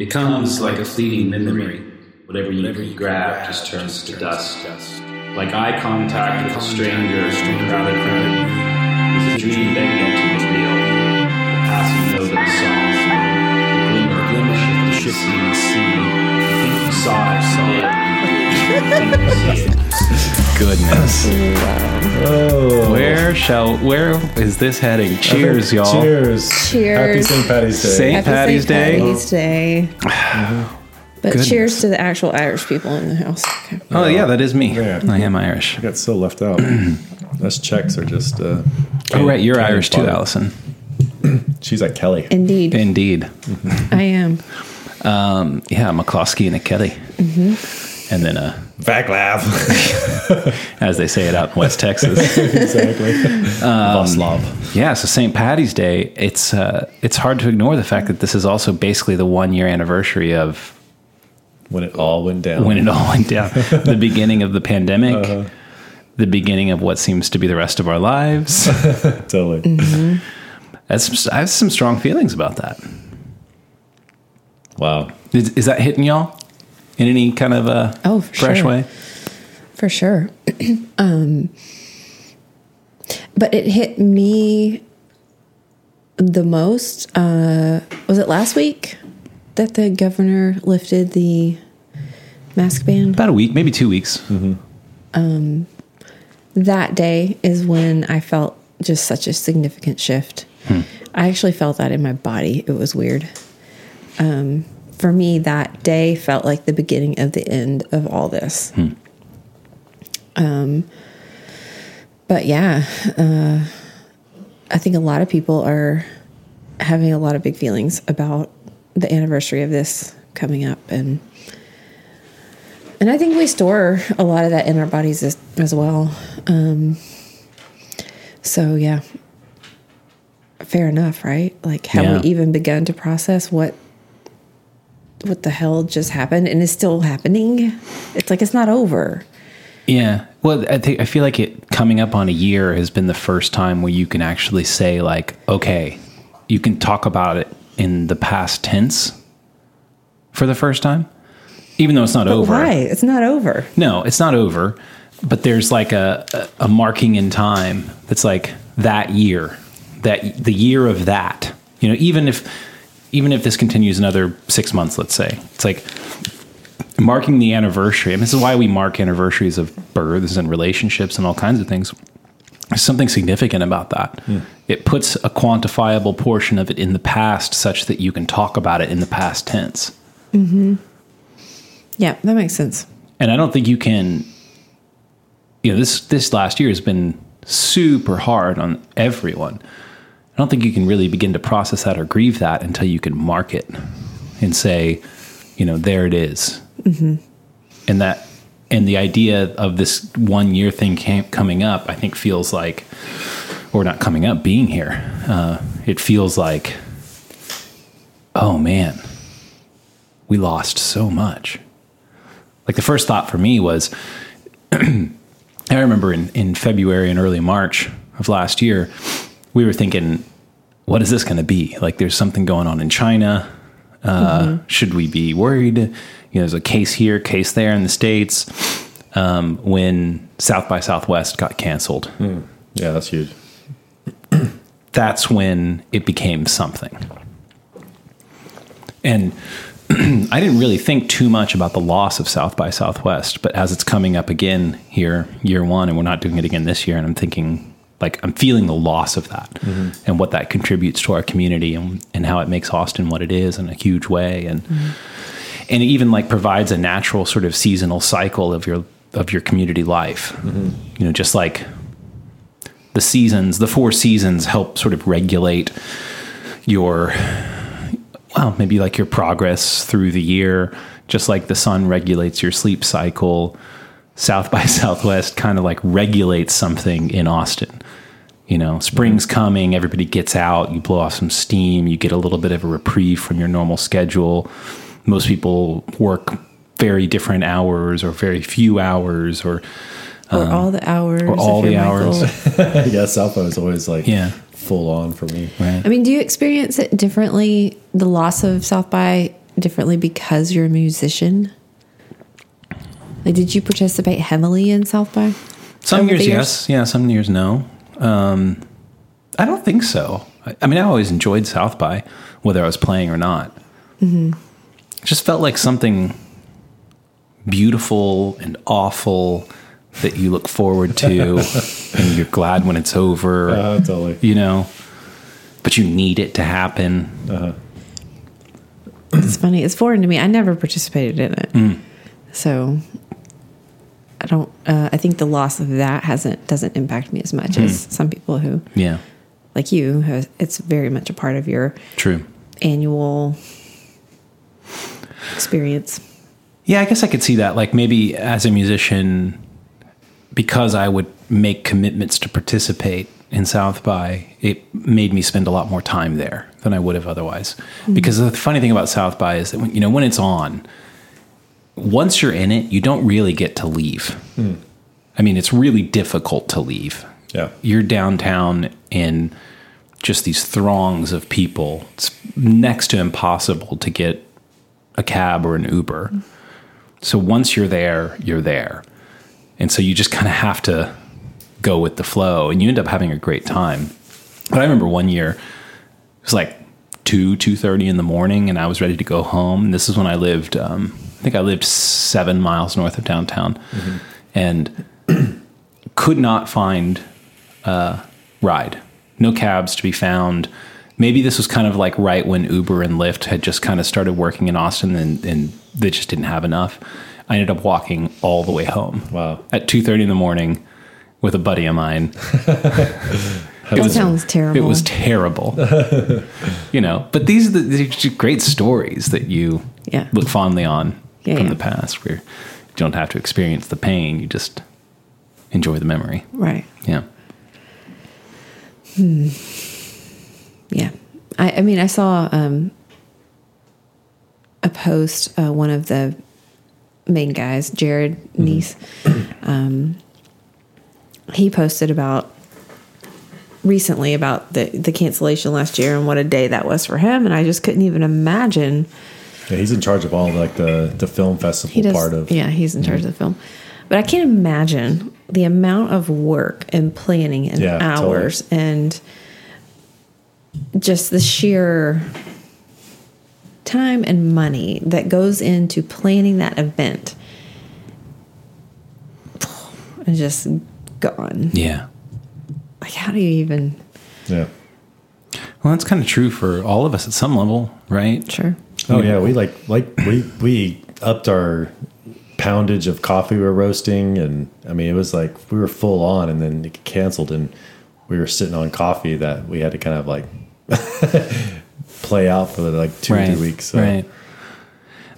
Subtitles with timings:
[0.00, 1.78] becomes like a fleeting memory.
[2.24, 4.64] Whatever you, you grab just turns to dust.
[5.36, 8.48] Like eye contact with a stranger in a crowded room
[9.18, 10.76] is a dream that yet to be real.
[11.52, 12.96] The passing note of a song,
[13.76, 15.92] the glimmer, glimmer of the shifting sea.
[15.92, 17.84] I think you saw it, saw it.
[17.84, 18.24] I
[18.96, 20.36] think you see it.
[20.60, 21.26] Goodness.
[22.22, 25.16] Oh, Where shall where is this heading?
[25.20, 26.02] Cheers, y'all.
[26.02, 26.50] Cheers.
[26.70, 26.98] Cheers.
[26.98, 27.48] Happy St.
[27.48, 27.88] Patty's Day.
[27.88, 28.98] Saint Happy Patty's Day.
[29.00, 29.88] Patty's Day.
[31.22, 31.48] But Goodness.
[31.48, 33.44] cheers to the actual Irish people in the house.
[33.66, 33.80] Okay.
[33.90, 34.74] Oh yeah, that is me.
[34.74, 35.00] Yeah.
[35.08, 35.78] I am Irish.
[35.78, 36.60] I got so left out.
[37.44, 38.38] Us Czechs are just.
[38.40, 38.62] Uh,
[39.14, 40.06] Oh right, you're cannon Irish too.
[40.06, 40.52] Allison.
[41.60, 42.26] She's like Kelly.
[42.30, 43.30] Indeed, Indeed.
[43.92, 44.38] I am.
[45.02, 46.94] Um, yeah, McCloskey and a Kelly.
[47.18, 48.36] And then,
[48.80, 49.40] Vaclav.
[50.80, 53.12] as they say it out in West Texas, exactly.
[53.66, 54.94] Um, yeah.
[54.94, 55.34] So St.
[55.34, 56.12] Patty's Day.
[56.16, 59.52] It's uh, it's hard to ignore the fact that this is also basically the one
[59.52, 60.78] year anniversary of
[61.68, 62.64] When it all went down.
[62.64, 63.50] when it all went down.
[63.54, 65.48] the beginning of the pandemic.
[66.16, 68.66] The beginning of what seems to be the rest of our lives.
[69.28, 69.62] Totally.
[69.62, 70.16] Mm-hmm.
[70.86, 72.78] That's, I have some strong feelings about that.
[74.76, 75.10] Wow.
[75.32, 76.39] Is, is that hitting y'all
[77.00, 78.66] in any kind of a Oh, fresh sure.
[78.66, 78.84] way?
[79.74, 80.28] for sure.
[80.98, 81.48] um,
[83.36, 84.82] but it hit me
[86.16, 87.10] the most.
[87.16, 88.98] Uh, was it last week
[89.54, 91.56] that the governor lifted the
[92.56, 93.10] mask ban?
[93.14, 94.22] About a week, maybe two weeks.
[96.54, 100.44] That day is when I felt just such a significant shift.
[101.14, 102.64] I actually felt that in my body.
[102.66, 103.26] It was weird.
[104.18, 104.64] Um,
[105.00, 108.72] for me, that day felt like the beginning of the end of all this.
[110.36, 110.84] Um,
[112.28, 112.84] but yeah,
[113.16, 113.64] uh,
[114.70, 116.04] I think a lot of people are
[116.78, 118.50] having a lot of big feelings about
[118.94, 121.18] the anniversary of this coming up, and
[123.00, 126.14] and I think we store a lot of that in our bodies as, as well.
[126.46, 126.98] Um,
[128.42, 129.00] so yeah,
[130.60, 131.56] fair enough, right?
[131.64, 132.20] Like, have Yeah.
[132.20, 133.74] we even begun to process what
[135.24, 137.72] what the hell just happened and is still happening?
[138.14, 139.24] It's like it's not over.
[139.86, 140.26] Yeah.
[140.42, 143.14] Well, I think I feel like it coming up on a year has been the
[143.14, 145.98] first time where you can actually say like, okay,
[146.48, 149.12] you can talk about it in the past tense
[150.32, 151.08] for the first time,
[151.78, 152.52] even though it's not But over.
[152.52, 152.72] why?
[152.72, 153.66] It's not over.
[153.76, 154.76] No, it's not over,
[155.22, 159.58] but there's like a, a, a marking in time that's like that year,
[160.02, 161.52] that the year of that.
[161.80, 162.46] You know, even if
[163.12, 165.84] even if this continues another six months, let's say, it's like
[167.00, 168.12] marking the anniversary.
[168.12, 171.66] And this is why we mark anniversaries of births and relationships and all kinds of
[171.68, 171.92] things.
[172.68, 174.22] There's something significant about that.
[174.68, 178.56] It puts a quantifiable portion of it in the past such that you can talk
[178.56, 179.88] about it in the past tense.
[180.32, 180.76] Hmm.
[181.96, 182.86] Yeah, that makes sense.
[183.18, 184.24] and I don't think you can.
[185.62, 189.60] You know, this this last year has been super hard on everyone.
[190.40, 192.98] I don't think you can really begin to process that or grieve that until you
[192.98, 193.68] can mark it
[194.40, 195.02] and say,
[195.58, 196.62] you know, there it is.
[197.86, 198.26] and that
[198.70, 202.86] and the idea of this one year thing coming up, I think feels like,
[203.74, 205.02] or not coming up, being here.
[205.28, 206.74] Uh, it feels like,
[208.34, 208.98] oh man,
[210.26, 211.58] we lost so much
[212.66, 213.94] like the first thought for me was
[214.72, 215.10] I
[215.70, 218.90] remember in, in February and early March of last year,
[219.52, 220.22] we were thinking,
[220.90, 221.78] what is this going to be?
[221.80, 223.48] Like there's something going on in China.
[224.02, 225.78] Uh, Should we be worried?
[225.78, 225.92] You know,
[226.32, 228.44] there's a case here, case there in the States.
[229.14, 232.10] Um, when South by Southwest got canceled,
[232.74, 233.32] Yeah, that's huge.
[234.92, 236.98] that's when it became something.
[239.04, 239.32] And
[239.90, 243.70] I didn't really think too much about the loss of South by Southwest, but as
[243.70, 246.96] it's coming up again here, year one, and we're not doing it again this year,
[246.96, 247.69] and I'm thinking,
[248.00, 249.90] like, I'm feeling the loss of that mm-hmm.
[250.06, 253.30] and what that contributes to our community and, and how it makes Austin what it
[253.30, 254.46] is in a huge way.
[254.46, 255.64] And, mm-hmm.
[255.68, 259.42] and it even like provides a natural sort of seasonal cycle of your, of your
[259.42, 260.32] community life.
[260.36, 260.70] Mm-hmm.
[260.98, 261.66] You know, just like
[262.94, 265.70] the seasons, the four seasons help sort of regulate
[266.64, 267.12] your,
[268.36, 270.74] well, maybe like your progress through the year,
[271.06, 273.56] just like the sun regulates your sleep cycle.
[274.16, 277.80] South by Southwest kind of like regulates something in Austin.
[278.50, 282.16] You know, spring's coming, everybody gets out, you blow off some steam, you get a
[282.16, 284.50] little bit of a reprieve from your normal schedule.
[285.06, 286.32] Most people work
[286.78, 289.62] very different hours or very few hours or
[290.32, 291.22] Or um, all the hours.
[291.22, 292.20] or all the hours.
[292.58, 292.86] Michael.
[292.92, 294.30] yeah, South by was always like Yeah.
[294.50, 295.48] full on for me.
[295.60, 295.82] right.
[295.84, 300.66] I mean, do you experience it differently, the loss of South by, differently because you're
[300.66, 301.52] a musician?
[303.24, 305.34] Like, did you participate heavily in South by?
[305.80, 306.36] Some years, years?
[306.36, 306.68] yes.
[306.68, 307.64] Yeah, some years, no.
[308.00, 308.60] Um,
[309.38, 310.26] I don't think so.
[310.46, 312.02] I, I mean, I always enjoyed South by,
[312.42, 313.54] whether I was playing or not.
[314.00, 314.32] Mm-hmm.
[315.02, 316.14] It just felt like something
[317.48, 319.48] beautiful and awful
[320.02, 321.38] that you look forward to,
[321.98, 323.50] and you're glad when it's over.
[323.50, 324.18] Uh, totally.
[324.20, 324.66] you know,
[325.62, 327.10] but you need it to happen.
[329.12, 329.64] It's funny.
[329.64, 330.18] It's foreign to me.
[330.20, 331.80] I never participated in it, Mm.
[332.32, 332.78] so
[334.20, 334.50] I don't.
[334.66, 337.62] Uh, I think the loss of that hasn't doesn't impact me as much Hmm.
[337.64, 338.98] as some people who, Yeah,
[339.54, 340.04] like you,
[340.38, 342.24] it's very much a part of your true.
[342.62, 343.36] annual
[345.34, 346.00] experience.
[346.64, 347.56] Yeah, I guess I could see that.
[347.56, 349.38] Like maybe as a musician,
[350.34, 355.50] because I would make commitments to participate in South by, it made me spend a
[355.50, 357.56] lot more time there than I would have otherwise.
[357.92, 360.66] Because the funny thing about South by is that when, you know when it's on,
[361.82, 364.16] once you're in it, you don't really get to leave.
[365.18, 367.04] I mean, it's really difficult to leave.
[367.34, 367.50] Yeah.
[367.62, 369.34] You're downtown in
[370.02, 371.86] just these throngs of people.
[371.94, 374.26] It's next to impossible to get
[374.96, 376.12] a cab or an Uber.
[377.02, 378.82] So once you're there, you're there.
[379.58, 380.94] And so you just kind of have to
[381.62, 383.90] go with the flow and you end up having a great time.
[384.48, 386.56] But I remember one year it was like
[387.04, 389.66] 2 2:30 in the morning and I was ready to go home.
[389.66, 393.58] And this is when I lived um, think I lived 7 miles north of downtown.
[394.34, 394.84] And
[395.94, 397.00] could not find
[397.64, 398.00] a
[398.42, 398.80] ride.
[399.18, 400.48] No cabs to be found.
[400.98, 403.86] Maybe this was kind of like right when Uber and Lyft had just kind of
[403.86, 406.78] started working in Austin and, and they just didn't have enough.
[407.28, 409.02] I ended up walking all the way home.
[409.12, 409.44] Wow.
[409.52, 410.66] At 2.30 in the morning
[411.20, 412.12] with a buddy of mine.
[413.70, 414.60] That sounds terrible.
[414.60, 415.54] It was terrible.
[416.72, 420.08] you know, but these are the these are great stories that you Yeah.
[420.12, 421.52] look fondly on Yeah, from yeah.
[421.52, 422.22] the past where you
[422.76, 424.20] don't have to experience the pain.
[424.20, 424.62] You just
[425.52, 426.24] enjoy the memory.
[426.32, 426.64] right.
[426.86, 427.02] Yeah.
[428.96, 429.28] Hmm.
[430.70, 430.90] Yeah.
[431.38, 432.70] I, I mean, I saw um,
[434.62, 436.14] a post, uh, one of the
[437.06, 438.76] main guys, Jared Neese,
[439.42, 439.96] um,
[441.34, 442.34] he posted about
[443.62, 447.26] recently about the, the cancellation last year and what a day that was for him.
[447.26, 448.86] And I just couldn't even imagine.
[449.50, 452.30] Yeah, he's in charge of all like the the film festival He does, part of.
[452.30, 453.16] yeah, he's in charge of the mhm.
[453.18, 453.36] film.
[453.88, 458.16] But I can't imagine the amount of work and planning and Yeah, totally.
[458.16, 459.00] hours and
[460.78, 462.00] just the sheer
[463.64, 467.14] time and money that goes into planning that event
[470.06, 470.46] and just
[471.00, 471.50] gone.
[471.52, 471.86] Yeah.
[472.80, 473.76] Like, how do you even?
[474.28, 474.46] Yeah.
[475.62, 478.28] Well, that's kind of true for all of us at some level, right?
[478.30, 478.56] Sure.
[478.90, 481.70] Oh yeah, we like like we we upped our
[482.36, 486.02] poundage of coffee we were roasting, and I mean it was like we were full
[486.04, 487.54] on, and then it canceled, and
[488.08, 490.24] we were sitting on coffee that we had to kind of like
[492.02, 493.66] play out for like two or three weeks.
[493.66, 493.80] So.
[493.80, 494.04] Right.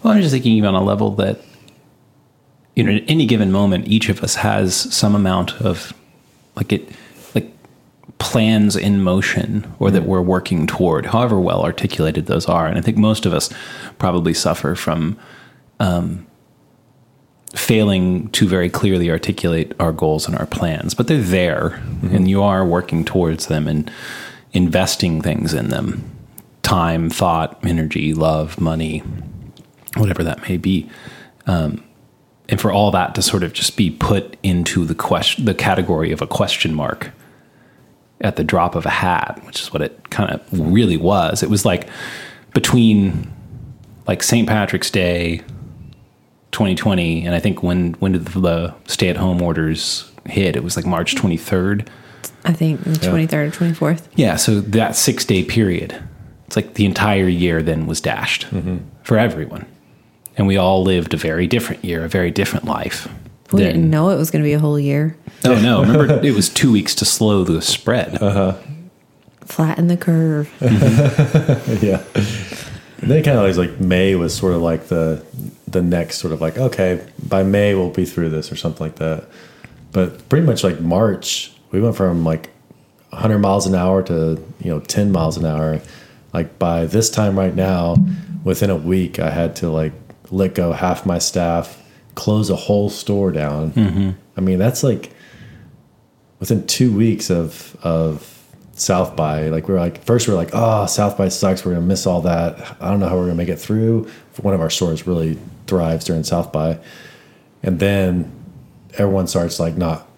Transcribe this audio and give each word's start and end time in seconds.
Well, 0.02 0.12
I'm 0.12 0.20
just 0.20 0.32
thinking 0.32 0.52
even 0.52 0.74
on 0.74 0.82
a 0.82 0.84
level 0.84 1.12
that, 1.12 1.40
you 2.74 2.82
know, 2.82 2.92
at 2.92 3.04
any 3.08 3.24
given 3.24 3.52
moment, 3.52 3.86
each 3.86 4.08
of 4.08 4.22
us 4.22 4.34
has 4.36 4.74
some 4.74 5.14
amount 5.14 5.60
of, 5.60 5.92
like 6.56 6.72
it, 6.72 6.88
plans 8.18 8.76
in 8.76 9.02
motion 9.02 9.70
or 9.78 9.90
that 9.90 10.04
we're 10.04 10.22
working 10.22 10.66
toward, 10.66 11.06
however 11.06 11.40
well 11.40 11.62
articulated 11.62 12.26
those 12.26 12.46
are. 12.46 12.66
And 12.66 12.78
I 12.78 12.80
think 12.80 12.96
most 12.96 13.26
of 13.26 13.32
us 13.32 13.52
probably 13.98 14.34
suffer 14.34 14.74
from 14.74 15.18
um, 15.80 16.26
failing 17.54 18.28
to 18.30 18.46
very 18.46 18.70
clearly 18.70 19.10
articulate 19.10 19.72
our 19.78 19.92
goals 19.92 20.26
and 20.26 20.36
our 20.36 20.46
plans, 20.46 20.94
but 20.94 21.08
they're 21.08 21.20
there 21.20 21.82
and 22.02 22.28
you 22.28 22.42
are 22.42 22.64
working 22.64 23.04
towards 23.04 23.46
them 23.46 23.68
and 23.68 23.90
investing 24.52 25.20
things 25.20 25.52
in 25.52 25.68
them 25.68 26.08
time, 26.62 27.10
thought, 27.10 27.58
energy, 27.64 28.14
love, 28.14 28.60
money, 28.60 29.00
whatever 29.96 30.22
that 30.22 30.48
may 30.48 30.56
be. 30.56 30.88
Um, 31.46 31.82
and 32.48 32.60
for 32.60 32.72
all 32.72 32.90
that 32.92 33.14
to 33.16 33.22
sort 33.22 33.42
of 33.42 33.52
just 33.52 33.76
be 33.76 33.90
put 33.90 34.36
into 34.42 34.84
the 34.84 34.94
question, 34.94 35.44
the 35.44 35.54
category 35.54 36.12
of 36.12 36.22
a 36.22 36.26
question 36.26 36.72
mark 36.74 37.10
at 38.22 38.36
the 38.36 38.44
drop 38.44 38.74
of 38.74 38.86
a 38.86 38.90
hat, 38.90 39.40
which 39.46 39.60
is 39.60 39.72
what 39.72 39.82
it 39.82 40.10
kind 40.10 40.30
of 40.30 40.42
really 40.52 40.96
was. 40.96 41.42
It 41.42 41.50
was 41.50 41.64
like 41.64 41.88
between 42.54 43.30
like 44.06 44.22
St. 44.22 44.48
Patrick's 44.48 44.90
Day 44.90 45.38
2020 46.52 47.24
and 47.24 47.34
I 47.34 47.40
think 47.40 47.62
when 47.62 47.94
when 47.94 48.12
did 48.12 48.26
the 48.26 48.74
stay 48.86 49.08
at 49.08 49.16
home 49.16 49.42
orders 49.42 50.10
hit? 50.26 50.56
It 50.56 50.62
was 50.62 50.76
like 50.76 50.86
March 50.86 51.14
23rd. 51.14 51.88
I 52.44 52.52
think 52.52 52.82
the 52.82 52.90
23rd 52.90 53.32
or 53.32 53.50
24th. 53.50 54.08
Yeah, 54.16 54.36
so 54.36 54.60
that 54.60 54.92
6-day 54.92 55.44
period. 55.44 56.02
It's 56.46 56.56
like 56.56 56.74
the 56.74 56.84
entire 56.84 57.28
year 57.28 57.62
then 57.62 57.86
was 57.86 58.00
dashed 58.00 58.46
mm-hmm. 58.46 58.78
for 59.04 59.16
everyone. 59.16 59.64
And 60.36 60.46
we 60.46 60.56
all 60.56 60.82
lived 60.82 61.14
a 61.14 61.16
very 61.16 61.46
different 61.46 61.84
year, 61.84 62.04
a 62.04 62.08
very 62.08 62.30
different 62.30 62.64
life. 62.64 63.08
We 63.52 63.60
than- 63.60 63.74
didn't 63.74 63.90
know 63.90 64.10
it 64.10 64.16
was 64.16 64.30
going 64.30 64.42
to 64.42 64.46
be 64.46 64.54
a 64.54 64.58
whole 64.58 64.78
year. 64.78 65.16
Oh 65.44 65.60
no! 65.60 65.82
Remember, 65.82 66.20
it 66.24 66.34
was 66.34 66.48
two 66.48 66.72
weeks 66.72 66.94
to 66.96 67.04
slow 67.04 67.44
the 67.44 67.62
spread. 67.62 68.22
Uh-huh. 68.22 68.56
Flatten 69.44 69.88
the 69.88 69.96
curve. 69.96 70.50
yeah. 71.82 72.02
And 73.02 73.10
then 73.10 73.18
it 73.18 73.24
kind 73.24 73.36
of 73.36 73.40
always 73.40 73.58
like 73.58 73.80
May 73.80 74.14
was 74.14 74.34
sort 74.34 74.54
of 74.54 74.62
like 74.62 74.86
the 74.86 75.24
the 75.66 75.82
next 75.82 76.18
sort 76.18 76.32
of 76.32 76.40
like 76.40 76.56
okay 76.56 77.04
by 77.28 77.42
May 77.42 77.74
we'll 77.74 77.90
be 77.90 78.04
through 78.04 78.30
this 78.30 78.52
or 78.52 78.56
something 78.56 78.86
like 78.86 78.96
that. 78.96 79.24
But 79.90 80.28
pretty 80.28 80.46
much 80.46 80.62
like 80.62 80.80
March 80.80 81.52
we 81.72 81.80
went 81.80 81.96
from 81.96 82.24
like 82.24 82.50
100 83.10 83.38
miles 83.38 83.66
an 83.66 83.74
hour 83.74 84.02
to 84.04 84.42
you 84.60 84.70
know 84.70 84.80
10 84.80 85.10
miles 85.10 85.36
an 85.36 85.44
hour. 85.44 85.80
Like 86.32 86.58
by 86.58 86.86
this 86.86 87.10
time 87.10 87.36
right 87.36 87.54
now, 87.54 87.96
within 88.44 88.70
a 88.70 88.76
week 88.76 89.18
I 89.18 89.30
had 89.30 89.56
to 89.56 89.70
like 89.70 89.92
let 90.30 90.54
go 90.54 90.72
half 90.72 91.04
my 91.04 91.18
staff, 91.18 91.82
close 92.14 92.48
a 92.48 92.56
whole 92.56 92.88
store 92.88 93.32
down. 93.32 93.72
Mm-hmm. 93.72 94.10
I 94.36 94.40
mean 94.40 94.58
that's 94.60 94.84
like 94.84 95.12
within 96.42 96.66
two 96.66 96.92
weeks 96.92 97.30
of 97.30 97.76
of 97.84 98.28
South 98.72 99.14
by. 99.14 99.46
Like 99.48 99.68
we 99.68 99.74
were 99.74 99.80
like 99.80 100.02
first 100.04 100.26
we're 100.26 100.34
like, 100.34 100.50
oh, 100.52 100.86
South 100.86 101.16
by 101.16 101.28
sucks. 101.28 101.64
We're 101.64 101.74
gonna 101.74 101.86
miss 101.86 102.04
all 102.04 102.20
that. 102.22 102.76
I 102.80 102.90
don't 102.90 102.98
know 102.98 103.08
how 103.08 103.16
we're 103.16 103.26
gonna 103.26 103.36
make 103.36 103.48
it 103.48 103.60
through. 103.60 104.10
One 104.40 104.52
of 104.52 104.60
our 104.60 104.68
stores 104.68 105.06
really 105.06 105.38
thrives 105.68 106.04
during 106.04 106.24
South 106.24 106.50
by, 106.52 106.80
and 107.62 107.78
then 107.78 108.32
everyone 108.94 109.28
starts 109.28 109.60
like 109.60 109.76
not 109.76 110.08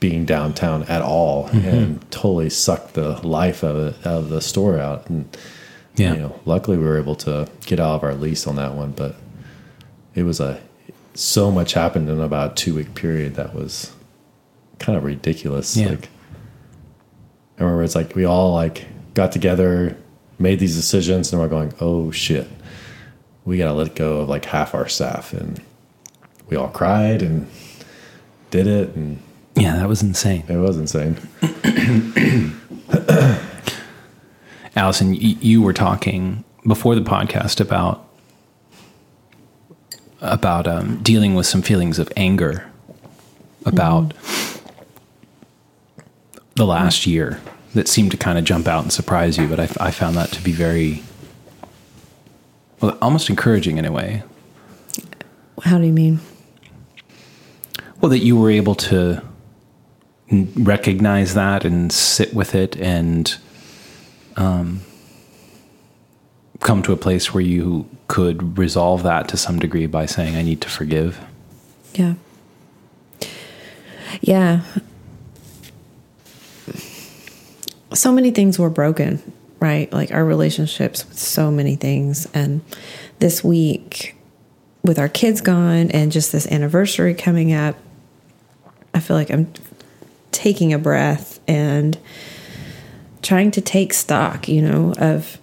being 0.00 0.24
downtown 0.24 0.82
at 0.84 1.00
all 1.00 1.48
mm-hmm. 1.48 1.68
and 1.68 2.10
totally 2.10 2.50
sucked 2.50 2.94
the 2.94 3.24
life 3.24 3.62
of 3.62 3.76
it 3.76 4.06
out 4.06 4.18
of 4.18 4.30
the 4.30 4.40
store 4.40 4.80
out. 4.80 5.08
And 5.08 5.36
Yeah. 5.94 6.14
you 6.14 6.20
know, 6.22 6.40
luckily 6.44 6.76
we 6.76 6.84
were 6.84 6.98
able 6.98 7.14
to 7.16 7.48
get 7.66 7.78
out 7.78 7.94
of 7.94 8.02
our 8.02 8.14
lease 8.14 8.48
on 8.48 8.56
that 8.56 8.74
one, 8.74 8.92
but 8.92 9.14
it 10.16 10.24
was 10.24 10.40
a 10.40 10.60
so 11.14 11.52
much 11.52 11.74
happened 11.74 12.08
in 12.08 12.20
about 12.20 12.52
a 12.52 12.54
two 12.56 12.74
week 12.74 12.94
period 12.94 13.36
that 13.36 13.54
was 13.54 13.92
kind 14.78 14.96
of 14.96 15.04
ridiculous. 15.04 15.76
Yeah. 15.76 15.90
Like 15.90 16.08
I 17.58 17.62
remember 17.64 17.82
it's 17.82 17.94
like 17.94 18.14
we 18.14 18.24
all 18.24 18.52
like 18.54 18.86
got 19.14 19.32
together, 19.32 19.96
made 20.38 20.58
these 20.60 20.76
decisions, 20.76 21.32
and 21.32 21.40
we're 21.42 21.48
going, 21.48 21.72
oh 21.80 22.10
shit, 22.10 22.48
we 23.44 23.58
gotta 23.58 23.72
let 23.74 23.94
go 23.94 24.18
of 24.20 24.28
like 24.28 24.44
half 24.44 24.74
our 24.74 24.88
staff, 24.88 25.32
and 25.32 25.60
we 26.48 26.56
all 26.56 26.68
cried 26.68 27.22
and 27.22 27.48
did 28.50 28.66
it, 28.66 28.94
and 28.94 29.20
Yeah, 29.56 29.76
that 29.76 29.88
was 29.88 30.02
insane. 30.02 30.44
it 30.48 30.56
was 30.56 30.76
insane. 30.78 31.16
Allison, 34.76 35.14
you, 35.14 35.36
you 35.40 35.62
were 35.62 35.72
talking 35.72 36.44
before 36.66 36.94
the 36.94 37.00
podcast 37.00 37.60
about 37.60 38.04
about 40.20 40.66
um, 40.66 41.00
dealing 41.02 41.34
with 41.34 41.46
some 41.46 41.62
feelings 41.62 41.98
of 41.98 42.12
anger 42.16 42.68
about 43.64 44.12
the 46.58 46.66
last 46.66 47.06
year 47.06 47.40
that 47.74 47.88
seemed 47.88 48.10
to 48.10 48.16
kind 48.16 48.36
of 48.38 48.44
jump 48.44 48.68
out 48.68 48.82
and 48.82 48.92
surprise 48.92 49.38
you. 49.38 49.48
But 49.48 49.60
I, 49.60 49.68
I 49.80 49.90
found 49.90 50.16
that 50.16 50.30
to 50.32 50.42
be 50.42 50.52
very 50.52 51.02
well, 52.80 52.98
almost 53.00 53.30
encouraging 53.30 53.78
in 53.78 53.84
a 53.84 53.92
way. 53.92 54.22
How 55.62 55.78
do 55.78 55.86
you 55.86 55.92
mean? 55.92 56.20
Well, 58.00 58.10
that 58.10 58.20
you 58.20 58.36
were 58.36 58.50
able 58.50 58.74
to 58.76 59.22
recognize 60.30 61.34
that 61.34 61.64
and 61.64 61.92
sit 61.92 62.34
with 62.34 62.54
it 62.54 62.76
and 62.76 63.36
um, 64.36 64.82
come 66.60 66.82
to 66.82 66.92
a 66.92 66.96
place 66.96 67.34
where 67.34 67.42
you 67.42 67.88
could 68.06 68.58
resolve 68.58 69.02
that 69.02 69.28
to 69.28 69.36
some 69.36 69.58
degree 69.58 69.86
by 69.86 70.06
saying, 70.06 70.36
I 70.36 70.42
need 70.42 70.60
to 70.60 70.68
forgive. 70.68 71.18
Yeah. 71.94 72.14
Yeah. 74.20 74.62
So 77.94 78.12
many 78.12 78.30
things 78.30 78.58
were 78.58 78.70
broken, 78.70 79.20
right? 79.60 79.92
Like 79.92 80.12
our 80.12 80.24
relationships 80.24 81.06
with 81.06 81.18
so 81.18 81.50
many 81.50 81.76
things. 81.76 82.26
And 82.34 82.60
this 83.18 83.42
week, 83.42 84.16
with 84.82 84.98
our 84.98 85.08
kids 85.08 85.40
gone 85.40 85.90
and 85.90 86.12
just 86.12 86.32
this 86.32 86.46
anniversary 86.46 87.14
coming 87.14 87.52
up, 87.52 87.76
I 88.94 89.00
feel 89.00 89.16
like 89.16 89.30
I'm 89.30 89.52
taking 90.32 90.72
a 90.72 90.78
breath 90.78 91.40
and 91.48 91.98
trying 93.22 93.50
to 93.52 93.60
take 93.60 93.92
stock, 93.92 94.48
you 94.48 94.62
know, 94.62 94.94
of 94.98 95.38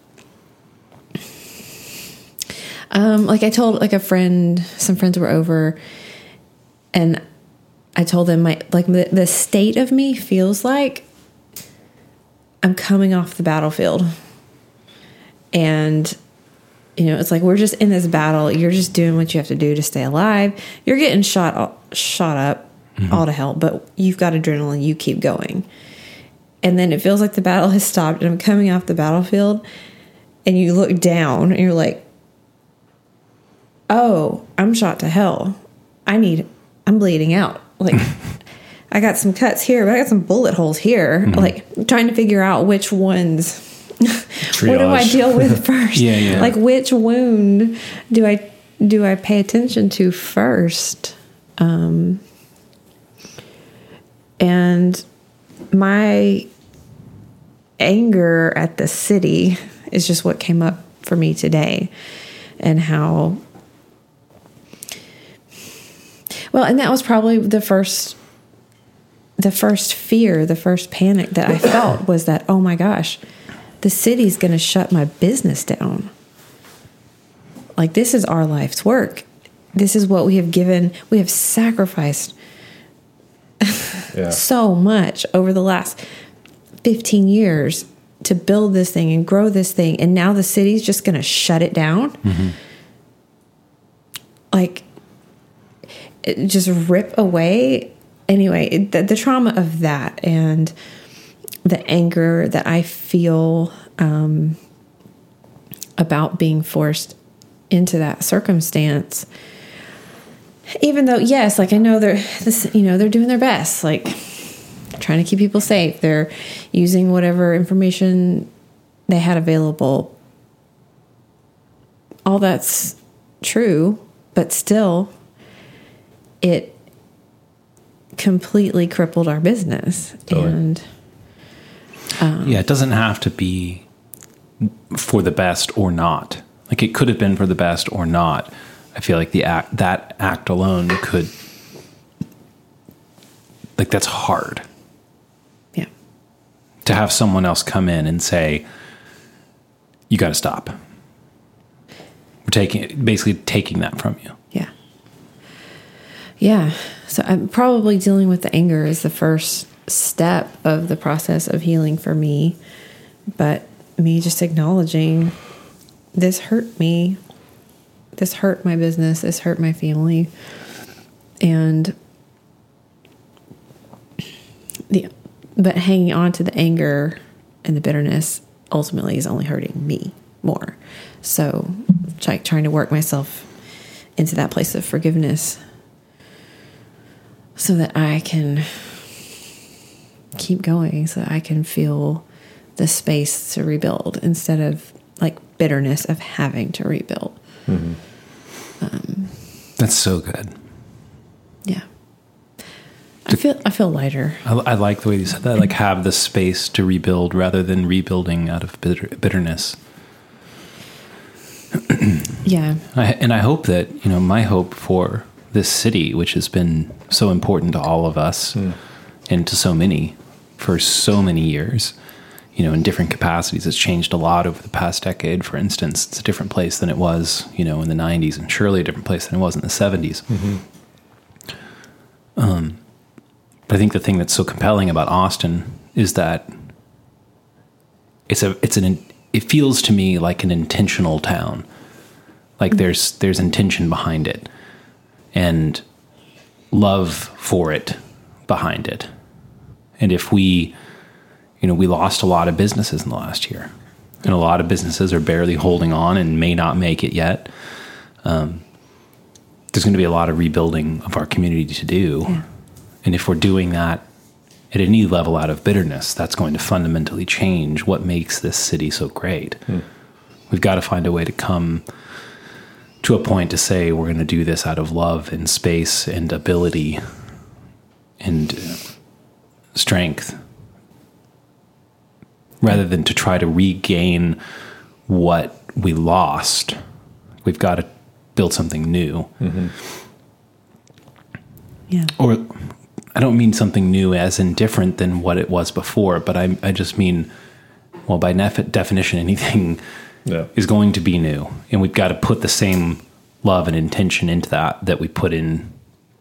um, 2.91 3.25
like 3.25 3.43
I 3.43 3.49
told 3.49 3.81
like 3.81 3.93
a 3.93 3.99
friend, 3.99 4.63
some 4.77 4.95
friends 4.95 5.19
were 5.19 5.27
over, 5.27 5.77
and 6.93 7.21
I 7.95 8.05
told 8.05 8.27
them 8.27 8.43
my 8.43 8.61
like 8.71 8.87
the, 8.87 9.09
the 9.11 9.27
state 9.27 9.75
of 9.75 9.91
me 9.91 10.13
feels 10.15 10.63
like 10.63 11.05
I'm 12.65 12.73
coming 12.73 13.13
off 13.13 13.35
the 13.35 13.43
battlefield, 13.43 14.03
and 15.53 16.17
you 16.97 17.05
know 17.05 17.17
it's 17.17 17.29
like 17.29 17.43
we're 17.43 17.57
just 17.57 17.75
in 17.75 17.89
this 17.89 18.07
battle. 18.07 18.51
You're 18.51 18.71
just 18.71 18.93
doing 18.93 19.15
what 19.15 19.33
you 19.33 19.39
have 19.39 19.47
to 19.49 19.55
do 19.55 19.75
to 19.75 19.83
stay 19.83 20.03
alive. 20.03 20.59
You're 20.85 20.97
getting 20.97 21.21
shot 21.21 21.77
shot 21.93 22.37
up 22.37 22.69
mm-hmm. 22.97 23.13
all 23.13 23.27
to 23.27 23.31
hell, 23.31 23.53
but 23.53 23.87
you've 23.95 24.17
got 24.17 24.33
adrenaline. 24.33 24.83
You 24.83 24.95
keep 24.95 25.19
going, 25.19 25.63
and 26.63 26.79
then 26.79 26.91
it 26.91 27.01
feels 27.01 27.21
like 27.21 27.33
the 27.33 27.41
battle 27.41 27.69
has 27.69 27.85
stopped, 27.85 28.23
and 28.23 28.31
I'm 28.31 28.39
coming 28.39 28.71
off 28.71 28.87
the 28.87 28.95
battlefield, 28.95 29.63
and 30.45 30.57
you 30.57 30.73
look 30.73 30.99
down, 30.99 31.51
and 31.51 31.59
you're 31.59 31.73
like 31.73 32.05
oh, 33.89 34.45
I'm 34.57 34.73
shot 34.73 34.99
to 34.99 35.09
hell. 35.09 35.59
I 36.07 36.17
need, 36.17 36.47
I'm 36.87 36.99
bleeding 36.99 37.33
out. 37.33 37.61
Like, 37.79 37.95
I 38.95 39.01
got 39.01 39.17
some 39.17 39.33
cuts 39.33 39.61
here, 39.61 39.85
but 39.85 39.93
I 39.93 39.97
got 39.97 40.07
some 40.07 40.21
bullet 40.21 40.53
holes 40.53 40.77
here. 40.77 41.29
Like, 41.35 41.65
trying 41.85 42.07
to 42.07 42.15
figure 42.15 42.41
out 42.41 42.65
which 42.65 42.93
ones. 42.93 43.59
what 43.99 44.77
do 44.77 44.87
I 44.87 45.03
deal 45.03 45.35
with 45.35 45.65
first? 45.67 45.97
Yeah, 45.97 46.15
yeah. 46.15 46.39
Like, 46.39 46.55
which 46.55 46.93
wound 46.93 47.77
do 48.09 48.25
I 48.25 48.53
do 48.87 49.05
I 49.05 49.15
pay 49.15 49.41
attention 49.41 49.89
to 49.89 50.11
first? 50.13 51.13
Um, 51.57 52.21
and 54.39 55.03
my 55.73 56.47
anger 57.81 58.53
at 58.55 58.77
the 58.77 58.87
city 58.87 59.57
is 59.91 60.07
just 60.07 60.23
what 60.23 60.39
came 60.39 60.61
up 60.61 60.85
for 61.01 61.17
me 61.17 61.33
today, 61.33 61.91
and 62.61 62.79
how 62.79 63.35
well, 66.53 66.63
and 66.63 66.79
that 66.79 66.89
was 66.89 67.03
probably 67.03 67.39
the 67.39 67.59
first 67.59 68.15
the 69.37 69.51
first 69.51 69.93
fear, 69.93 70.45
the 70.45 70.55
first 70.55 70.91
panic 70.91 71.29
that 71.31 71.49
I 71.49 71.57
felt 71.57 72.07
was 72.07 72.25
that 72.25 72.45
oh 72.47 72.59
my 72.59 72.75
gosh, 72.75 73.19
the 73.81 73.89
city's 73.89 74.37
going 74.37 74.51
to 74.51 74.57
shut 74.57 74.91
my 74.91 75.05
business 75.05 75.63
down. 75.63 76.09
Like 77.77 77.93
this 77.93 78.13
is 78.13 78.23
our 78.25 78.45
life's 78.45 78.85
work. 78.85 79.23
This 79.73 79.95
is 79.95 80.07
what 80.07 80.25
we 80.25 80.37
have 80.37 80.51
given, 80.51 80.93
we 81.09 81.17
have 81.17 81.29
sacrificed 81.29 82.33
Yeah. 84.15 84.29
so 84.29 84.73
much 84.73 85.25
over 85.33 85.51
the 85.51 85.61
last 85.61 85.99
15 86.85 87.27
years 87.27 87.83
to 88.23 88.33
build 88.33 88.73
this 88.73 88.89
thing 88.91 89.11
and 89.11 89.27
grow 89.27 89.49
this 89.49 89.73
thing 89.73 89.99
and 89.99 90.13
now 90.13 90.31
the 90.31 90.43
city's 90.43 90.81
just 90.83 91.03
going 91.03 91.15
to 91.15 91.21
shut 91.21 91.61
it 91.61 91.73
down. 91.73 92.11
Mm-hmm. 92.11 92.49
Like 94.53 94.83
just 96.47 96.69
rip 96.89 97.13
away. 97.17 97.91
Anyway, 98.27 98.85
the, 98.85 99.03
the 99.03 99.15
trauma 99.15 99.53
of 99.55 99.81
that 99.81 100.19
and 100.23 100.73
the 101.63 101.85
anger 101.87 102.47
that 102.47 102.67
I 102.67 102.81
feel 102.81 103.71
um, 103.99 104.55
about 105.97 106.37
being 106.37 106.61
forced 106.61 107.15
into 107.69 107.97
that 107.97 108.23
circumstance. 108.23 109.25
Even 110.81 111.05
though, 111.05 111.17
yes, 111.17 111.59
like 111.59 111.73
I 111.73 111.77
know 111.77 111.99
they're 111.99 112.15
this, 112.15 112.69
you 112.73 112.81
know, 112.81 112.97
they're 112.97 113.09
doing 113.09 113.27
their 113.27 113.37
best, 113.37 113.83
like 113.83 114.03
trying 114.99 115.23
to 115.23 115.29
keep 115.29 115.39
people 115.39 115.61
safe. 115.61 116.01
They're 116.01 116.31
using 116.71 117.11
whatever 117.11 117.53
information 117.53 118.51
they 119.07 119.19
had 119.19 119.37
available. 119.37 120.17
All 122.25 122.39
that's 122.39 122.95
true, 123.43 123.99
but 124.33 124.51
still, 124.51 125.13
it 126.41 126.74
completely 128.17 128.87
crippled 128.87 129.27
our 129.27 129.39
business. 129.39 130.15
Totally. 130.25 130.51
And 130.51 130.83
um, 132.21 132.47
yeah, 132.47 132.59
it 132.59 132.67
doesn't 132.67 132.91
have 132.91 133.19
to 133.21 133.29
be 133.29 133.85
for 134.97 135.21
the 135.21 135.31
best 135.31 135.77
or 135.77 135.91
not. 135.91 136.41
Like 136.69 136.81
it 136.81 136.93
could 136.95 137.07
have 137.07 137.19
been 137.19 137.35
for 137.35 137.45
the 137.45 137.55
best 137.55 137.91
or 137.91 138.05
not. 138.05 138.51
I 138.95 139.01
feel 139.01 139.17
like 139.17 139.31
the 139.31 139.43
act 139.43 139.77
that 139.77 140.15
act 140.19 140.49
alone 140.49 140.89
could 140.89 141.27
like 143.77 143.89
that's 143.89 144.05
hard 144.05 144.61
yeah, 145.73 145.87
to 146.85 146.95
have 146.95 147.11
someone 147.11 147.45
else 147.45 147.61
come 147.61 147.89
in 147.89 148.07
and 148.07 148.21
say 148.21 148.65
you 150.07 150.17
got 150.17 150.29
to 150.29 150.33
stop. 150.33 150.69
We're 151.89 152.51
taking 152.51 153.03
basically 153.03 153.33
taking 153.33 153.79
that 153.79 153.99
from 153.99 154.15
you. 154.23 154.31
yeah, 154.51 154.69
yeah. 156.37 156.71
So 157.15 157.23
I'm 157.25 157.47
probably 157.47 157.97
dealing 157.97 158.27
with 158.27 158.41
the 158.41 158.53
anger 158.53 158.85
is 158.85 159.01
the 159.01 159.09
first 159.09 159.69
step 159.89 160.53
of 160.65 160.89
the 160.89 160.97
process 160.97 161.47
of 161.47 161.61
healing 161.61 161.97
for 161.97 162.13
me. 162.13 162.57
But 163.37 163.65
me 163.97 164.19
just 164.19 164.41
acknowledging 164.41 165.31
this 166.13 166.39
hurt 166.39 166.77
me, 166.77 167.15
this 168.17 168.33
hurt 168.33 168.65
my 168.65 168.75
business, 168.75 169.21
this 169.21 169.39
hurt 169.39 169.59
my 169.59 169.71
family, 169.71 170.27
and 171.39 171.95
the 174.89 175.07
but 175.55 175.77
hanging 175.77 176.11
on 176.11 176.33
to 176.33 176.43
the 176.43 176.53
anger 176.53 177.17
and 177.63 177.77
the 177.77 177.81
bitterness 177.81 178.41
ultimately 178.73 179.17
is 179.17 179.25
only 179.25 179.45
hurting 179.45 179.87
me 179.87 180.13
more. 180.43 180.75
So, 181.21 181.73
like 182.27 182.43
trying 182.43 182.65
to 182.65 182.71
work 182.71 182.91
myself 182.91 183.49
into 184.17 184.35
that 184.35 184.51
place 184.51 184.75
of 184.75 184.83
forgiveness 184.83 185.59
so 187.55 187.75
that 187.75 187.95
I 187.95 188.19
can 188.19 188.63
keep 190.37 190.61
going, 190.61 191.07
so 191.07 191.21
that 191.21 191.31
I 191.31 191.39
can 191.39 191.63
feel 191.63 192.25
the 192.75 192.87
space 192.87 193.53
to 193.53 193.63
rebuild 193.63 194.19
instead 194.21 194.59
of 194.59 194.91
like 195.21 195.37
bitterness 195.57 196.05
of 196.05 196.19
having 196.19 196.71
to 196.73 196.87
rebuild. 196.87 197.39
Mm-hmm. 197.67 197.93
Um, 198.83 199.29
That's 199.77 199.95
so 199.95 200.19
good. 200.19 200.53
Yeah. 201.63 201.83
I 203.25 203.35
feel 203.35 203.59
I 203.65 203.69
feel 203.69 203.89
lighter. 203.89 204.35
I, 204.45 204.53
I 204.53 204.73
like 204.75 205.01
the 205.01 205.09
way 205.09 205.15
you 205.15 205.25
said 205.25 205.41
that. 205.43 205.57
Like 205.57 205.71
have 205.71 206.03
the 206.03 206.11
space 206.11 206.69
to 206.69 206.85
rebuild 206.85 207.33
rather 207.33 207.63
than 207.63 207.87
rebuilding 207.87 208.49
out 208.49 208.63
of 208.63 208.79
bitter, 208.81 209.07
bitterness. 209.15 209.75
Yeah. 212.43 212.75
I, 212.95 213.13
and 213.13 213.33
I 213.33 213.39
hope 213.39 213.65
that 213.65 214.05
you 214.05 214.11
know 214.11 214.19
my 214.19 214.43
hope 214.43 214.73
for 214.75 215.25
this 215.55 215.69
city, 215.69 216.13
which 216.13 216.33
has 216.33 216.47
been 216.47 216.93
so 217.09 217.31
important 217.31 217.71
to 217.71 217.79
all 217.79 218.05
of 218.05 218.17
us 218.17 218.53
hmm. 218.53 218.71
and 219.29 219.47
to 219.47 219.55
so 219.55 219.73
many 219.73 220.15
for 220.57 220.77
so 220.77 221.21
many 221.21 221.41
years, 221.41 221.93
you 222.53 222.63
know, 222.63 222.73
in 222.73 222.83
different 222.83 223.09
capacities, 223.09 223.65
it's 223.65 223.77
changed 223.77 224.13
a 224.13 224.17
lot 224.17 224.45
over 224.45 224.61
the 224.61 224.69
past 224.69 225.03
decade. 225.03 225.45
For 225.45 225.57
instance, 225.57 226.07
it's 226.07 226.19
a 226.19 226.23
different 226.23 226.51
place 226.51 226.79
than 226.79 226.89
it 226.89 226.97
was, 226.97 227.47
you 227.55 227.65
know, 227.65 227.81
in 227.81 227.89
the 227.89 227.95
'90s, 227.95 228.37
and 228.37 228.51
surely 228.51 228.81
a 228.81 228.83
different 228.83 229.05
place 229.05 229.27
than 229.27 229.39
it 229.39 229.41
was 229.41 229.55
in 229.55 229.61
the 229.61 229.67
'70s. 229.67 230.23
Mm-hmm. 230.23 230.57
Um, 232.37 232.77
but 233.67 233.75
I 233.75 233.77
think 233.79 233.93
the 233.93 233.99
thing 233.99 234.17
that's 234.17 234.33
so 234.33 234.43
compelling 234.43 234.89
about 234.89 235.07
Austin 235.07 235.65
is 235.95 236.13
that 236.13 236.51
it's 238.29 238.43
a 238.43 238.57
it's 238.61 238.77
an 238.77 239.03
it 239.33 239.43
feels 239.43 239.81
to 239.83 239.93
me 239.93 240.19
like 240.19 240.43
an 240.43 240.51
intentional 240.51 241.19
town. 241.19 241.65
Like 242.59 242.71
mm-hmm. 242.71 242.77
there's 242.77 243.17
there's 243.19 243.39
intention 243.39 243.89
behind 243.89 244.27
it 244.27 244.49
and 245.35 245.81
love 246.71 247.13
for 247.13 247.71
it 247.71 247.95
behind 248.47 248.87
it 248.87 249.07
and 249.99 250.11
if 250.11 250.31
we 250.31 250.75
you 251.61 251.67
know 251.67 251.73
we 251.73 251.87
lost 251.87 252.21
a 252.23 252.25
lot 252.25 252.47
of 252.47 252.57
businesses 252.57 253.03
in 253.03 253.09
the 253.09 253.15
last 253.15 253.49
year 253.51 253.71
and 254.23 254.33
a 254.33 254.37
lot 254.37 254.59
of 254.59 254.67
businesses 254.67 255.13
are 255.13 255.19
barely 255.19 255.53
holding 255.55 255.93
on 255.93 256.17
and 256.17 256.39
may 256.39 256.55
not 256.55 256.75
make 256.77 257.03
it 257.03 257.13
yet 257.13 257.47
um, 258.23 258.61
there's 259.71 259.83
going 259.83 259.93
to 259.93 259.97
be 259.97 260.03
a 260.03 260.11
lot 260.11 260.29
of 260.29 260.37
rebuilding 260.39 261.01
of 261.03 261.15
our 261.17 261.25
community 261.25 261.65
to 261.73 261.85
do 261.85 262.25
Yeah. 262.27 262.41
and 263.05 263.13
if 263.15 263.27
we're 263.27 263.35
doing 263.35 263.69
that 263.71 264.05
at 264.73 264.81
any 264.81 265.05
level 265.05 265.37
out 265.37 265.49
of 265.49 265.63
bitterness, 265.63 266.13
that's 266.13 266.35
going 266.35 266.51
to 266.51 266.59
fundamentally 266.59 267.23
change 267.25 267.85
what 267.85 268.03
makes 268.03 268.41
this 268.41 268.57
city 268.57 268.89
so 268.89 269.07
great. 269.07 269.55
We've 270.51 270.59
got 270.59 270.75
to 270.75 270.81
find 270.81 271.07
a 271.07 271.13
way 271.13 271.23
to 271.23 271.31
come 271.31 271.85
to 273.05 273.13
a 273.13 273.19
point 273.19 273.51
to 273.51 273.57
say 273.57 273.91
we're 273.91 274.05
going 274.05 274.17
to 274.17 274.25
do 274.25 274.43
this 274.43 274.65
out 274.65 274.79
of 274.79 274.91
love 274.91 275.31
and 275.31 275.47
space 275.47 276.07
and 276.07 276.33
ability 276.33 276.99
and 278.19 278.59
strength 279.75 280.35
rather 282.61 282.83
than 282.83 283.03
to 283.03 283.13
try 283.13 283.37
to 283.37 283.45
regain 283.45 284.41
what 285.05 285.55
we 285.75 285.93
lost. 285.93 286.75
We've 287.43 287.59
got 287.59 287.75
to 287.75 287.85
build 288.33 288.53
something 288.53 288.91
new 288.91 289.27
mm-hmm. 289.39 289.67
Yeah. 291.89 292.07
or 292.17 292.43
I 293.15 293.19
don't 293.19 293.37
mean 293.37 293.53
something 293.53 293.91
new 293.91 294.15
as 294.15 294.39
in 294.39 294.55
different 294.55 294.97
than 294.97 295.21
what 295.21 295.37
it 295.37 295.49
was 295.49 295.69
before, 295.69 296.19
but 296.19 296.35
I, 296.35 296.57
I 296.63 296.71
just 296.71 296.97
mean, 296.97 297.31
well, 298.07 298.17
by 298.17 298.33
nef- 298.33 298.71
definition, 298.71 299.19
anything 299.27 299.79
Yeah. 300.25 300.47
is 300.55 300.65
going 300.65 300.91
to 300.93 300.99
be 300.99 301.17
new, 301.17 301.47
and 301.71 301.81
we've 301.81 301.93
got 301.93 302.07
to 302.09 302.15
put 302.15 302.41
the 302.41 302.47
same 302.49 303.01
love 303.43 303.67
and 303.67 303.77
intention 303.77 304.27
into 304.27 304.49
that 304.49 304.83
that 304.85 304.99
we 304.99 305.07
put 305.07 305.33
in 305.33 305.71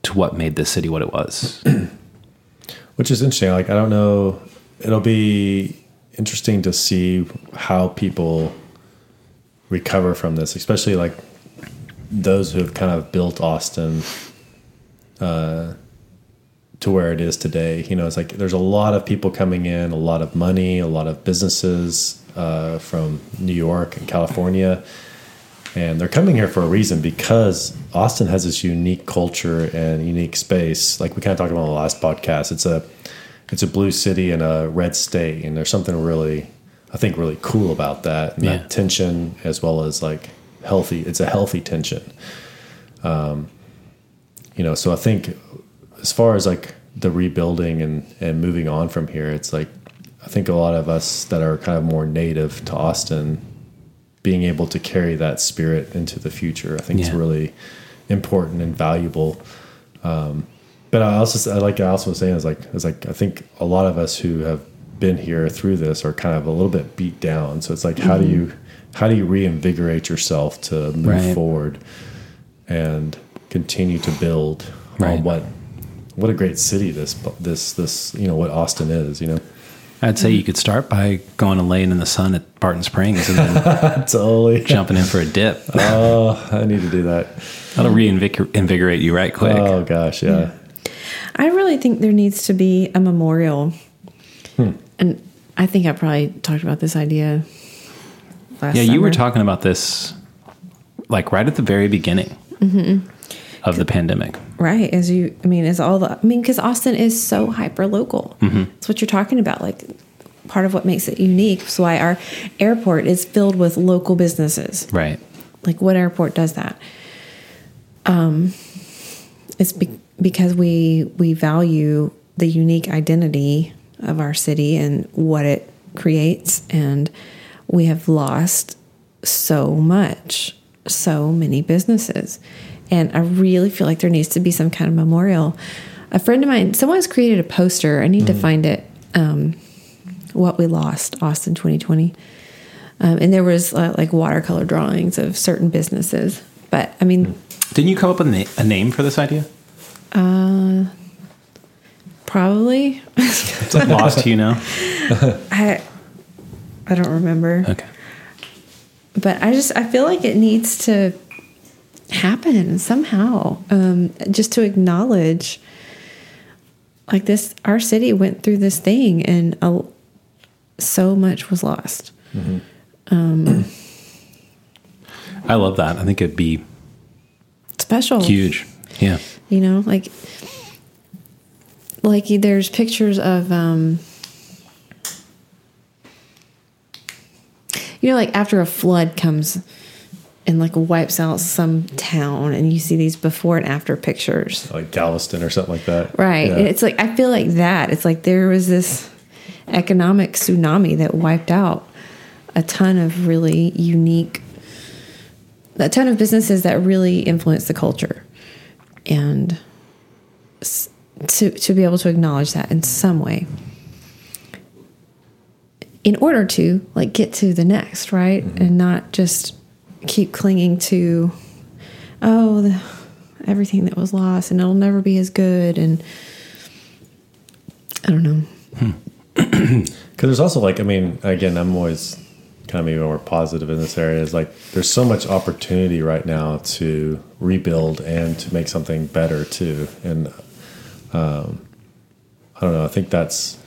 to 0.03 0.13
what 0.13 0.37
made 0.37 0.57
this 0.57 0.71
city 0.71 0.89
what 0.89 1.03
it 1.03 1.13
was. 1.13 1.63
Which 2.97 3.11
is 3.11 3.23
interesting. 3.23 3.51
Like, 3.51 3.71
I 3.71 3.75
don't 3.75 3.91
know. 3.91 4.41
It'll 4.81 5.01
be 5.01 5.85
interesting 6.19 6.63
to 6.63 6.73
see 6.73 7.27
how 7.55 7.89
people 7.89 8.55
recover 9.69 10.15
from 10.15 10.37
this, 10.37 10.55
especially 10.55 10.95
like 10.95 11.17
those 12.11 12.53
who 12.53 12.61
have 12.61 12.75
kind 12.75 12.93
of 12.93 13.11
built 13.11 13.41
Austin 13.41 14.03
uh, 15.21 15.75
to 16.81 16.91
where 16.91 17.13
it 17.13 17.21
is 17.21 17.37
today. 17.37 17.83
You 17.85 17.97
know, 17.97 18.07
it's 18.07 18.17
like 18.17 18.33
there's 18.33 18.53
a 18.53 18.59
lot 18.59 18.95
of 18.95 19.05
people 19.05 19.31
coming 19.31 19.67
in, 19.67 19.91
a 19.91 19.97
lot 19.97 20.23
of 20.23 20.37
money, 20.37 20.79
a 20.79 20.87
lot 20.87 21.09
of 21.09 21.25
businesses 21.25 22.24
uh, 22.37 22.79
from 22.79 23.21
New 23.39 23.53
York 23.55 23.97
and 23.97 24.07
California. 24.09 24.83
And 25.77 26.01
they're 26.01 26.09
coming 26.09 26.37
here 26.37 26.47
for 26.47 26.63
a 26.63 26.69
reason 26.69 27.01
because 27.01 27.77
Austin 27.93 28.29
has 28.29 28.45
this 28.45 28.63
unique 28.63 29.07
culture 29.07 29.69
and 29.75 30.07
unique 30.07 30.37
space. 30.37 31.01
Like 31.01 31.17
we 31.17 31.23
kind 31.23 31.33
of 31.33 31.39
talked 31.39 31.51
about 31.51 31.63
on 31.63 31.69
the 31.69 31.75
last 31.75 32.01
podcast, 32.01 32.53
it's 32.53 32.65
a 32.67 32.85
it's 33.51 33.63
a 33.63 33.67
blue 33.67 33.91
city 33.91 34.31
and 34.31 34.41
a 34.43 34.69
red 34.69 34.95
state, 34.97 35.45
and 35.45 35.57
there's 35.57 35.69
something 35.69 36.01
really, 36.03 36.47
I 36.93 36.97
think, 36.97 37.17
really 37.17 37.39
cool 37.43 37.73
about 37.73 38.05
that. 38.05 38.37
And 38.37 38.45
Yeah. 38.45 38.57
that 38.59 38.71
tension, 38.71 39.35
as 39.45 39.63
well 39.63 39.83
as 39.83 40.03
like 40.03 40.31
healthy. 40.65 41.03
It's 41.03 41.21
a 41.21 41.27
healthy 41.27 41.61
tension. 41.61 42.03
Um, 43.03 43.49
you 44.57 44.65
know, 44.65 44.75
so 44.75 44.93
I 44.93 44.97
think 44.97 45.37
as 46.01 46.13
far 46.13 46.37
as 46.37 46.47
like 46.47 46.75
the 46.97 47.11
rebuilding 47.11 47.83
and 47.83 48.07
and 48.21 48.41
moving 48.41 48.69
on 48.69 48.89
from 48.89 49.09
here, 49.09 49.29
it's 49.31 49.53
like 49.53 49.69
I 50.25 50.29
think 50.29 50.49
a 50.49 50.55
lot 50.55 50.75
of 50.75 50.89
us 50.89 51.25
that 51.27 51.43
are 51.43 51.59
kind 51.59 51.77
of 51.79 51.85
more 51.85 52.07
native 52.07 52.65
to 52.67 52.75
Austin 52.75 53.41
being 54.23 54.43
able 54.45 54.67
to 54.69 54.79
carry 54.79 55.15
that 55.17 55.39
spirit 55.41 55.95
into 55.95 56.19
the 56.19 56.31
future, 56.31 56.77
I 56.79 56.81
think 56.83 57.01
is 57.01 57.09
Yeah. 57.09 57.17
really 57.17 57.53
important 58.09 58.63
and 58.63 58.75
valuable. 58.77 59.41
Um, 60.03 60.47
but 60.91 61.03
I 61.03 61.17
also 61.17 61.53
I 61.55 61.59
like 61.59 61.79
I 61.81 61.87
also 61.89 62.11
was 62.11 62.19
saying 62.19 62.35
is 62.37 62.45
like 62.45 62.61
is 62.75 62.85
like 62.85 63.07
I 63.07 63.13
think 63.13 63.47
a 63.61 63.65
lot 63.65 63.87
of 63.87 63.99
us 63.99 64.17
who 64.19 64.41
have 64.41 64.61
been 65.01 65.19
here 65.19 65.49
through 65.49 65.77
this 65.77 66.05
are 66.05 66.13
kind 66.13 66.37
of 66.37 66.47
a 66.47 66.51
little 66.51 66.69
bit 66.71 66.97
beat 66.97 67.21
down. 67.21 67.61
So 67.63 67.73
it's 67.73 67.85
like 67.85 67.99
how 67.99 68.17
do 68.17 68.27
you 68.27 68.53
how 68.95 69.09
do 69.09 69.17
you 69.17 69.27
reinvigorate 69.27 70.09
yourself 70.09 70.61
to 70.63 70.93
move 70.93 71.07
Right. 71.07 71.35
forward 71.35 71.79
and 72.69 73.17
continue 73.51 73.99
to 73.99 74.11
build 74.13 74.65
Right. 74.99 75.19
on 75.19 75.25
what 75.25 75.43
what 76.17 76.31
a 76.31 76.35
great 76.35 76.59
city 76.59 76.93
this 76.93 77.15
this 77.41 77.73
this 77.73 78.15
you 78.15 78.27
know 78.29 78.37
what 78.37 78.51
Austin 78.51 78.91
is 78.91 79.21
you 79.21 79.27
know 79.27 79.39
I'd 80.05 80.19
say 80.19 80.31
you 80.31 80.43
could 80.43 80.57
start 80.57 80.89
by 80.89 81.21
going 81.37 81.59
and 81.59 81.69
laying 81.69 81.91
in 81.91 81.99
the 81.99 82.07
sun 82.07 82.35
at 82.35 82.61
Barton 82.61 82.83
Springs 82.83 83.29
and 83.29 83.39
then 83.39 83.55
totally. 84.07 84.65
jumping 84.65 84.97
in 84.97 85.05
for 85.05 85.21
a 85.21 85.27
dip. 85.27 85.63
oh 85.75 86.49
I 86.53 86.65
need 86.65 86.81
to 86.81 86.91
do 86.91 87.03
that. 87.05 87.37
That'll 87.75 87.93
reinvigorate 87.93 89.01
you 89.01 89.15
right 89.15 89.33
quick. 89.35 89.57
oh 89.57 89.85
gosh 89.85 90.23
yeah. 90.23 90.53
I 91.37 91.49
really 91.49 91.79
think 91.79 92.01
there 92.01 92.13
needs 92.13 92.47
to 92.47 92.53
be 92.53 92.91
a 92.95 93.01
memorial. 93.01 93.73
Hmm. 94.57 94.73
And 94.99 95.29
I 95.57 95.67
think 95.67 95.87
I 95.87 95.93
probably 95.93 96.29
talked 96.43 96.63
about 96.63 96.81
this 96.81 96.97
idea 96.97 97.45
last 98.61 98.77
yeah, 98.77 98.83
you 98.83 99.01
were 99.01 99.11
talking 99.11 99.43
about 99.43 99.63
this 99.63 100.15
like 101.09 101.33
right 101.33 101.47
at 101.47 101.57
the 101.57 101.63
very 101.63 101.89
beginning 101.89 102.37
mm-hmm. 102.61 103.07
Of 103.65 103.77
the 103.77 103.85
pandemic. 103.85 104.37
Right. 104.59 104.93
As 104.93 105.11
you, 105.11 105.35
I 105.43 105.47
mean, 105.47 105.65
as 105.65 105.81
all 105.81 105.99
the, 105.99 106.13
I 106.13 106.23
mean, 106.23 106.41
because 106.43 106.59
Austin 106.59 106.95
is 106.95 107.21
so 107.21 107.51
hyper 107.51 107.87
local. 107.87 108.37
That's 108.41 108.89
what 108.89 109.01
you're 109.01 109.07
talking 109.07 109.39
about. 109.39 109.61
Like, 109.61 109.83
part 110.49 110.67
of 110.67 110.75
what 110.75 110.85
makes 110.85 111.09
it 111.09 111.19
unique. 111.19 111.63
is 111.63 111.79
why 111.79 111.99
our 111.99 112.19
airport 112.61 113.07
is 113.07 113.25
filled 113.25 113.57
with 113.57 113.77
local 113.77 114.17
businesses. 114.17 114.87
Right. 114.93 115.19
Like, 115.65 115.81
what 115.81 115.97
airport 115.97 116.35
does 116.35 116.53
that? 116.53 116.79
Um, 118.07 118.53
it's 119.59 119.73
be- 119.73 119.99
because 120.21 120.55
we 120.55 121.11
we 121.17 121.33
value 121.33 122.11
the 122.37 122.47
unique 122.47 122.89
identity 122.89 123.73
of 124.01 124.21
our 124.21 124.35
city 124.35 124.77
and 124.77 125.09
what 125.13 125.47
it 125.47 125.71
creates, 125.97 126.63
and 126.69 127.11
we 127.67 127.87
have 127.87 128.09
lost 128.09 128.77
so 129.23 129.75
much, 129.75 130.55
so 130.87 131.33
many 131.33 131.63
businesses, 131.63 132.39
and 132.95 133.11
I 133.13 133.21
really 133.21 133.71
feel 133.71 133.89
like 133.89 133.99
there 133.99 134.11
needs 134.11 134.29
to 134.29 134.41
be 134.41 134.53
some 134.53 134.71
kind 134.71 134.89
of 134.89 134.95
memorial. 134.95 135.57
A 136.13 136.21
friend 136.21 136.45
of 136.45 136.49
mine, 136.49 136.75
someone's 136.75 137.09
created 137.09 137.41
a 137.41 137.43
poster. 137.43 138.03
I 138.03 138.07
need 138.07 138.29
to 138.29 138.35
find 138.35 138.65
it. 138.65 138.89
Um, 139.17 139.55
what 140.33 140.59
we 140.59 140.67
lost, 140.67 141.21
Austin 141.21 141.55
2020. 141.55 142.15
Um, 143.01 143.19
and 143.21 143.33
there 143.33 143.43
was 143.43 143.75
uh, 143.75 143.95
like 143.99 144.13
watercolor 144.13 144.65
drawings 144.65 145.19
of 145.19 145.37
certain 145.37 145.71
businesses. 145.71 146.41
But 146.71 146.95
I 147.01 147.05
mean, 147.05 147.35
Didn't 147.73 147.89
you 147.89 147.97
come 147.97 148.11
up 148.11 148.19
with 148.19 148.29
a, 148.29 148.31
na- 148.31 148.51
a 148.59 148.65
name 148.65 148.93
for 148.93 149.03
this 149.03 149.19
idea? 149.19 149.45
Uh, 150.13 150.85
probably 152.27 153.03
It's 153.17 153.75
like 153.75 153.89
lost, 153.89 154.25
you 154.27 154.37
know. 154.37 154.55
I 155.51 155.83
I 156.87 156.95
don't 156.95 157.09
remember. 157.11 157.65
Okay. 157.69 157.87
But 159.21 159.43
I 159.43 159.53
just 159.53 159.77
I 159.77 159.85
feel 159.85 160.05
like 160.05 160.25
it 160.25 160.37
needs 160.37 160.79
to 160.87 161.13
happen 162.11 162.79
somehow. 162.79 163.59
Um, 163.71 164.13
just 164.31 164.53
to 164.53 164.63
acknowledge 164.63 165.61
like 167.13 167.27
this 167.27 167.55
our 167.65 167.81
city 167.81 168.13
went 168.13 168.43
through 168.43 168.59
this 168.59 168.79
thing 168.79 169.25
and 169.27 169.57
a, 169.63 169.83
so 170.79 171.15
much 171.15 171.51
was 171.51 171.63
lost. 171.63 172.13
I 175.47 175.55
love 175.55 175.77
that. 175.77 175.99
I 175.99 176.05
think 176.05 176.21
it'd 176.23 176.37
be 176.37 176.65
Special. 177.79 178.23
huge. 178.23 178.67
Yeah. 179.01 179.19
you 179.49 179.61
know 179.61 179.83
like 179.85 180.11
like 182.03 182.27
there's 182.29 182.69
pictures 182.71 183.19
of 183.19 183.51
um 183.53 183.99
you 188.05 188.11
know, 188.11 188.17
like 188.17 188.37
after 188.37 188.61
a 188.61 188.67
flood 188.67 189.17
comes 189.17 189.65
and 190.47 190.59
like 190.59 190.73
wipes 190.75 191.19
out 191.19 191.41
some 191.41 191.85
town, 191.97 192.53
and 192.53 192.73
you 192.73 192.79
see 192.79 192.97
these 192.97 193.17
before 193.17 193.57
and 193.57 193.67
after 193.67 193.97
pictures. 193.97 194.71
like 194.71 194.91
Galveston 194.91 195.43
or 195.43 195.51
something 195.51 195.75
like 195.75 195.87
that. 195.87 196.19
Right. 196.19 196.49
Yeah. 196.49 196.57
It's 196.59 196.83
like 196.83 197.01
I 197.01 197.15
feel 197.17 197.31
like 197.31 197.49
that. 197.51 197.91
It's 197.91 198.05
like 198.05 198.23
there 198.25 198.49
was 198.49 198.69
this 198.69 199.11
economic 199.69 200.33
tsunami 200.33 200.99
that 200.99 201.15
wiped 201.15 201.51
out 201.51 201.89
a 202.55 202.63
ton 202.63 202.99
of 202.99 203.27
really 203.27 203.71
unique 203.71 204.43
a 205.77 205.89
ton 205.89 206.07
of 206.07 206.19
businesses 206.19 206.63
that 206.63 206.81
really 206.81 207.21
influence 207.21 207.67
the 207.67 207.75
culture. 207.75 208.25
And 209.07 209.59
to 211.27 211.51
to 211.51 211.75
be 211.75 211.85
able 211.85 211.99
to 211.99 212.09
acknowledge 212.09 212.53
that 212.53 212.71
in 212.71 212.83
some 212.83 213.21
way 213.21 213.47
in 216.05 216.17
order 216.17 216.45
to 216.45 216.87
like 216.95 217.13
get 217.13 217.33
to 217.33 217.55
the 217.55 217.65
next, 217.65 218.13
right? 218.13 218.45
Mm-hmm. 218.45 218.63
And 218.63 218.79
not 218.79 219.13
just 219.13 219.55
keep 220.07 220.33
clinging 220.33 220.79
to 220.79 221.31
oh, 222.23 222.63
the, 222.63 222.81
everything 223.47 223.85
that 223.85 223.97
was 223.97 224.13
lost 224.13 224.51
and 224.51 224.61
it'll 224.61 224.75
never 224.75 225.01
be 225.01 225.19
as 225.19 225.31
good 225.31 225.79
and 225.79 226.03
I 228.05 228.11
don't 228.11 228.23
know. 228.23 228.95
Because 230.15 230.29
there's 230.29 230.41
also 230.41 230.61
like, 230.61 230.79
I 230.79 230.85
mean, 230.85 231.19
again, 231.25 231.59
I'm 231.59 231.75
always 231.75 232.15
kind 232.69 232.81
of 232.81 232.87
maybe 232.87 233.01
more 233.01 233.19
positive 233.19 233.69
in 233.69 233.79
this 233.79 233.99
area. 233.99 234.21
Is 234.21 234.33
like 234.33 234.57
there's 234.73 234.89
so 234.89 235.05
much 235.05 235.27
opportunity 235.27 236.03
right 236.03 236.25
now 236.25 236.59
to 236.59 237.23
rebuild 237.41 238.01
and 238.01 238.39
to 238.39 238.55
make 238.55 238.69
something 238.69 239.07
better 239.07 239.45
too. 239.45 239.89
And 240.05 240.29
um, 241.13 241.67
I 242.57 242.61
don't 242.61 242.73
know. 242.73 242.85
I 242.85 242.89
think 242.89 243.11
that's 243.11 243.59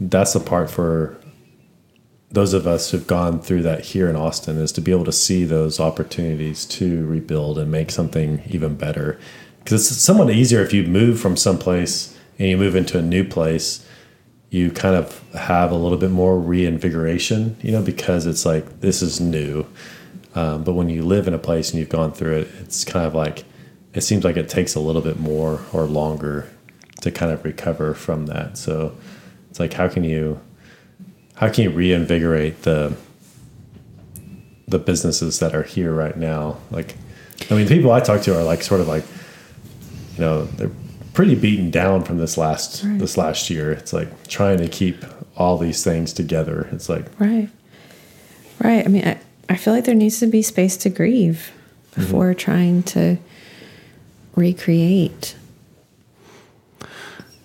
that's 0.00 0.32
the 0.32 0.40
part 0.40 0.70
for 0.70 1.16
those 2.32 2.54
of 2.54 2.66
us 2.66 2.90
who've 2.90 3.06
gone 3.06 3.40
through 3.40 3.62
that 3.62 3.84
here 3.84 4.08
in 4.08 4.16
Austin 4.16 4.56
is 4.56 4.72
to 4.72 4.80
be 4.80 4.90
able 4.90 5.04
to 5.04 5.12
see 5.12 5.44
those 5.44 5.78
opportunities 5.78 6.64
to 6.64 7.06
rebuild 7.06 7.58
and 7.58 7.70
make 7.70 7.90
something 7.90 8.42
even 8.48 8.74
better. 8.74 9.20
Because 9.58 9.90
it's 9.90 10.00
somewhat 10.00 10.30
easier 10.30 10.62
if 10.62 10.72
you 10.72 10.84
move 10.84 11.20
from 11.20 11.36
someplace 11.36 12.18
and 12.38 12.48
you 12.48 12.56
move 12.56 12.74
into 12.74 12.98
a 12.98 13.02
new 13.02 13.22
place, 13.22 13.86
you 14.48 14.70
kind 14.70 14.96
of 14.96 15.22
have 15.34 15.70
a 15.70 15.76
little 15.76 15.98
bit 15.98 16.10
more 16.10 16.38
reinvigoration, 16.38 17.56
you 17.60 17.70
know, 17.70 17.82
because 17.82 18.26
it's 18.26 18.46
like 18.46 18.80
this 18.80 19.02
is 19.02 19.20
new. 19.20 19.66
Um, 20.34 20.64
but 20.64 20.72
when 20.72 20.88
you 20.88 21.04
live 21.04 21.28
in 21.28 21.34
a 21.34 21.38
place 21.38 21.70
and 21.70 21.78
you've 21.78 21.90
gone 21.90 22.12
through 22.12 22.38
it, 22.38 22.48
it's 22.60 22.84
kind 22.84 23.06
of 23.06 23.14
like 23.14 23.44
it 23.92 24.00
seems 24.00 24.24
like 24.24 24.38
it 24.38 24.48
takes 24.48 24.74
a 24.74 24.80
little 24.80 25.02
bit 25.02 25.20
more 25.20 25.60
or 25.70 25.84
longer 25.84 26.50
to 27.02 27.10
kind 27.10 27.30
of 27.30 27.44
recover 27.44 27.92
from 27.92 28.26
that. 28.26 28.56
So 28.56 28.96
it's 29.50 29.60
like 29.60 29.74
how 29.74 29.88
can 29.88 30.02
you 30.02 30.40
how 31.36 31.48
can 31.48 31.64
you 31.64 31.70
reinvigorate 31.70 32.62
the 32.62 32.96
the 34.68 34.78
businesses 34.78 35.38
that 35.40 35.54
are 35.54 35.62
here 35.62 35.92
right 35.92 36.16
now? 36.16 36.58
Like, 36.70 36.96
I 37.50 37.54
mean, 37.54 37.66
the 37.66 37.74
people 37.74 37.92
I 37.92 38.00
talk 38.00 38.22
to 38.22 38.38
are 38.38 38.42
like 38.42 38.62
sort 38.62 38.80
of 38.80 38.88
like, 38.88 39.04
you 40.14 40.20
know, 40.20 40.44
they're 40.44 40.70
pretty 41.12 41.34
beaten 41.34 41.70
down 41.70 42.04
from 42.04 42.18
this 42.18 42.38
last 42.38 42.82
Right. 42.82 42.98
this 42.98 43.16
last 43.16 43.50
year. 43.50 43.70
It's 43.70 43.92
like 43.92 44.28
trying 44.28 44.58
to 44.58 44.68
keep 44.68 45.04
all 45.36 45.58
these 45.58 45.84
things 45.84 46.12
together. 46.12 46.68
It's 46.72 46.88
like 46.88 47.06
Right. 47.18 47.48
Right. 48.58 48.84
I 48.84 48.88
mean, 48.88 49.06
I, 49.06 49.18
I 49.48 49.56
feel 49.56 49.74
like 49.74 49.84
there 49.84 49.94
needs 49.94 50.20
to 50.20 50.26
be 50.26 50.42
space 50.42 50.76
to 50.78 50.88
grieve 50.88 51.52
mm-hmm. 51.90 52.00
before 52.00 52.32
trying 52.34 52.82
to 52.84 53.18
recreate. 54.34 55.36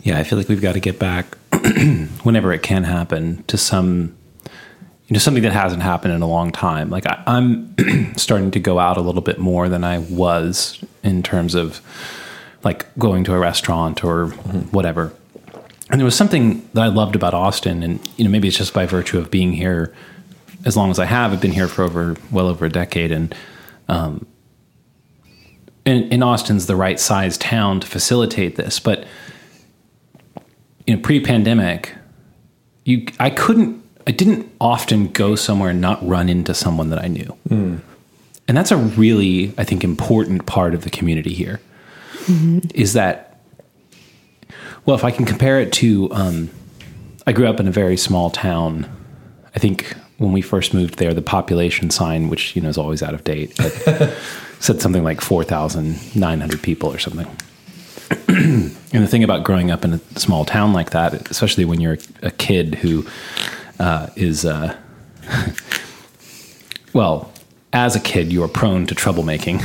Yeah, 0.03 0.19
I 0.19 0.23
feel 0.23 0.37
like 0.37 0.47
we've 0.47 0.61
got 0.61 0.73
to 0.73 0.79
get 0.79 0.99
back 0.99 1.37
whenever 2.23 2.53
it 2.53 2.63
can 2.63 2.83
happen 2.83 3.43
to 3.43 3.57
some, 3.57 4.15
you 4.45 5.13
know, 5.13 5.19
something 5.19 5.43
that 5.43 5.53
hasn't 5.53 5.83
happened 5.83 6.13
in 6.13 6.21
a 6.21 6.27
long 6.27 6.51
time. 6.51 6.89
Like 6.89 7.05
I, 7.05 7.23
I'm 7.27 7.75
starting 8.17 8.51
to 8.51 8.59
go 8.59 8.79
out 8.79 8.97
a 8.97 9.01
little 9.01 9.21
bit 9.21 9.39
more 9.39 9.69
than 9.69 9.83
I 9.83 9.99
was 9.99 10.83
in 11.03 11.23
terms 11.23 11.55
of 11.55 11.81
like 12.63 12.85
going 12.97 13.23
to 13.25 13.33
a 13.33 13.39
restaurant 13.39 14.03
or 14.03 14.27
whatever. 14.71 15.13
And 15.89 15.99
there 15.99 16.05
was 16.05 16.15
something 16.15 16.67
that 16.73 16.83
I 16.83 16.87
loved 16.87 17.15
about 17.15 17.33
Austin, 17.33 17.81
and 17.81 17.99
you 18.17 18.25
know, 18.25 18.29
maybe 18.29 18.47
it's 18.47 18.57
just 18.57 18.73
by 18.73 18.85
virtue 18.85 19.17
of 19.17 19.31
being 19.31 19.53
here 19.53 19.95
as 20.65 20.75
long 20.75 20.91
as 20.91 20.99
I 20.99 21.05
have. 21.05 21.31
I've 21.31 21.41
been 21.41 21.53
here 21.53 21.67
for 21.67 21.83
over 21.83 22.17
well 22.29 22.47
over 22.47 22.65
a 22.65 22.69
decade, 22.69 23.11
and 23.11 23.33
um, 23.87 24.25
and, 25.85 26.11
and 26.11 26.23
Austin's 26.23 26.65
the 26.65 26.75
right 26.75 26.99
size 26.99 27.37
town 27.37 27.79
to 27.79 27.87
facilitate 27.87 28.57
this, 28.57 28.79
but 28.79 29.05
you 30.87 30.95
know, 30.95 31.01
pre-pandemic, 31.01 31.93
you 32.85 33.05
I 33.19 33.29
couldn't 33.29 33.83
I 34.07 34.11
didn't 34.11 34.49
often 34.59 35.09
go 35.09 35.35
somewhere 35.35 35.69
and 35.69 35.81
not 35.81 36.05
run 36.07 36.29
into 36.29 36.53
someone 36.53 36.89
that 36.89 36.99
I 36.99 37.07
knew. 37.07 37.37
And 38.47 38.55
that's 38.55 38.71
a 38.71 38.77
really, 38.77 39.53
I 39.57 39.65
think, 39.65 39.83
important 39.83 40.45
part 40.45 40.73
of 40.73 40.85
the 40.85 40.89
community 40.89 41.33
here. 41.33 41.59
Is 42.73 42.93
that 42.93 43.39
well, 44.85 44.95
if 44.95 45.03
I 45.03 45.11
can 45.11 45.25
compare 45.25 45.59
it 45.59 45.73
to 45.73 46.11
um, 46.13 46.49
I 47.27 47.33
grew 47.33 47.47
up 47.47 47.59
in 47.59 47.67
a 47.67 47.71
very 47.71 47.97
small 47.97 48.29
town. 48.29 48.89
I 49.53 49.59
think 49.59 49.93
when 50.17 50.31
we 50.31 50.41
first 50.41 50.73
moved 50.73 50.97
there, 50.97 51.13
the 51.13 51.21
population 51.21 51.89
sign, 51.89 52.29
which 52.29 52.55
you 52.55 52.61
know 52.61 52.69
is 52.69 52.77
always 52.77 53.03
out 53.03 53.13
of 53.13 53.25
date, 53.25 53.53
said 54.59 54.81
something 54.81 55.03
like 55.03 55.19
four 55.19 55.43
thousand 55.43 56.15
nine 56.15 56.39
hundred 56.39 56.61
people 56.61 56.89
or 56.89 56.99
something. 56.99 57.27
And 58.93 59.03
the 59.03 59.07
thing 59.07 59.23
about 59.23 59.43
growing 59.43 59.69
up 59.69 59.83
in 59.83 59.93
a 59.93 59.99
small 60.17 60.45
town 60.45 60.71
like 60.71 60.91
that, 60.91 61.29
especially 61.29 61.65
when 61.65 61.81
you're 61.81 61.97
a 62.21 62.31
kid 62.31 62.75
who 62.75 63.05
uh, 63.79 64.07
is, 64.15 64.45
uh, 64.45 64.77
well, 66.93 67.31
as 67.73 67.95
a 67.95 67.99
kid, 67.99 68.31
you 68.31 68.43
are 68.43 68.47
prone 68.47 68.87
to 68.87 68.95
troublemaking. 68.95 69.61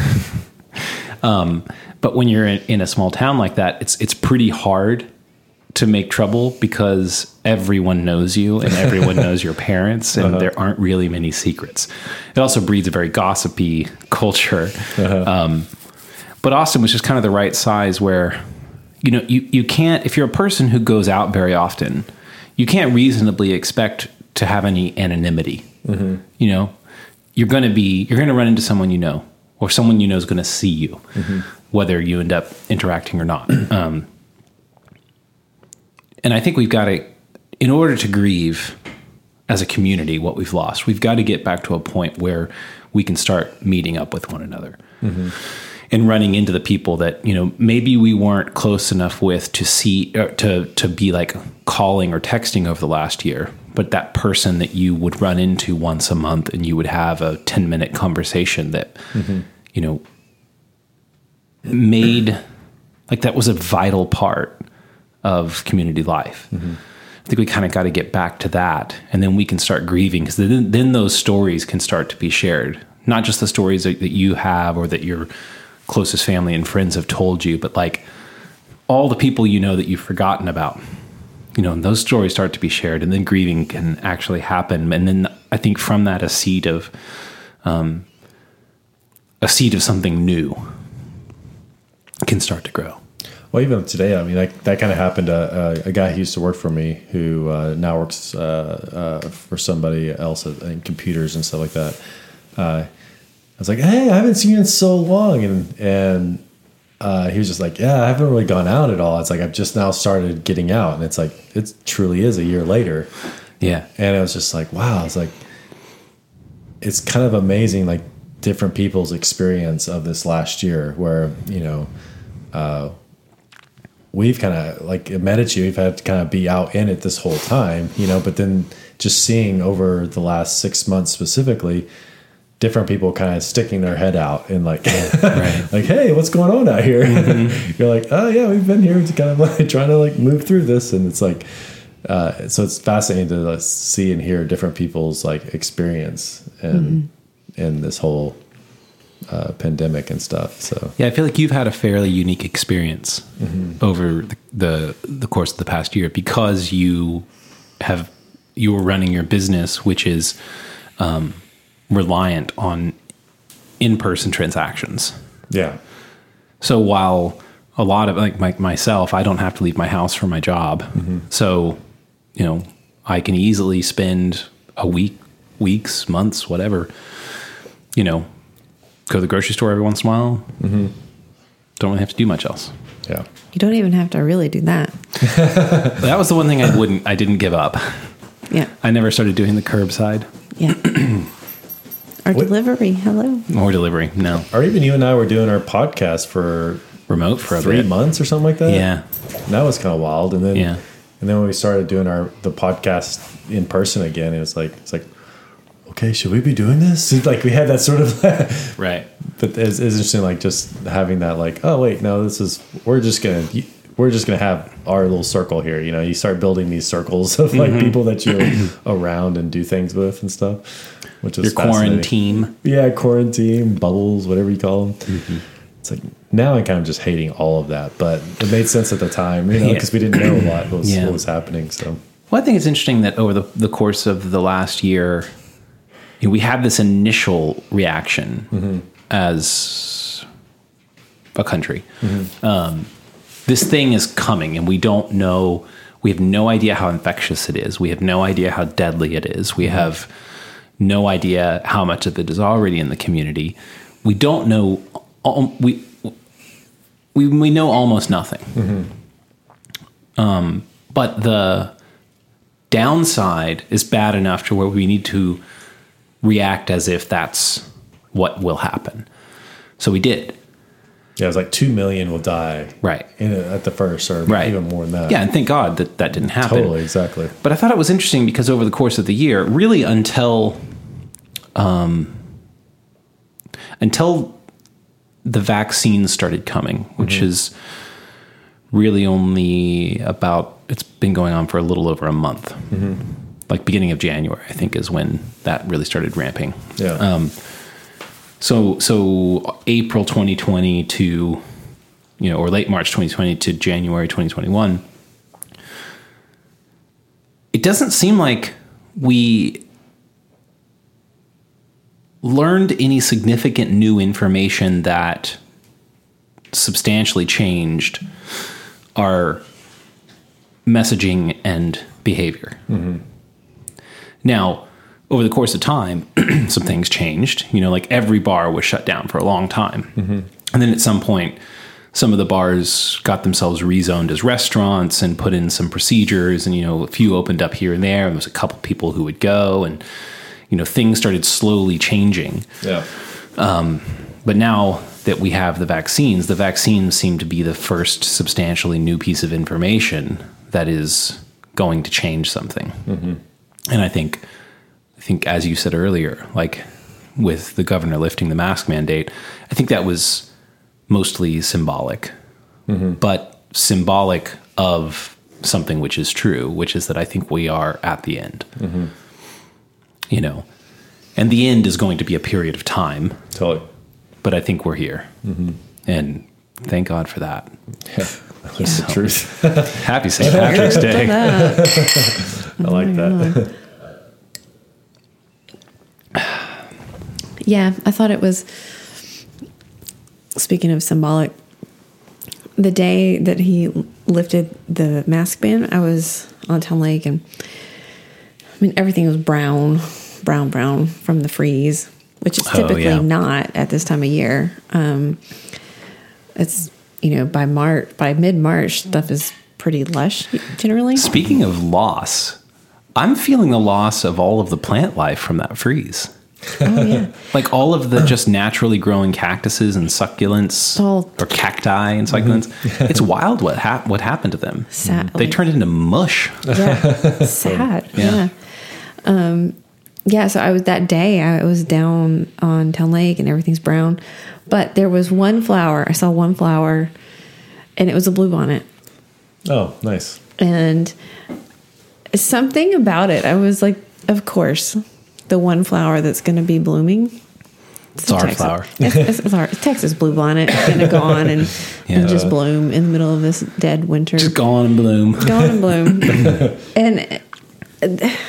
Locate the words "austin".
16.53-16.83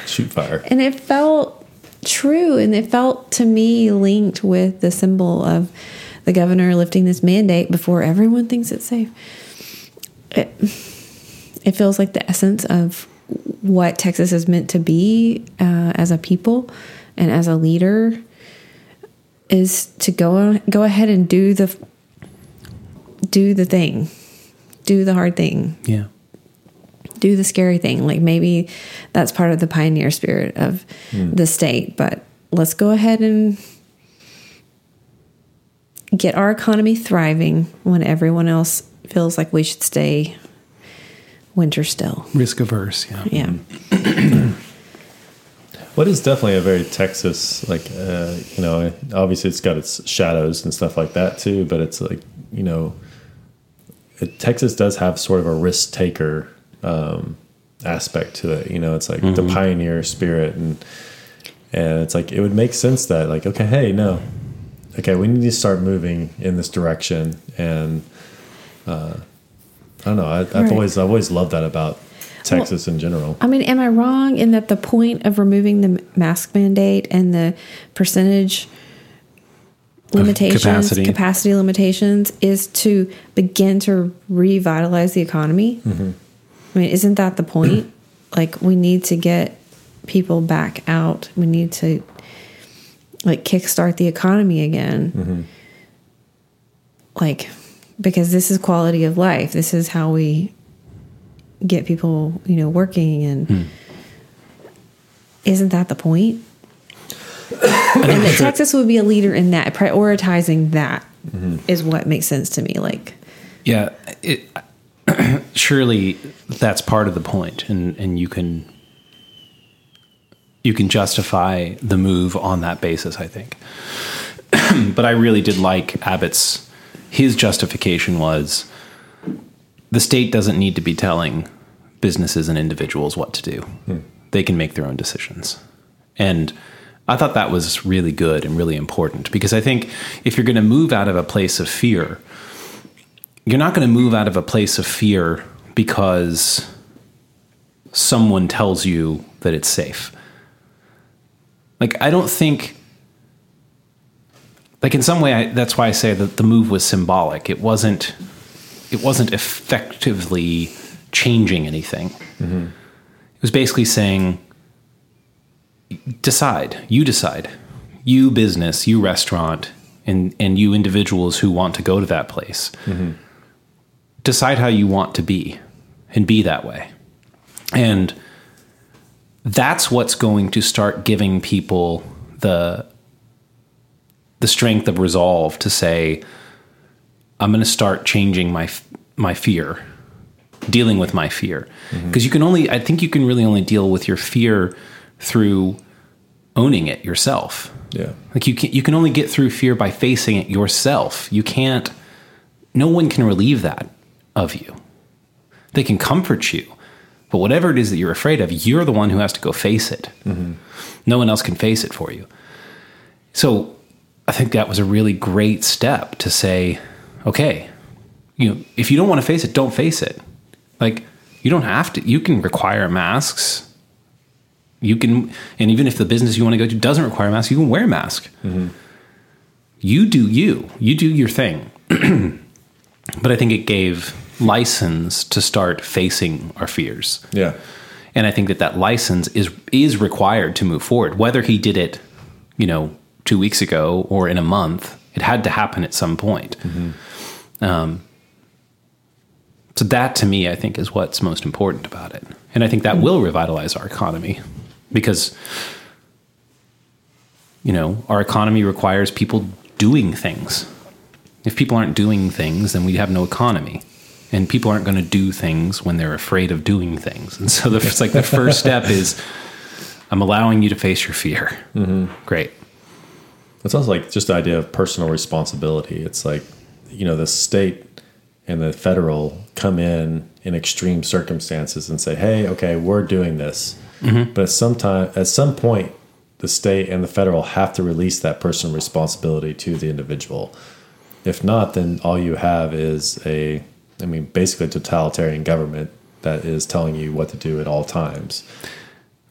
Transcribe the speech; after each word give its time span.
Shoot 0.05 0.31
fire. 0.31 0.63
and 0.67 0.81
it 0.81 0.99
felt 0.99 1.62
true 2.03 2.57
and 2.57 2.73
it 2.75 2.89
felt 2.89 3.31
to 3.31 3.45
me 3.45 3.91
linked 3.91 4.43
with 4.43 4.81
the 4.81 4.91
symbol 4.91 5.43
of 5.43 5.71
the 6.25 6.33
governor 6.33 6.75
lifting 6.75 7.05
this 7.05 7.21
mandate 7.23 7.69
before 7.71 8.01
everyone 8.03 8.47
thinks 8.47 8.71
it's 8.71 8.85
safe 8.85 9.11
it, 10.31 10.47
it 11.65 11.71
feels 11.75 11.99
like 11.99 12.13
the 12.13 12.29
essence 12.29 12.65
of 12.65 13.07
what 13.61 13.97
texas 13.97 14.31
is 14.31 14.47
meant 14.47 14.69
to 14.69 14.79
be 14.79 15.45
uh, 15.59 15.91
as 15.95 16.11
a 16.11 16.17
people 16.17 16.69
and 17.17 17.31
as 17.31 17.47
a 17.47 17.55
leader 17.55 18.21
is 19.49 19.87
to 19.99 20.11
go 20.11 20.59
go 20.69 20.83
ahead 20.83 21.09
and 21.09 21.27
do 21.29 21.53
the 21.53 21.75
do 23.29 23.53
the 23.53 23.65
thing 23.65 24.09
do 24.85 25.05
the 25.05 25.13
hard 25.13 25.35
thing 25.35 25.77
Yeah. 25.85 26.05
Do 27.23 27.38
the 27.38 27.43
scary 27.43 27.77
thing. 27.77 28.05
Like 28.05 28.19
maybe 28.19 28.69
that's 29.13 29.31
part 29.31 29.51
of 29.51 29.59
the 29.62 29.67
pioneer 29.67 30.12
spirit 30.12 30.57
of 30.57 30.86
the 31.13 31.47
state. 31.47 31.95
But 31.95 32.25
let's 32.51 32.73
go 32.73 32.91
ahead 32.91 33.21
and 33.21 33.57
get 36.15 36.36
our 36.36 36.51
economy 36.51 36.95
thriving 36.95 37.63
when 37.83 38.03
everyone 38.03 38.49
else 38.49 38.83
feels 39.07 39.38
like 39.38 39.53
we 39.53 39.63
should 39.63 39.81
stay 39.81 40.36
winter 41.55 41.86
still. 41.86 42.25
Risk 42.33 42.59
averse. 42.59 43.09
Yeah. 43.09 43.55
Yeah. 43.91 44.51
What 45.95 46.07
is 46.07 46.23
definitely 46.23 46.55
a 46.55 46.62
very 46.62 46.83
Texas, 46.86 47.69
like, 47.69 47.86
uh, 47.95 48.36
you 48.55 48.63
know, 48.63 48.91
obviously 49.13 49.51
it's 49.51 49.62
got 49.62 49.77
its 49.77 50.09
shadows 50.09 50.65
and 50.65 50.73
stuff 50.73 50.97
like 50.97 51.13
that 51.13 51.38
too, 51.38 51.65
but 51.65 51.81
it's 51.81 52.01
like, 52.01 52.19
you 52.51 52.63
know, 52.63 52.95
Texas 54.39 54.75
does 54.75 54.97
have 54.97 55.19
sort 55.19 55.39
of 55.39 55.45
a 55.45 55.53
risk 55.53 55.93
taker 55.93 56.49
um, 56.83 57.37
aspect 57.85 58.35
to 58.35 58.51
it. 58.51 58.71
You 58.71 58.79
know, 58.79 58.95
it's 58.95 59.09
like 59.09 59.21
the 59.21 59.47
pioneer 59.53 60.03
spirit, 60.03 60.55
and 60.55 60.83
and 61.71 61.99
it's 62.01 62.13
like 62.15 62.31
it 62.31 62.41
would 62.41 62.53
make 62.55 62.73
sense 62.73 63.05
that 63.07 63.29
like, 63.29 63.45
okay, 63.45 63.65
hey, 63.65 63.91
no, 63.91 64.21
okay, 64.99 65.15
we 65.15 65.27
need 65.27 65.41
to 65.41 65.51
start 65.51 65.81
moving 65.81 66.29
in 66.39 66.57
this 66.57 66.69
direction, 66.69 67.39
and 67.57 68.03
uh, 68.87 69.15
I 70.01 70.03
don't 70.05 70.17
know, 70.17 70.25
I, 70.25 70.39
I've 70.41 70.53
Right. 70.53 70.71
always 70.71 70.97
I've 70.97 71.07
always 71.09 71.31
loved 71.31 71.51
that 71.51 71.63
about 71.63 71.99
Texas 72.43 72.87
in 72.89 72.99
general. 72.99 73.37
I 73.39 73.47
mean, 73.47 73.61
am 73.61 73.79
I 73.79 73.87
wrong 73.87 74.37
in 74.37 74.51
that 74.51 74.67
the 74.67 74.75
point 74.75 75.25
of 75.25 75.39
removing 75.39 75.79
the 75.81 76.03
mask 76.15 76.53
mandate 76.53 77.07
and 77.09 77.33
the 77.33 77.53
percentage 77.93 78.67
limitations, 80.11 80.61
capacity. 80.61 81.05
capacity. 81.05 81.55
limitations, 81.55 82.33
is 82.41 82.67
to 82.67 83.11
begin 83.35 83.79
to 83.79 84.13
revitalize 84.29 85.13
the 85.13 85.21
economy? 85.21 85.81
I 86.73 86.79
mean, 86.79 86.89
isn't 86.89 87.15
that 87.15 87.38
the 87.38 87.43
point? 87.43 87.91
like, 88.36 88.62
we 88.62 88.75
need 88.75 89.03
to 89.05 89.15
get 89.15 89.57
people 90.07 90.41
back 90.41 90.88
out. 90.88 91.29
We 91.36 91.45
need 91.45 91.71
to 91.73 92.03
like 93.23 93.45
kickstart 93.45 93.97
the 93.97 94.07
economy 94.07 94.62
again. 94.63 95.12
Mm-hmm. 95.12 95.41
Like, 97.15 97.49
because 98.01 98.31
this 98.31 98.51
is 98.51 98.57
quality 98.57 99.03
of 99.03 99.17
life. 99.17 99.53
This 99.53 99.73
is 99.73 99.88
how 99.88 100.12
we 100.12 100.53
get 101.65 101.86
people, 101.86 102.41
you 102.45 102.57
know, 102.57 102.69
working 102.69 103.23
and 103.23 103.47
hmm. 103.47 103.63
isn't 105.45 105.69
that 105.69 105.88
the 105.88 105.95
point? 105.95 106.43
and 107.51 108.23
that 108.23 108.36
Texas 108.38 108.73
would 108.73 108.88
be 108.88 108.97
a 108.97 109.03
leader 109.03 109.33
in 109.33 109.51
that, 109.51 109.73
prioritizing 109.73 110.71
that 110.71 111.05
mm-hmm. 111.25 111.57
is 111.67 111.83
what 111.83 112.07
makes 112.07 112.25
sense 112.25 112.49
to 112.49 112.62
me. 112.62 112.73
Like, 112.75 113.13
Yeah, 113.63 113.93
it, 114.21 114.49
surely 115.54 116.13
that's 116.47 116.82
part 116.82 117.08
of 117.08 117.13
the 117.15 117.21
point, 117.21 117.69
and 117.69 117.97
and 117.97 118.19
you 118.19 118.28
can 118.28 118.65
you 120.63 120.73
can 120.73 120.89
justify 120.89 121.76
the 121.82 121.97
move 121.97 122.36
on 122.36 122.62
that 122.62 122.82
basis. 122.82 123.17
I 123.17 123.28
think, 123.28 123.58
but 124.95 125.06
I 125.06 125.12
really 125.12 125.41
did 125.41 125.58
like 125.58 126.06
Abbott's. 126.06 126.69
His 127.10 127.36
justification 127.36 128.17
was 128.17 128.69
the 129.91 129.99
state 129.99 130.32
doesn't 130.32 130.58
need 130.58 130.76
to 130.76 130.82
be 130.82 130.95
telling 130.95 131.47
businesses 132.02 132.49
and 132.49 132.58
individuals 132.58 133.15
what 133.15 133.34
to 133.34 133.41
do; 133.41 133.62
hmm. 133.62 133.99
they 134.32 134.43
can 134.43 134.58
make 134.58 134.73
their 134.73 134.86
own 134.86 134.95
decisions, 134.95 135.60
and. 136.17 136.54
I 137.06 137.17
thought 137.17 137.34
that 137.34 137.52
was 137.52 137.86
really 137.86 138.13
good 138.13 138.45
and 138.45 138.56
really 138.56 138.78
important 138.78 139.30
because 139.30 139.52
I 139.52 139.60
think 139.60 139.89
if 140.23 140.38
you're 140.38 140.45
going 140.45 140.56
to 140.56 140.62
move 140.62 140.93
out 140.93 141.10
of 141.10 141.17
a 141.17 141.21
place 141.21 141.60
of 141.60 141.67
fear, 141.67 142.17
you're 143.45 143.60
not 143.60 143.73
going 143.73 143.88
to 143.88 143.93
move 143.93 144.13
out 144.13 144.27
of 144.27 144.38
a 144.38 144.41
place 144.41 144.79
of 144.79 144.86
fear 144.86 145.43
because 145.75 146.69
someone 147.91 148.47
tells 148.47 148.86
you 148.86 149.23
that 149.41 149.53
it's 149.53 149.67
safe. 149.67 150.15
Like, 151.79 152.01
I 152.01 152.10
don't 152.10 152.29
think, 152.29 152.77
like, 154.82 154.95
in 154.95 155.01
some 155.01 155.19
way, 155.19 155.34
I, 155.34 155.45
that's 155.47 155.77
why 155.77 155.88
I 155.88 155.91
say 155.91 156.13
that 156.13 156.38
the 156.38 156.43
move 156.43 156.69
was 156.69 156.86
symbolic. 156.86 157.49
It 157.49 157.60
wasn't, 157.60 158.15
it 158.91 159.03
wasn't 159.03 159.34
effectively 159.34 160.71
changing 161.12 161.67
anything. 161.67 162.10
Mm-hmm. 162.39 162.67
It 162.67 163.41
was 163.41 163.51
basically 163.51 163.86
saying, 163.86 164.39
decide, 166.21 166.86
you 166.88 167.03
decide, 167.03 167.49
you 168.06 168.32
business, 168.32 168.88
you 168.88 169.01
restaurant, 169.01 169.73
and, 170.06 170.34
and 170.39 170.58
you 170.58 170.73
individuals 170.73 171.39
who 171.39 171.51
want 171.51 171.75
to 171.75 171.82
go 171.82 171.99
to 171.99 172.06
that 172.06 172.27
place 172.27 172.71
mm-hmm. 172.86 173.12
Decide 174.23 174.57
how 174.57 174.67
you 174.67 174.88
want 174.88 175.15
to 175.15 175.21
be 175.21 175.59
and 176.13 176.25
be 176.25 176.41
that 176.43 176.65
way. 176.65 176.89
And 177.73 178.13
that's 179.43 179.91
what's 179.91 180.15
going 180.15 180.51
to 180.51 180.62
start 180.62 181.03
giving 181.03 181.41
people 181.41 182.03
the 182.39 182.86
the 184.39 184.47
strength 184.47 184.89
of 184.89 184.99
resolve 184.99 185.57
to 185.59 185.69
say 185.69 186.21
I'm 187.39 187.51
going 187.51 187.63
to 187.63 187.69
start 187.69 188.05
changing 188.05 188.51
my 188.51 188.69
my 189.15 189.33
fear, 189.33 189.83
dealing 190.69 190.97
with 190.97 191.13
my 191.13 191.29
fear. 191.29 191.67
Mm-hmm. 191.91 192.07
Because 192.07 192.25
you 192.25 192.31
can 192.31 192.43
only 192.43 192.69
I 192.69 192.79
think 192.79 193.01
you 193.01 193.09
can 193.09 193.25
really 193.25 193.43
only 193.43 193.62
deal 193.62 193.89
with 193.89 194.07
your 194.07 194.17
fear 194.17 194.75
through 195.19 195.77
owning 196.55 196.88
it 196.88 197.03
yourself. 197.03 197.73
Yeah. 197.91 198.13
Like 198.33 198.47
you 198.47 198.55
can 198.55 198.71
you 198.71 198.81
can 198.81 198.93
only 198.93 199.09
get 199.09 199.29
through 199.29 199.49
fear 199.49 199.75
by 199.75 199.91
facing 199.91 200.38
it 200.38 200.47
yourself. 200.47 201.31
You 201.31 201.43
can't 201.43 201.89
no 202.73 202.88
one 202.88 203.09
can 203.09 203.23
relieve 203.23 203.62
that 203.63 203.89
of 204.35 204.55
you. 204.55 204.75
They 205.73 205.83
can 205.83 205.97
comfort 205.97 206.53
you. 206.53 206.71
But 207.29 207.39
whatever 207.39 207.71
it 207.71 207.79
is 207.79 207.89
that 207.89 207.97
you're 207.97 208.11
afraid 208.11 208.41
of, 208.41 208.51
you're 208.51 208.85
the 208.85 208.91
one 208.91 209.09
who 209.09 209.17
has 209.17 209.33
to 209.33 209.41
go 209.41 209.51
face 209.51 209.91
it. 209.91 210.09
Mm-hmm. 210.23 210.53
No 211.05 211.17
one 211.17 211.29
else 211.29 211.41
can 211.41 211.55
face 211.55 211.84
it 211.84 211.93
for 211.93 212.11
you. 212.11 212.27
So 213.34 213.75
I 214.27 214.31
think 214.31 214.51
that 214.51 214.69
was 214.69 214.77
a 214.79 214.86
really 214.86 215.13
great 215.13 215.63
step 215.63 216.15
to 216.19 216.29
say, 216.29 216.79
okay, 217.25 217.69
you 218.38 218.49
know, 218.49 218.61
if 218.77 218.91
you 218.91 218.97
don't 218.97 219.09
want 219.09 219.19
to 219.19 219.25
face 219.25 219.43
it, 219.43 219.53
don't 219.53 219.73
face 219.73 220.01
it. 220.01 220.21
Like 220.79 221.03
you 221.41 221.49
don't 221.49 221.63
have 221.63 221.91
to. 221.93 222.01
You 222.01 222.19
can 222.19 222.41
require 222.41 222.88
masks. 222.88 223.69
You 224.79 224.95
can, 224.97 225.34
and 225.59 225.71
even 225.71 225.88
if 225.88 225.97
the 225.97 226.05
business 226.05 226.38
you 226.38 226.43
want 226.43 226.53
to 226.53 226.57
go 226.57 226.67
to 226.67 226.75
doesn't 226.75 227.03
require 227.03 227.29
a 227.29 227.31
mask, 227.31 227.51
you 227.51 227.57
can 227.57 227.69
wear 227.69 227.86
a 227.86 227.88
mask. 227.88 228.29
Mm-hmm. 228.43 228.67
You 229.79 230.05
do 230.05 230.29
you. 230.29 230.69
You 230.79 230.95
do 230.95 231.07
your 231.07 231.29
thing. 231.29 231.71
but 231.89 233.31
I 233.31 233.36
think 233.36 233.51
it 233.51 233.65
gave 233.65 234.13
license 234.43 235.23
to 235.25 235.41
start 235.41 235.81
facing 235.81 236.51
our 236.57 236.67
fears. 236.67 237.25
Yeah. 237.31 237.53
And 238.15 238.27
I 238.27 238.31
think 238.31 238.47
that 238.47 238.59
that 238.59 238.77
license 238.77 239.27
is 239.29 239.51
is 239.71 239.97
required 239.97 240.55
to 240.57 240.65
move 240.65 240.83
forward. 240.83 241.17
Whether 241.17 241.41
he 241.41 241.57
did 241.57 241.77
it, 241.77 241.99
you 242.57 242.67
know, 242.67 242.95
two 243.25 243.39
weeks 243.39 243.61
ago 243.61 244.05
or 244.09 244.29
in 244.29 244.37
a 244.37 244.43
month, 244.43 244.99
it 245.15 245.21
had 245.21 245.43
to 245.45 245.49
happen 245.49 245.83
at 245.83 245.93
some 245.93 246.15
point. 246.17 246.55
Um, 247.61 248.01
so 249.75 249.85
that 249.85 250.15
to 250.17 250.25
me, 250.25 250.47
I 250.47 250.55
think, 250.55 250.77
is 250.77 250.93
what's 250.93 251.21
most 251.21 251.45
important 251.45 251.87
about 251.87 252.13
it, 252.13 252.23
and 252.53 252.63
I 252.63 252.67
think 252.67 252.83
that 252.83 252.97
will 252.97 253.21
revitalize 253.21 253.75
our 253.75 253.85
economy 253.85 254.39
because 254.91 255.35
you 257.63 257.71
know, 257.71 258.03
our 258.09 258.21
economy 258.21 258.63
requires 258.63 259.09
people 259.09 259.47
doing 259.77 260.13
things. 260.13 260.69
If 261.45 261.55
people 261.55 261.77
aren't 261.77 261.95
doing 261.95 262.29
things, 262.29 262.73
then 262.73 262.83
we 262.83 262.93
have 262.93 263.09
no 263.09 263.23
economy. 263.23 263.81
And 264.34 264.49
people 264.49 264.71
aren't 264.71 264.84
going 264.84 264.97
to 264.97 265.01
do 265.01 265.31
things 265.31 265.86
when 265.86 265.97
they're 265.97 266.13
afraid 266.13 266.51
of 266.51 266.63
doing 266.63 266.97
things. 266.97 267.39
And 267.39 267.49
so 267.49 267.69
the, 267.69 267.77
it's 267.77 268.01
like 268.01 268.11
the 268.11 268.23
first 268.23 268.59
step 268.59 268.89
is 268.89 269.21
I'm 270.11 270.21
allowing 270.21 270.61
you 270.61 270.69
to 270.69 270.75
face 270.75 271.05
your 271.05 271.13
fear. 271.13 271.57
Mm-hmm. 271.75 272.07
Great. 272.25 272.51
It's 273.63 273.73
also 273.73 273.89
like 273.89 274.11
just 274.11 274.27
the 274.27 274.34
idea 274.34 274.57
of 274.57 274.71
personal 274.71 275.09
responsibility. 275.09 276.03
It's 276.03 276.25
like, 276.25 276.43
you 276.89 277.05
know, 277.05 277.15
the 277.15 277.27
state 277.27 278.01
and 278.47 278.61
the 278.61 278.73
federal 278.73 279.41
come 279.55 279.79
in 279.79 280.29
in 280.43 280.53
extreme 280.53 281.03
circumstances 281.03 281.89
and 281.89 282.01
say, 282.01 282.15
"Hey, 282.15 282.47
okay, 282.47 282.75
we're 282.75 283.03
doing 283.03 283.38
this," 283.38 283.79
mm-hmm. 284.01 284.34
but 284.34 284.49
sometime 284.49 285.11
at 285.15 285.27
some 285.27 285.55
point, 285.55 285.93
the 286.39 286.49
state 286.49 286.89
and 286.89 287.01
the 287.01 287.07
federal 287.07 287.41
have 287.41 287.71
to 287.73 287.84
release 287.84 288.19
that 288.19 288.41
personal 288.41 288.75
responsibility 288.75 289.53
to 289.53 289.77
the 289.77 289.89
individual. 289.89 290.53
If 291.23 291.41
not, 291.41 291.73
then 291.73 292.01
all 292.03 292.19
you 292.19 292.36
have 292.36 292.73
is 292.73 293.25
a, 293.25 293.63
I 294.01 294.05
mean, 294.05 294.25
basically 294.25 294.67
totalitarian 294.67 295.43
government 295.43 295.91
that 296.23 296.45
is 296.45 296.65
telling 296.65 296.95
you 296.95 297.11
what 297.13 297.29
to 297.29 297.37
do 297.37 297.59
at 297.61 297.67
all 297.67 297.83
times. 297.83 298.43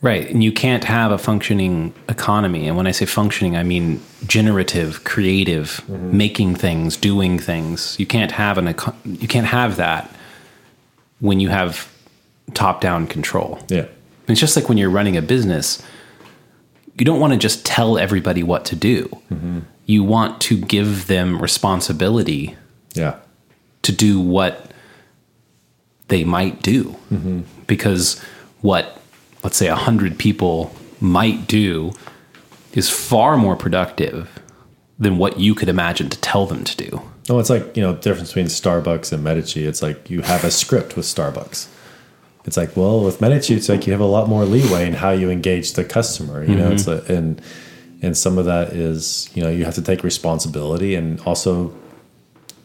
Right. 0.03 0.29
And 0.29 0.43
you 0.43 0.51
can't 0.51 0.85
have 0.85 1.13
a 1.13 1.19
functioning 1.19 1.95
economy. 2.09 2.67
And 2.67 2.77
when 2.77 2.89
I 2.89 2.91
say 2.91 3.07
functioning, 3.07 3.57
I 3.57 3.63
mean 3.63 4.03
generative, 4.27 5.05
creative, 5.05 5.81
mm-hmm. 5.87 6.17
making 6.17 6.57
things, 6.57 6.97
doing 6.97 7.39
things. 7.39 7.97
You 8.01 8.07
can't 8.07 8.33
have 8.33 8.59
an 8.59 8.75
you 9.05 9.29
can't 9.29 9.47
have 9.47 9.77
that 9.77 10.11
when 11.21 11.39
you 11.39 11.51
have 11.51 11.89
top-down 12.53 13.07
control. 13.07 13.61
Yeah. 13.69 13.87
It's 14.27 14.41
just 14.41 14.57
like 14.57 14.69
when 14.69 14.77
you're 14.77 14.91
running 14.91 15.17
a 15.17 15.23
business, 15.23 15.81
you 16.99 17.05
don't 17.05 17.21
want 17.21 17.33
to 17.33 17.39
just 17.39 17.65
tell 17.65 17.97
everybody 17.97 18.43
what 18.43 18.65
to 18.67 18.77
do. 18.77 19.05
Mm-hmm. 19.31 19.61
You 19.87 20.03
want 20.03 20.41
to 20.43 20.59
give 20.59 21.07
them 21.07 21.41
responsibility 21.41 22.57
Yeah. 22.95 23.17
To 23.83 23.93
do 23.93 24.21
what 24.21 24.71
they 26.09 26.25
might 26.25 26.63
do 26.63 26.97
because 27.67 28.21
what 28.61 29.01
let's 29.43 29.57
say 29.57 29.69
100 29.69 30.19
people 30.19 30.75
might 31.01 31.47
do 31.47 31.93
is 32.75 32.89
far 32.89 33.37
more 33.37 33.57
productive 33.57 34.39
than 34.99 35.19
what 35.19 35.41
you 35.41 35.55
could 35.55 35.69
imagine 35.69 36.09
to 36.09 36.21
tell 36.21 36.47
them 36.47 36.65
to 36.65 36.77
do 36.77 37.03
Oh, 37.31 37.39
it's 37.39 37.51
like, 37.51 37.77
you 37.77 37.83
know, 37.83 37.93
the 37.93 38.01
difference 38.01 38.31
between 38.31 38.47
Starbucks 38.47 39.13
and 39.13 39.23
Medici. 39.23 39.65
It's 39.65 39.81
like 39.81 40.11
you 40.11 40.23
have 40.23 40.45
a 40.45 40.51
script 40.51 40.97
with 40.97 41.07
Starbucks. 41.07 41.69
It's 42.45 42.57
like, 42.57 42.77
well, 42.77 43.05
with 43.05 43.21
Medici, 43.21 43.55
it's 43.55 43.69
like 43.69 43.87
you 43.87 43.93
have 43.93 44.01
a 44.01 44.07
lot 44.07 44.29
more 44.29 44.45
leeway 44.45 44.87
in 44.87 44.95
how 44.95 45.11
you 45.11 45.31
engage 45.31 45.75
the 45.75 45.85
customer. 45.85 46.43
You 46.43 46.57
know, 46.57 46.71
mm-hmm. 46.71 46.73
it's 46.73 46.89
a, 46.89 47.15
and 47.15 47.41
and 48.03 48.19
some 48.19 48.39
of 48.39 48.47
that 48.47 48.73
is, 48.73 49.31
you 49.35 49.45
know, 49.45 49.51
you 49.51 49.65
have 49.65 49.77
to 49.77 49.83
take 49.83 50.03
responsibility 50.03 50.97
and 50.97 51.21
also 51.21 51.73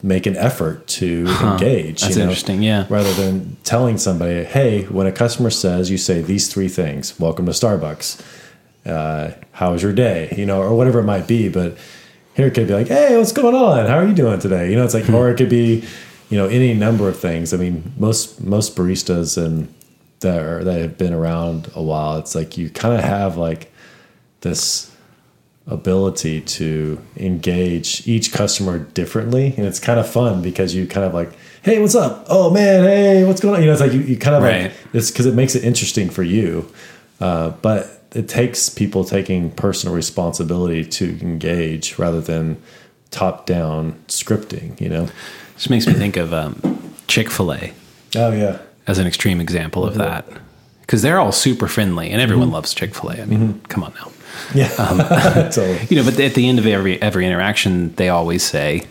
make 0.03 0.25
an 0.25 0.35
effort 0.35 0.85
to 0.87 1.25
engage. 1.41 2.01
That's 2.01 2.15
you 2.15 2.19
know, 2.19 2.29
interesting, 2.29 2.61
yeah. 2.61 2.85
Rather 2.89 3.13
than 3.13 3.57
telling 3.63 3.97
somebody, 3.97 4.43
hey, 4.43 4.83
when 4.85 5.07
a 5.07 5.11
customer 5.11 5.49
says, 5.49 5.89
you 5.89 5.97
say 5.97 6.21
these 6.21 6.51
three 6.53 6.67
things. 6.67 7.19
Welcome 7.19 7.45
to 7.47 7.51
Starbucks. 7.51 8.23
Uh, 8.85 9.31
how 9.51 9.71
was 9.71 9.83
your 9.83 9.93
day? 9.93 10.33
You 10.37 10.45
know, 10.45 10.61
or 10.61 10.75
whatever 10.75 10.99
it 10.99 11.03
might 11.03 11.27
be, 11.27 11.49
but 11.49 11.77
here 12.35 12.47
it 12.47 12.53
could 12.53 12.67
be 12.67 12.73
like, 12.73 12.87
hey, 12.87 13.17
what's 13.17 13.31
going 13.31 13.55
on? 13.55 13.87
How 13.87 13.97
are 13.97 14.05
you 14.05 14.13
doing 14.13 14.39
today? 14.39 14.69
You 14.69 14.77
know, 14.77 14.85
it's 14.85 14.93
like, 14.93 15.09
or 15.09 15.29
it 15.29 15.37
could 15.37 15.49
be, 15.49 15.83
you 16.29 16.37
know, 16.37 16.47
any 16.47 16.73
number 16.73 17.09
of 17.09 17.19
things. 17.19 17.53
I 17.53 17.57
mean, 17.57 17.93
most 17.97 18.41
most 18.43 18.75
baristas 18.75 19.43
and 19.43 19.73
that 20.19 20.39
are, 20.39 20.63
that 20.63 20.81
have 20.81 20.97
been 20.97 21.13
around 21.13 21.71
a 21.73 21.81
while, 21.81 22.17
it's 22.17 22.35
like 22.35 22.57
you 22.57 22.69
kind 22.69 22.95
of 22.95 23.03
have 23.03 23.37
like 23.37 23.71
this 24.41 24.95
ability 25.68 26.41
to 26.41 26.99
engage 27.18 28.07
each 28.07 28.32
customer 28.32 28.80
differently, 28.80 29.53
and 29.57 29.65
it's 29.65 29.80
kind 29.80 29.99
of 29.99 30.09
fun 30.09 30.41
because 30.41 30.74
you 30.74 30.88
kind 30.88 31.05
of 31.05 31.13
like, 31.13 31.32
hey, 31.61 31.80
what's 31.80 31.95
up? 31.95 32.26
Oh 32.30 32.49
man, 32.49 32.84
hey, 32.84 33.26
what's 33.26 33.41
going 33.41 33.55
on? 33.55 33.61
You 33.61 33.68
know, 33.68 33.74
it's 33.74 33.82
like 33.82 33.91
you, 33.93 33.99
you 34.01 34.18
kind 34.18 34.36
of 34.36 34.43
Right. 34.43 34.63
like 34.63 34.72
it's 34.93 35.11
because 35.11 35.26
it 35.26 35.34
makes 35.36 35.55
it 35.55 35.63
interesting 35.63 36.09
for 36.09 36.24
you, 36.24 36.72
uh, 37.20 37.49
but 37.61 38.01
it 38.15 38.30
takes 38.30 38.70
people 38.70 39.03
taking 39.03 39.51
personal 39.51 39.93
responsibility 39.93 40.86
to 40.86 41.20
engage 41.22 41.99
rather 41.99 42.22
than 42.22 42.61
top 43.11 43.45
down 43.45 43.93
scripting. 44.07 44.80
You 44.80 44.89
know? 44.89 45.09
this 45.55 45.70
makes 45.70 45.86
me 45.88 45.93
think 45.93 46.15
of 46.18 46.34
um, 46.34 46.61
chick-fil-a 47.07 47.74
Oh 48.15 48.32
yeah, 48.32 48.59
as 48.88 48.97
an 48.99 49.07
extreme 49.07 49.41
example 49.41 49.86
of 49.86 49.95
that 49.95 50.26
because 50.82 51.01
they're 51.01 51.20
all 51.20 51.32
super 51.34 51.68
friendly 51.68 52.09
and 52.11 52.22
everyone 52.22 52.51
loves 52.51 52.74
chick-fil-a 52.74 53.22
i 53.22 53.26
mean 53.26 53.59
come 53.68 53.84
on 53.84 53.93
now 53.95 54.09
yeah. 54.53 54.71
Um, 54.78 55.51
so 55.51 55.78
you 55.89 55.97
know 55.97 56.03
but 56.03 56.19
at 56.19 56.34
the 56.34 56.47
end 56.47 56.59
of 56.59 56.67
every 56.67 57.01
every 57.01 57.25
interaction 57.25 57.93
they 57.95 58.09
always 58.09 58.43
say 58.43 58.84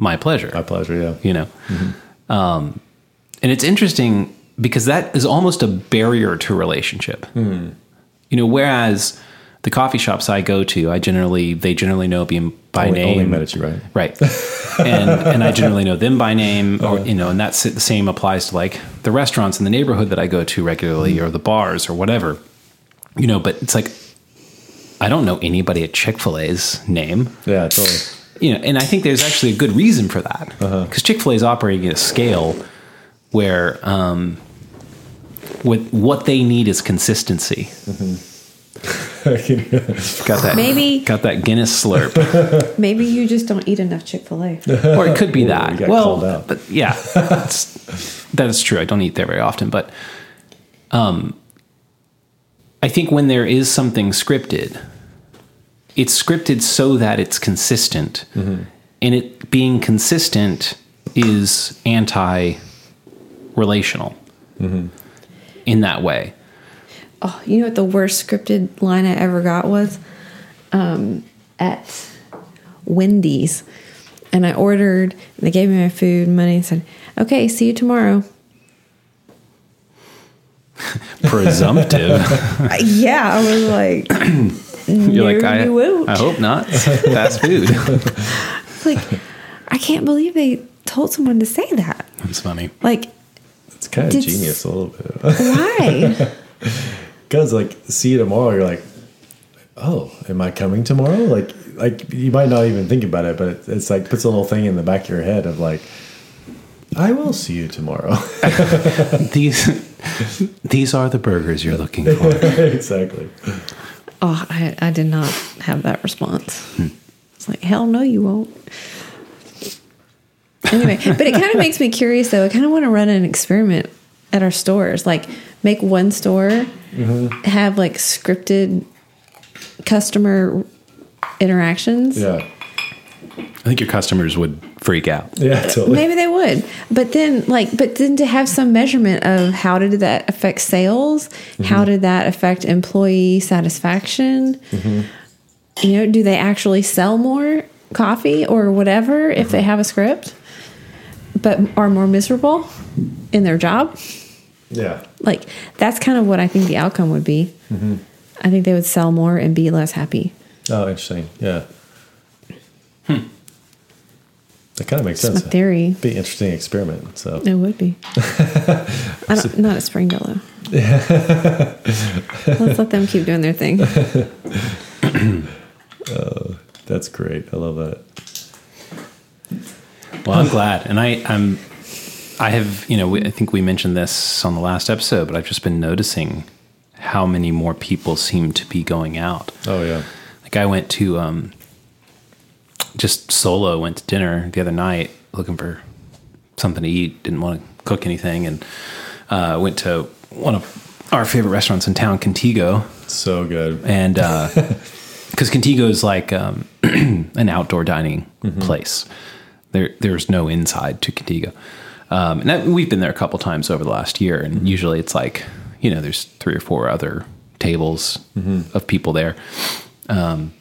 my 0.00 0.16
pleasure. 0.16 0.50
My 0.52 0.62
pleasure. 0.62 0.96
Yeah. 0.96 1.14
you 1.22 1.32
know? 1.32 1.44
Mm-hmm. 1.68 2.32
Um, 2.32 2.80
and 3.42 3.52
it's 3.52 3.62
interesting 3.62 4.34
because 4.60 4.86
that 4.86 5.14
is 5.14 5.24
almost 5.24 5.62
a 5.62 5.66
barrier 5.66 6.36
to 6.36 6.54
relationship. 6.54 7.26
Hmm. 7.26 7.70
You 8.30 8.36
know 8.36 8.46
whereas 8.46 9.20
the 9.62 9.70
coffee 9.70 9.98
shops 9.98 10.30
i 10.30 10.40
go 10.40 10.64
to 10.64 10.90
i 10.90 10.98
generally 10.98 11.52
they 11.52 11.74
generally 11.74 12.06
know 12.06 12.24
me 12.26 12.38
by 12.70 12.86
Only, 12.86 12.98
name. 13.00 13.34
Only 13.34 13.46
right? 13.56 13.82
right. 13.92 14.22
And 14.78 15.10
and 15.10 15.44
i 15.44 15.50
generally 15.50 15.82
know 15.82 15.96
them 15.96 16.16
by 16.16 16.32
name 16.32 16.82
or 16.82 17.00
you 17.00 17.14
know 17.14 17.28
and 17.28 17.40
that's 17.40 17.64
the 17.64 17.80
same 17.80 18.08
applies 18.08 18.48
to 18.48 18.54
like 18.54 18.80
the 19.02 19.10
restaurants 19.10 19.58
in 19.58 19.64
the 19.64 19.70
neighborhood 19.70 20.08
that 20.10 20.18
i 20.18 20.28
go 20.28 20.44
to 20.44 20.62
regularly 20.62 21.18
hmm. 21.18 21.24
or 21.24 21.30
the 21.30 21.40
bars 21.40 21.88
or 21.88 21.94
whatever. 21.94 22.38
You 23.16 23.26
know 23.26 23.40
but 23.40 23.60
it's 23.60 23.74
like 23.74 23.90
i 25.00 25.08
don't 25.08 25.24
know 25.24 25.38
anybody 25.42 25.82
at 25.84 25.92
chick-fil-a's 25.92 26.86
name 26.88 27.28
Yeah, 27.46 27.68
totally. 27.68 27.96
you 28.40 28.52
know, 28.54 28.60
and 28.60 28.76
I 28.78 28.82
think 28.82 29.02
there's 29.02 29.22
actually 29.22 29.52
a 29.52 29.56
good 29.56 29.72
reason 29.72 30.08
for 30.08 30.20
that 30.22 30.54
because 30.58 31.02
Chick 31.02 31.20
Fil 31.20 31.32
A 31.32 31.34
is 31.34 31.42
operating 31.42 31.86
at 31.88 31.94
a 31.94 31.98
scale 31.98 32.54
where 33.32 33.78
um, 33.88 34.36
with 35.64 35.90
what 35.92 36.24
they 36.24 36.42
need 36.42 36.66
is 36.68 36.80
consistency. 36.82 37.68
Got 39.24 40.42
that? 40.42 40.54
Maybe- 40.56 41.04
got 41.04 41.22
that 41.22 41.44
Guinness 41.44 41.84
slurp, 41.84 42.78
Maybe 42.78 43.04
you 43.04 43.28
just 43.28 43.46
don't 43.46 43.66
eat 43.68 43.78
enough 43.78 44.04
Chick 44.04 44.22
Fil 44.26 44.42
A. 44.42 44.58
or 44.96 45.06
it 45.06 45.16
could 45.18 45.32
be 45.32 45.44
that. 45.44 45.72
you 45.72 45.78
got 45.80 45.88
well, 45.90 46.42
but 46.46 46.58
yeah, 46.70 46.94
that's, 47.14 48.24
that 48.32 48.48
is 48.48 48.62
true. 48.62 48.78
I 48.80 48.84
don't 48.86 49.02
eat 49.02 49.14
there 49.16 49.26
very 49.26 49.40
often, 49.40 49.68
but 49.70 49.90
um, 50.92 51.38
I 52.82 52.88
think 52.88 53.10
when 53.10 53.28
there 53.28 53.44
is 53.44 53.70
something 53.70 54.10
scripted, 54.12 54.82
it's 55.96 56.20
scripted 56.22 56.62
so 56.62 56.96
that 56.96 57.18
it's 57.20 57.38
consistent, 57.38 58.24
Mm-hmm. 58.34 58.62
and 59.02 59.14
it 59.14 59.50
being 59.50 59.80
consistent 59.80 60.74
is 61.14 61.78
anti-relational 61.86 64.14
Mm-hmm. 64.60 64.86
in 65.66 65.80
that 65.80 66.02
way. 66.02 66.32
Oh, 67.22 67.40
you 67.46 67.58
know 67.58 67.64
what 67.64 67.74
the 67.74 67.84
worst 67.84 68.26
scripted 68.26 68.80
line 68.82 69.04
I 69.06 69.14
ever 69.14 69.40
got 69.42 69.66
was 69.66 69.98
um, 70.72 71.24
at 71.58 72.08
Wendy's. 72.84 73.64
And 74.32 74.46
I 74.46 74.52
ordered, 74.54 75.12
and 75.14 75.22
they 75.40 75.50
gave 75.50 75.68
me 75.70 75.82
my 75.82 75.88
food 75.88 76.28
and 76.28 76.36
money 76.36 76.54
and 76.56 76.64
said, 76.64 76.82
okay, 77.18 77.48
see 77.48 77.66
you 77.66 77.72
tomorrow. 77.72 78.22
Presumptive. 81.24 82.20
Yeah, 82.82 83.34
I 83.34 83.44
was 83.44 83.64
like, 83.68 84.06
You're 84.90 85.24
like, 85.32 85.42
I, 85.44 85.64
you. 85.64 86.06
I 86.06 86.16
hope 86.18 86.38
not. 86.40 86.66
Fast 86.70 87.40
food. 87.40 87.68
it's 87.70 88.86
like, 88.86 88.98
I 89.68 89.78
can't 89.78 90.04
believe 90.04 90.34
they 90.34 90.62
told 90.84 91.12
someone 91.12 91.38
to 91.40 91.46
say 91.46 91.70
that. 91.74 92.06
That's 92.18 92.40
funny. 92.40 92.70
Like, 92.82 93.06
It's 93.68 93.88
kind 93.88 94.14
of 94.14 94.22
genius 94.22 94.64
a 94.64 94.68
little 94.68 94.86
bit. 94.88 95.22
why? 95.22 96.32
Because 97.28 97.52
like, 97.52 97.76
see 97.84 98.10
you 98.10 98.18
tomorrow. 98.18 98.50
You're 98.56 98.64
like, 98.64 98.82
oh, 99.76 100.10
am 100.28 100.40
I 100.40 100.50
coming 100.50 100.82
tomorrow? 100.82 101.16
Like, 101.16 101.54
like 101.76 102.12
you 102.12 102.32
might 102.32 102.48
not 102.48 102.64
even 102.66 102.88
think 102.88 103.04
about 103.04 103.24
it, 103.24 103.36
but 103.38 103.48
it, 103.48 103.68
it's 103.68 103.88
like 103.88 104.10
puts 104.10 104.24
a 104.24 104.28
little 104.28 104.44
thing 104.44 104.64
in 104.64 104.74
the 104.74 104.82
back 104.82 105.02
of 105.04 105.10
your 105.10 105.22
head 105.22 105.46
of 105.46 105.60
like, 105.60 105.80
I 106.96 107.12
will 107.12 107.32
see 107.32 107.52
you 107.54 107.68
tomorrow. 107.68 108.16
These 109.32 109.86
these 110.64 110.92
are 110.92 111.08
the 111.08 111.18
burgers 111.20 111.64
you're 111.64 111.76
looking 111.76 112.04
for. 112.04 112.30
exactly. 112.66 113.28
Oh, 114.22 114.46
I, 114.48 114.76
I 114.80 114.90
did 114.90 115.06
not 115.06 115.30
have 115.60 115.82
that 115.82 116.02
response. 116.02 116.64
Hmm. 116.76 116.88
It's 117.34 117.48
like, 117.48 117.62
hell 117.62 117.86
no, 117.86 118.02
you 118.02 118.22
won't. 118.22 118.54
Anyway, 120.72 120.98
but 121.04 121.22
it 121.22 121.32
kind 121.32 121.50
of 121.50 121.56
makes 121.56 121.80
me 121.80 121.88
curious 121.88 122.30
though. 122.30 122.44
I 122.44 122.48
kind 122.48 122.64
of 122.64 122.70
want 122.70 122.84
to 122.84 122.90
run 122.90 123.08
an 123.08 123.24
experiment 123.24 123.88
at 124.32 124.42
our 124.42 124.50
stores. 124.50 125.06
Like, 125.06 125.26
make 125.62 125.82
one 125.82 126.10
store 126.10 126.50
mm-hmm. 126.50 127.28
have 127.42 127.78
like 127.78 127.94
scripted 127.94 128.84
customer 129.84 130.64
interactions. 131.40 132.20
Yeah. 132.20 132.46
I 133.38 133.62
think 133.62 133.80
your 133.80 133.88
customers 133.88 134.36
would 134.36 134.60
freak 134.78 135.08
out. 135.08 135.38
Yeah. 135.38 135.62
Totally. 135.68 135.94
Maybe 135.94 136.14
they 136.14 136.26
would, 136.26 136.64
but 136.90 137.12
then 137.12 137.44
like, 137.46 137.76
but 137.76 137.96
then 137.96 138.16
to 138.16 138.26
have 138.26 138.48
some 138.48 138.72
measurement 138.72 139.24
of 139.24 139.52
how 139.52 139.78
did 139.78 139.92
that 140.00 140.28
affect 140.28 140.60
sales? 140.60 141.28
Mm-hmm. 141.28 141.64
How 141.64 141.84
did 141.84 142.02
that 142.02 142.26
affect 142.26 142.64
employee 142.64 143.40
satisfaction? 143.40 144.54
Mm-hmm. 144.70 145.86
you 145.86 145.92
know, 145.98 146.10
do 146.10 146.22
they 146.22 146.36
actually 146.36 146.82
sell 146.82 147.18
more 147.18 147.64
coffee 147.92 148.46
or 148.46 148.70
whatever 148.70 149.30
if 149.30 149.50
they 149.50 149.58
mm-hmm. 149.58 149.66
have 149.66 149.78
a 149.78 149.84
script, 149.84 150.34
but 151.40 151.60
are 151.76 151.90
more 151.90 152.06
miserable 152.06 152.68
in 153.32 153.44
their 153.44 153.58
job? 153.58 153.96
Yeah. 154.70 155.04
Like 155.20 155.44
that's 155.78 155.98
kind 155.98 156.18
of 156.18 156.26
what 156.26 156.40
I 156.40 156.46
think 156.46 156.66
the 156.66 156.76
outcome 156.76 157.10
would 157.10 157.24
be. 157.24 157.52
I 158.42 158.50
think 158.50 158.64
they 158.64 158.72
would 158.72 158.86
sell 158.86 159.12
more 159.12 159.36
and 159.36 159.54
be 159.54 159.70
less 159.70 159.92
happy. 159.92 160.32
Oh, 160.70 160.82
interesting. 160.88 161.28
Yeah. 161.38 161.64
That 164.80 164.88
kind 164.88 165.00
of 165.00 165.04
makes 165.04 165.22
It's 165.22 165.34
sense. 165.34 165.44
my 165.44 165.50
theory. 165.50 165.94
Be 166.00 166.12
an 166.12 166.16
interesting 166.16 166.52
experiment. 166.54 167.18
So 167.18 167.42
It 167.44 167.52
would 167.52 167.76
be. 167.76 167.96
I 168.16 168.86
don't, 169.28 169.58
not 169.58 169.76
at 169.76 169.82
Springdale 169.82 170.20
though. 170.24 170.40
Let's 172.46 172.78
let 172.78 172.88
them 172.88 173.06
keep 173.06 173.26
doing 173.26 173.42
their 173.42 173.52
thing. 173.52 173.76
that's 176.86 177.08
great. 177.08 177.52
I 177.52 177.58
love 177.58 177.76
that. 177.76 178.00
Well, 180.24 180.38
I'm 180.40 180.48
glad, 180.48 180.86
and 180.86 180.98
I, 180.98 181.22
I'm, 181.26 181.58
I 182.38 182.48
have, 182.48 182.88
you 182.88 182.96
know, 182.96 183.06
we, 183.06 183.22
I 183.22 183.28
think 183.30 183.52
we 183.52 183.60
mentioned 183.60 183.98
this 183.98 184.46
on 184.46 184.54
the 184.54 184.62
last 184.62 184.88
episode, 184.88 185.26
but 185.26 185.36
I've 185.36 185.46
just 185.46 185.62
been 185.62 185.78
noticing 185.78 186.44
how 186.94 187.26
many 187.26 187.52
more 187.52 187.74
people 187.74 188.16
seem 188.16 188.52
to 188.52 188.64
be 188.66 188.82
going 188.82 189.18
out. 189.18 189.52
Oh 189.66 189.82
yeah. 189.84 190.04
Like 190.42 190.56
I 190.56 190.64
went 190.64 190.88
to, 190.92 191.18
um, 191.18 191.52
just 192.96 193.30
solo 193.32 193.78
went 193.78 193.98
to 193.98 194.04
dinner 194.06 194.50
the 194.50 194.60
other 194.60 194.72
night 194.72 195.10
looking 195.32 195.56
for 195.56 195.80
something 196.56 196.82
to 196.82 196.88
eat. 196.88 197.22
Didn't 197.22 197.40
want 197.40 197.60
to 197.78 197.84
cook 197.84 198.06
anything, 198.06 198.46
and 198.46 198.64
uh, 199.30 199.58
went 199.60 199.78
to 199.80 200.04
one 200.30 200.54
of 200.54 201.08
our 201.12 201.24
favorite 201.24 201.50
restaurants 201.50 201.88
in 201.88 201.94
town, 201.94 202.18
Contigo, 202.18 202.84
So 203.08 203.44
good. 203.44 203.80
and 203.84 204.14
because 205.30 205.50
Contigo 205.50 205.88
is 205.88 206.04
like 206.04 206.32
um, 206.32 206.66
an 206.82 207.48
outdoor 207.48 207.84
dining 207.84 208.30
place, 208.60 209.06
there 209.72 209.94
there's 210.00 210.28
no 210.28 210.48
inside 210.48 211.00
to 211.02 211.12
Contigo, 211.12 211.52
um, 212.10 212.40
and 212.40 212.48
that, 212.48 212.66
we've 212.66 212.90
been 212.90 213.00
there 213.00 213.10
a 213.10 213.14
couple 213.14 213.38
times 213.38 213.70
over 213.70 213.82
the 213.84 213.90
last 213.90 214.20
year, 214.20 214.40
and 214.40 214.68
usually 214.68 214.98
it's 215.00 215.14
like 215.14 215.44
you 215.80 215.90
know 215.90 216.00
there's 216.00 216.24
three 216.24 216.54
or 216.54 216.60
four 216.60 216.88
other 216.88 217.24
tables 217.58 218.18
of 218.74 218.86
people 218.86 219.12
there, 219.12 219.36
um, 220.08 220.52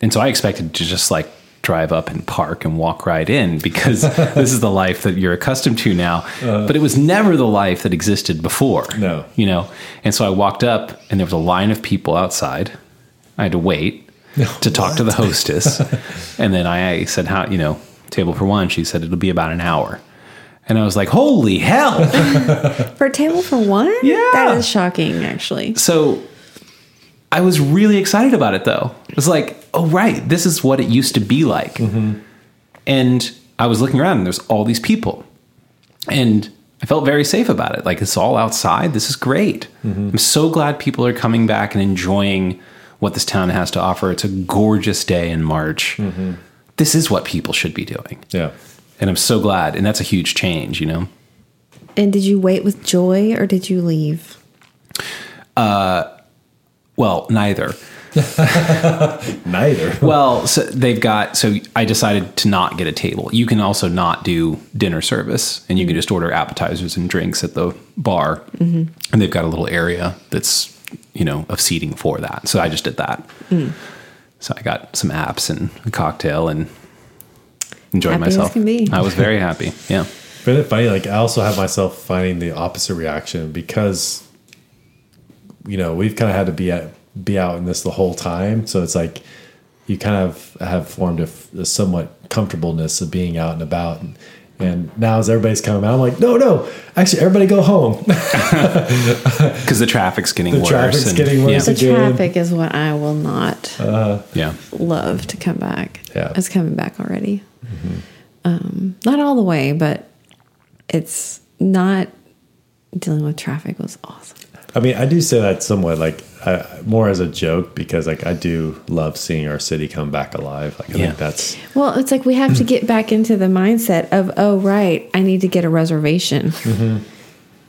and 0.00 0.12
so 0.12 0.20
I 0.20 0.28
expected 0.28 0.74
to 0.74 0.84
just 0.84 1.10
like 1.10 1.28
drive 1.62 1.92
up 1.92 2.08
and 2.08 2.26
park 2.26 2.64
and 2.64 2.78
walk 2.78 3.04
right 3.04 3.28
in 3.28 3.58
because 3.58 4.00
this 4.34 4.50
is 4.52 4.60
the 4.60 4.70
life 4.70 5.02
that 5.02 5.18
you're 5.18 5.34
accustomed 5.34 5.78
to 5.78 5.92
now. 5.94 6.18
Uh-huh. 6.18 6.66
But 6.66 6.74
it 6.74 6.80
was 6.80 6.96
never 6.96 7.36
the 7.36 7.46
life 7.46 7.82
that 7.82 7.92
existed 7.92 8.40
before 8.40 8.86
No. 8.98 9.26
you 9.36 9.44
know? 9.44 9.70
And 10.02 10.14
so 10.14 10.24
i 10.24 10.30
walked 10.30 10.64
up 10.64 10.98
and 11.10 11.20
there 11.20 11.26
was 11.26 11.34
a 11.34 11.36
line 11.36 11.70
of 11.70 11.82
people 11.82 12.16
outside. 12.16 12.72
I 13.36 13.42
had 13.44 13.52
to 13.52 13.58
wait 13.58 14.08
to 14.62 14.70
talk 14.70 14.96
to 14.96 15.04
the 15.04 15.12
hostess. 15.12 15.80
And 16.38 16.54
then 16.54 16.66
i 16.66 17.04
said 17.04 17.26
how 17.26 17.46
you 17.50 17.58
know 17.58 17.78
table 18.08 18.32
for 18.32 18.46
one. 18.46 18.68
She 18.70 18.82
said 18.84 19.02
it'll 19.04 19.16
be 19.18 19.28
about 19.30 19.52
an 19.52 19.60
hour. 19.60 20.00
And 20.66 20.78
i 20.78 20.84
was 20.84 20.96
like 20.96 21.08
holy 21.10 21.58
hell. 21.58 22.06
For 22.96 23.04
a 23.06 23.12
table 23.12 23.42
for 23.42 23.58
one? 23.58 23.92
Yeah. 24.02 24.16
That 24.32 24.56
is 24.56 24.66
shocking, 24.66 25.24
actually. 25.24 25.74
so 25.74 26.22
i 27.32 27.40
was 27.40 27.60
really 27.60 27.96
excited 27.96 28.34
about 28.34 28.54
it 28.54 28.64
though. 28.64 28.94
It 29.08 29.16
was 29.16 29.28
like 29.28 29.56
oh 29.74 29.86
right 29.86 30.26
this 30.28 30.46
is 30.46 30.64
what 30.64 30.80
it 30.80 30.88
used 30.88 31.14
to 31.14 31.20
be 31.20 31.44
like. 31.44 31.78
And 32.86 33.32
i 33.58 33.66
was 33.66 33.80
looking 33.80 34.00
around 34.00 34.18
and 34.18 34.26
there's 34.26 34.38
all 34.48 34.64
these 34.64 34.80
people. 34.80 35.24
And 36.08 36.50
i 36.82 36.86
felt 36.86 37.04
very 37.04 37.24
safe 37.24 37.48
about 37.48 37.76
it. 37.78 37.84
Like 37.84 38.00
it's 38.02 38.16
all 38.16 38.36
outside. 38.36 38.92
This 38.94 39.10
is 39.10 39.16
great. 39.16 39.68
I'm 39.84 40.18
so 40.18 40.50
glad 40.50 40.78
people 40.78 41.04
are 41.06 41.12
coming 41.12 41.46
back 41.46 41.74
and 41.74 41.82
enjoying 41.82 42.58
what 43.00 43.14
this 43.14 43.24
town 43.24 43.48
has 43.50 43.70
to 43.72 43.80
offer. 43.80 44.10
It's 44.10 44.24
a 44.24 44.28
gorgeous 44.28 45.04
day 45.04 45.30
in 45.30 45.42
march. 45.42 45.98
This 46.76 46.94
is 46.94 47.10
what 47.10 47.24
people 47.24 47.52
should 47.54 47.74
be 47.74 47.84
doing. 47.84 48.18
Yeah. 48.30 48.50
and 49.00 49.08
i'm 49.10 49.16
so 49.16 49.40
glad. 49.40 49.76
And 49.76 49.84
that's 49.86 50.00
a 50.00 50.04
huge 50.04 50.34
change 50.34 50.80
you 50.80 50.86
know? 50.86 51.08
And 51.96 52.12
did 52.12 52.22
you 52.24 52.38
wait 52.40 52.64
with 52.64 52.84
joy 52.84 53.34
or 53.34 53.46
did 53.46 53.68
you 53.68 53.82
leave? 53.82 54.36
Uh, 55.56 56.04
well 57.00 57.26
neither 57.30 57.74
Neither. 59.46 59.96
Well, 60.04 60.44
so 60.48 60.62
they've 60.62 61.00
got. 61.00 61.36
So 61.36 61.54
I 61.76 61.84
decided 61.84 62.36
to 62.38 62.48
not 62.48 62.76
get 62.76 62.88
a 62.88 62.92
table. 62.92 63.30
You 63.32 63.46
can 63.46 63.60
also 63.60 63.86
not 63.86 64.24
do 64.24 64.58
dinner 64.76 65.00
service, 65.00 65.64
and 65.68 65.78
you 65.78 65.84
can 65.84 65.92
mm-hmm. 65.92 65.98
just 65.98 66.10
order 66.10 66.32
appetizers 66.32 66.96
and 66.96 67.08
drinks 67.08 67.44
at 67.44 67.54
the 67.54 67.72
bar. 67.96 68.38
Mm-hmm. 68.56 68.92
And 69.12 69.22
they've 69.22 69.30
got 69.30 69.44
a 69.44 69.46
little 69.46 69.68
area 69.68 70.16
that's 70.30 70.76
you 71.12 71.24
know 71.24 71.46
of 71.48 71.60
seating 71.60 71.94
for 71.94 72.18
that. 72.18 72.48
So 72.48 72.58
I 72.58 72.68
just 72.68 72.82
did 72.82 72.96
that. 72.96 73.24
Mm. 73.48 73.72
So 74.40 74.54
I 74.56 74.62
got 74.62 74.96
some 74.96 75.10
apps 75.10 75.48
and 75.48 75.70
a 75.86 75.92
cocktail 75.92 76.48
and 76.48 76.68
enjoyed 77.92 78.14
Happy 78.14 78.24
as 78.24 78.36
myself. 78.36 78.52
can 78.54 78.64
be. 78.64 78.88
I 78.90 79.02
was 79.02 79.14
very 79.14 79.38
happy. 79.38 79.72
Yeah. 79.88 80.04
But 80.44 80.56
it's 80.56 80.68
funny, 80.68 80.88
like 80.88 81.06
I 81.06 81.16
also 81.16 81.42
have 81.42 81.56
myself 81.56 81.98
finding 81.98 82.38
the 82.38 82.52
opposite 82.52 82.94
reaction 82.94 83.52
because, 83.52 84.26
you 85.70 85.76
know, 85.76 85.94
we've 85.94 86.16
kind 86.16 86.30
of 86.30 86.36
had 86.36 86.46
to 86.46 86.52
be 86.52 86.70
at 86.72 86.90
be 87.24 87.38
out 87.38 87.56
in 87.58 87.64
this 87.64 87.82
the 87.82 87.90
whole 87.90 88.14
time. 88.14 88.66
So 88.66 88.82
it's 88.82 88.94
like 88.94 89.22
you 89.86 89.96
kind 89.98 90.16
of 90.16 90.56
have 90.60 90.88
formed 90.88 91.20
a, 91.20 91.28
a 91.58 91.64
somewhat 91.64 92.06
comfortableness 92.28 93.00
of 93.00 93.10
being 93.10 93.36
out 93.36 93.52
and 93.54 93.62
about. 93.62 94.00
And, 94.02 94.18
and 94.58 94.96
now 94.98 95.18
as 95.18 95.28
everybody's 95.30 95.60
coming 95.60 95.84
out, 95.84 95.94
I'm 95.94 96.00
like, 96.00 96.20
no, 96.20 96.36
no, 96.36 96.68
actually, 96.96 97.22
everybody 97.22 97.46
go 97.46 97.62
home. 97.62 98.04
Because 99.60 99.78
the 99.78 99.86
traffic's 99.86 100.32
getting 100.32 100.54
The 100.54 100.60
worse. 100.60 100.68
traffic's 100.68 101.06
and- 101.08 101.16
getting 101.16 101.44
worse. 101.44 101.66
Yeah. 101.68 101.74
The 101.74 101.80
Again. 101.92 101.94
traffic 102.10 102.36
is 102.36 102.52
what 102.52 102.74
I 102.74 102.94
will 102.94 103.14
not 103.14 103.76
yeah. 104.34 104.54
love 104.72 105.26
to 105.28 105.36
come 105.36 105.56
back. 105.56 106.00
Yeah. 106.14 106.32
It's 106.36 106.48
coming 106.48 106.74
back 106.74 106.98
already. 107.00 107.42
Um, 108.44 108.96
not 109.04 109.20
all 109.20 109.36
the 109.36 109.42
way, 109.42 109.72
but 109.72 110.08
it's 110.88 111.40
not 111.58 112.08
dealing 112.98 113.22
with 113.24 113.36
traffic 113.36 113.78
was 113.78 113.98
awesome. 114.04 114.36
I 114.74 114.80
mean, 114.80 114.94
I 114.96 115.04
do 115.06 115.20
say 115.20 115.40
that 115.40 115.62
somewhat 115.62 115.98
like 115.98 116.22
I, 116.46 116.64
more 116.86 117.08
as 117.08 117.20
a 117.20 117.26
joke 117.26 117.74
because 117.74 118.06
like 118.06 118.24
I 118.26 118.32
do 118.32 118.80
love 118.88 119.16
seeing 119.16 119.46
our 119.48 119.58
city 119.58 119.88
come 119.88 120.10
back 120.10 120.34
alive. 120.34 120.78
Like 120.78 120.90
I 120.90 120.98
Yeah. 120.98 121.06
think 121.06 121.18
that's 121.18 121.56
Well, 121.74 121.98
it's 121.98 122.10
like 122.10 122.24
we 122.24 122.34
have 122.34 122.56
to 122.56 122.64
get 122.64 122.86
back 122.86 123.12
into 123.12 123.36
the 123.36 123.46
mindset 123.46 124.08
of, 124.12 124.30
oh, 124.36 124.58
right, 124.58 125.10
I 125.12 125.20
need 125.20 125.40
to 125.42 125.48
get 125.48 125.64
a 125.64 125.68
reservation. 125.68 126.50
Mm-hmm. 126.50 126.98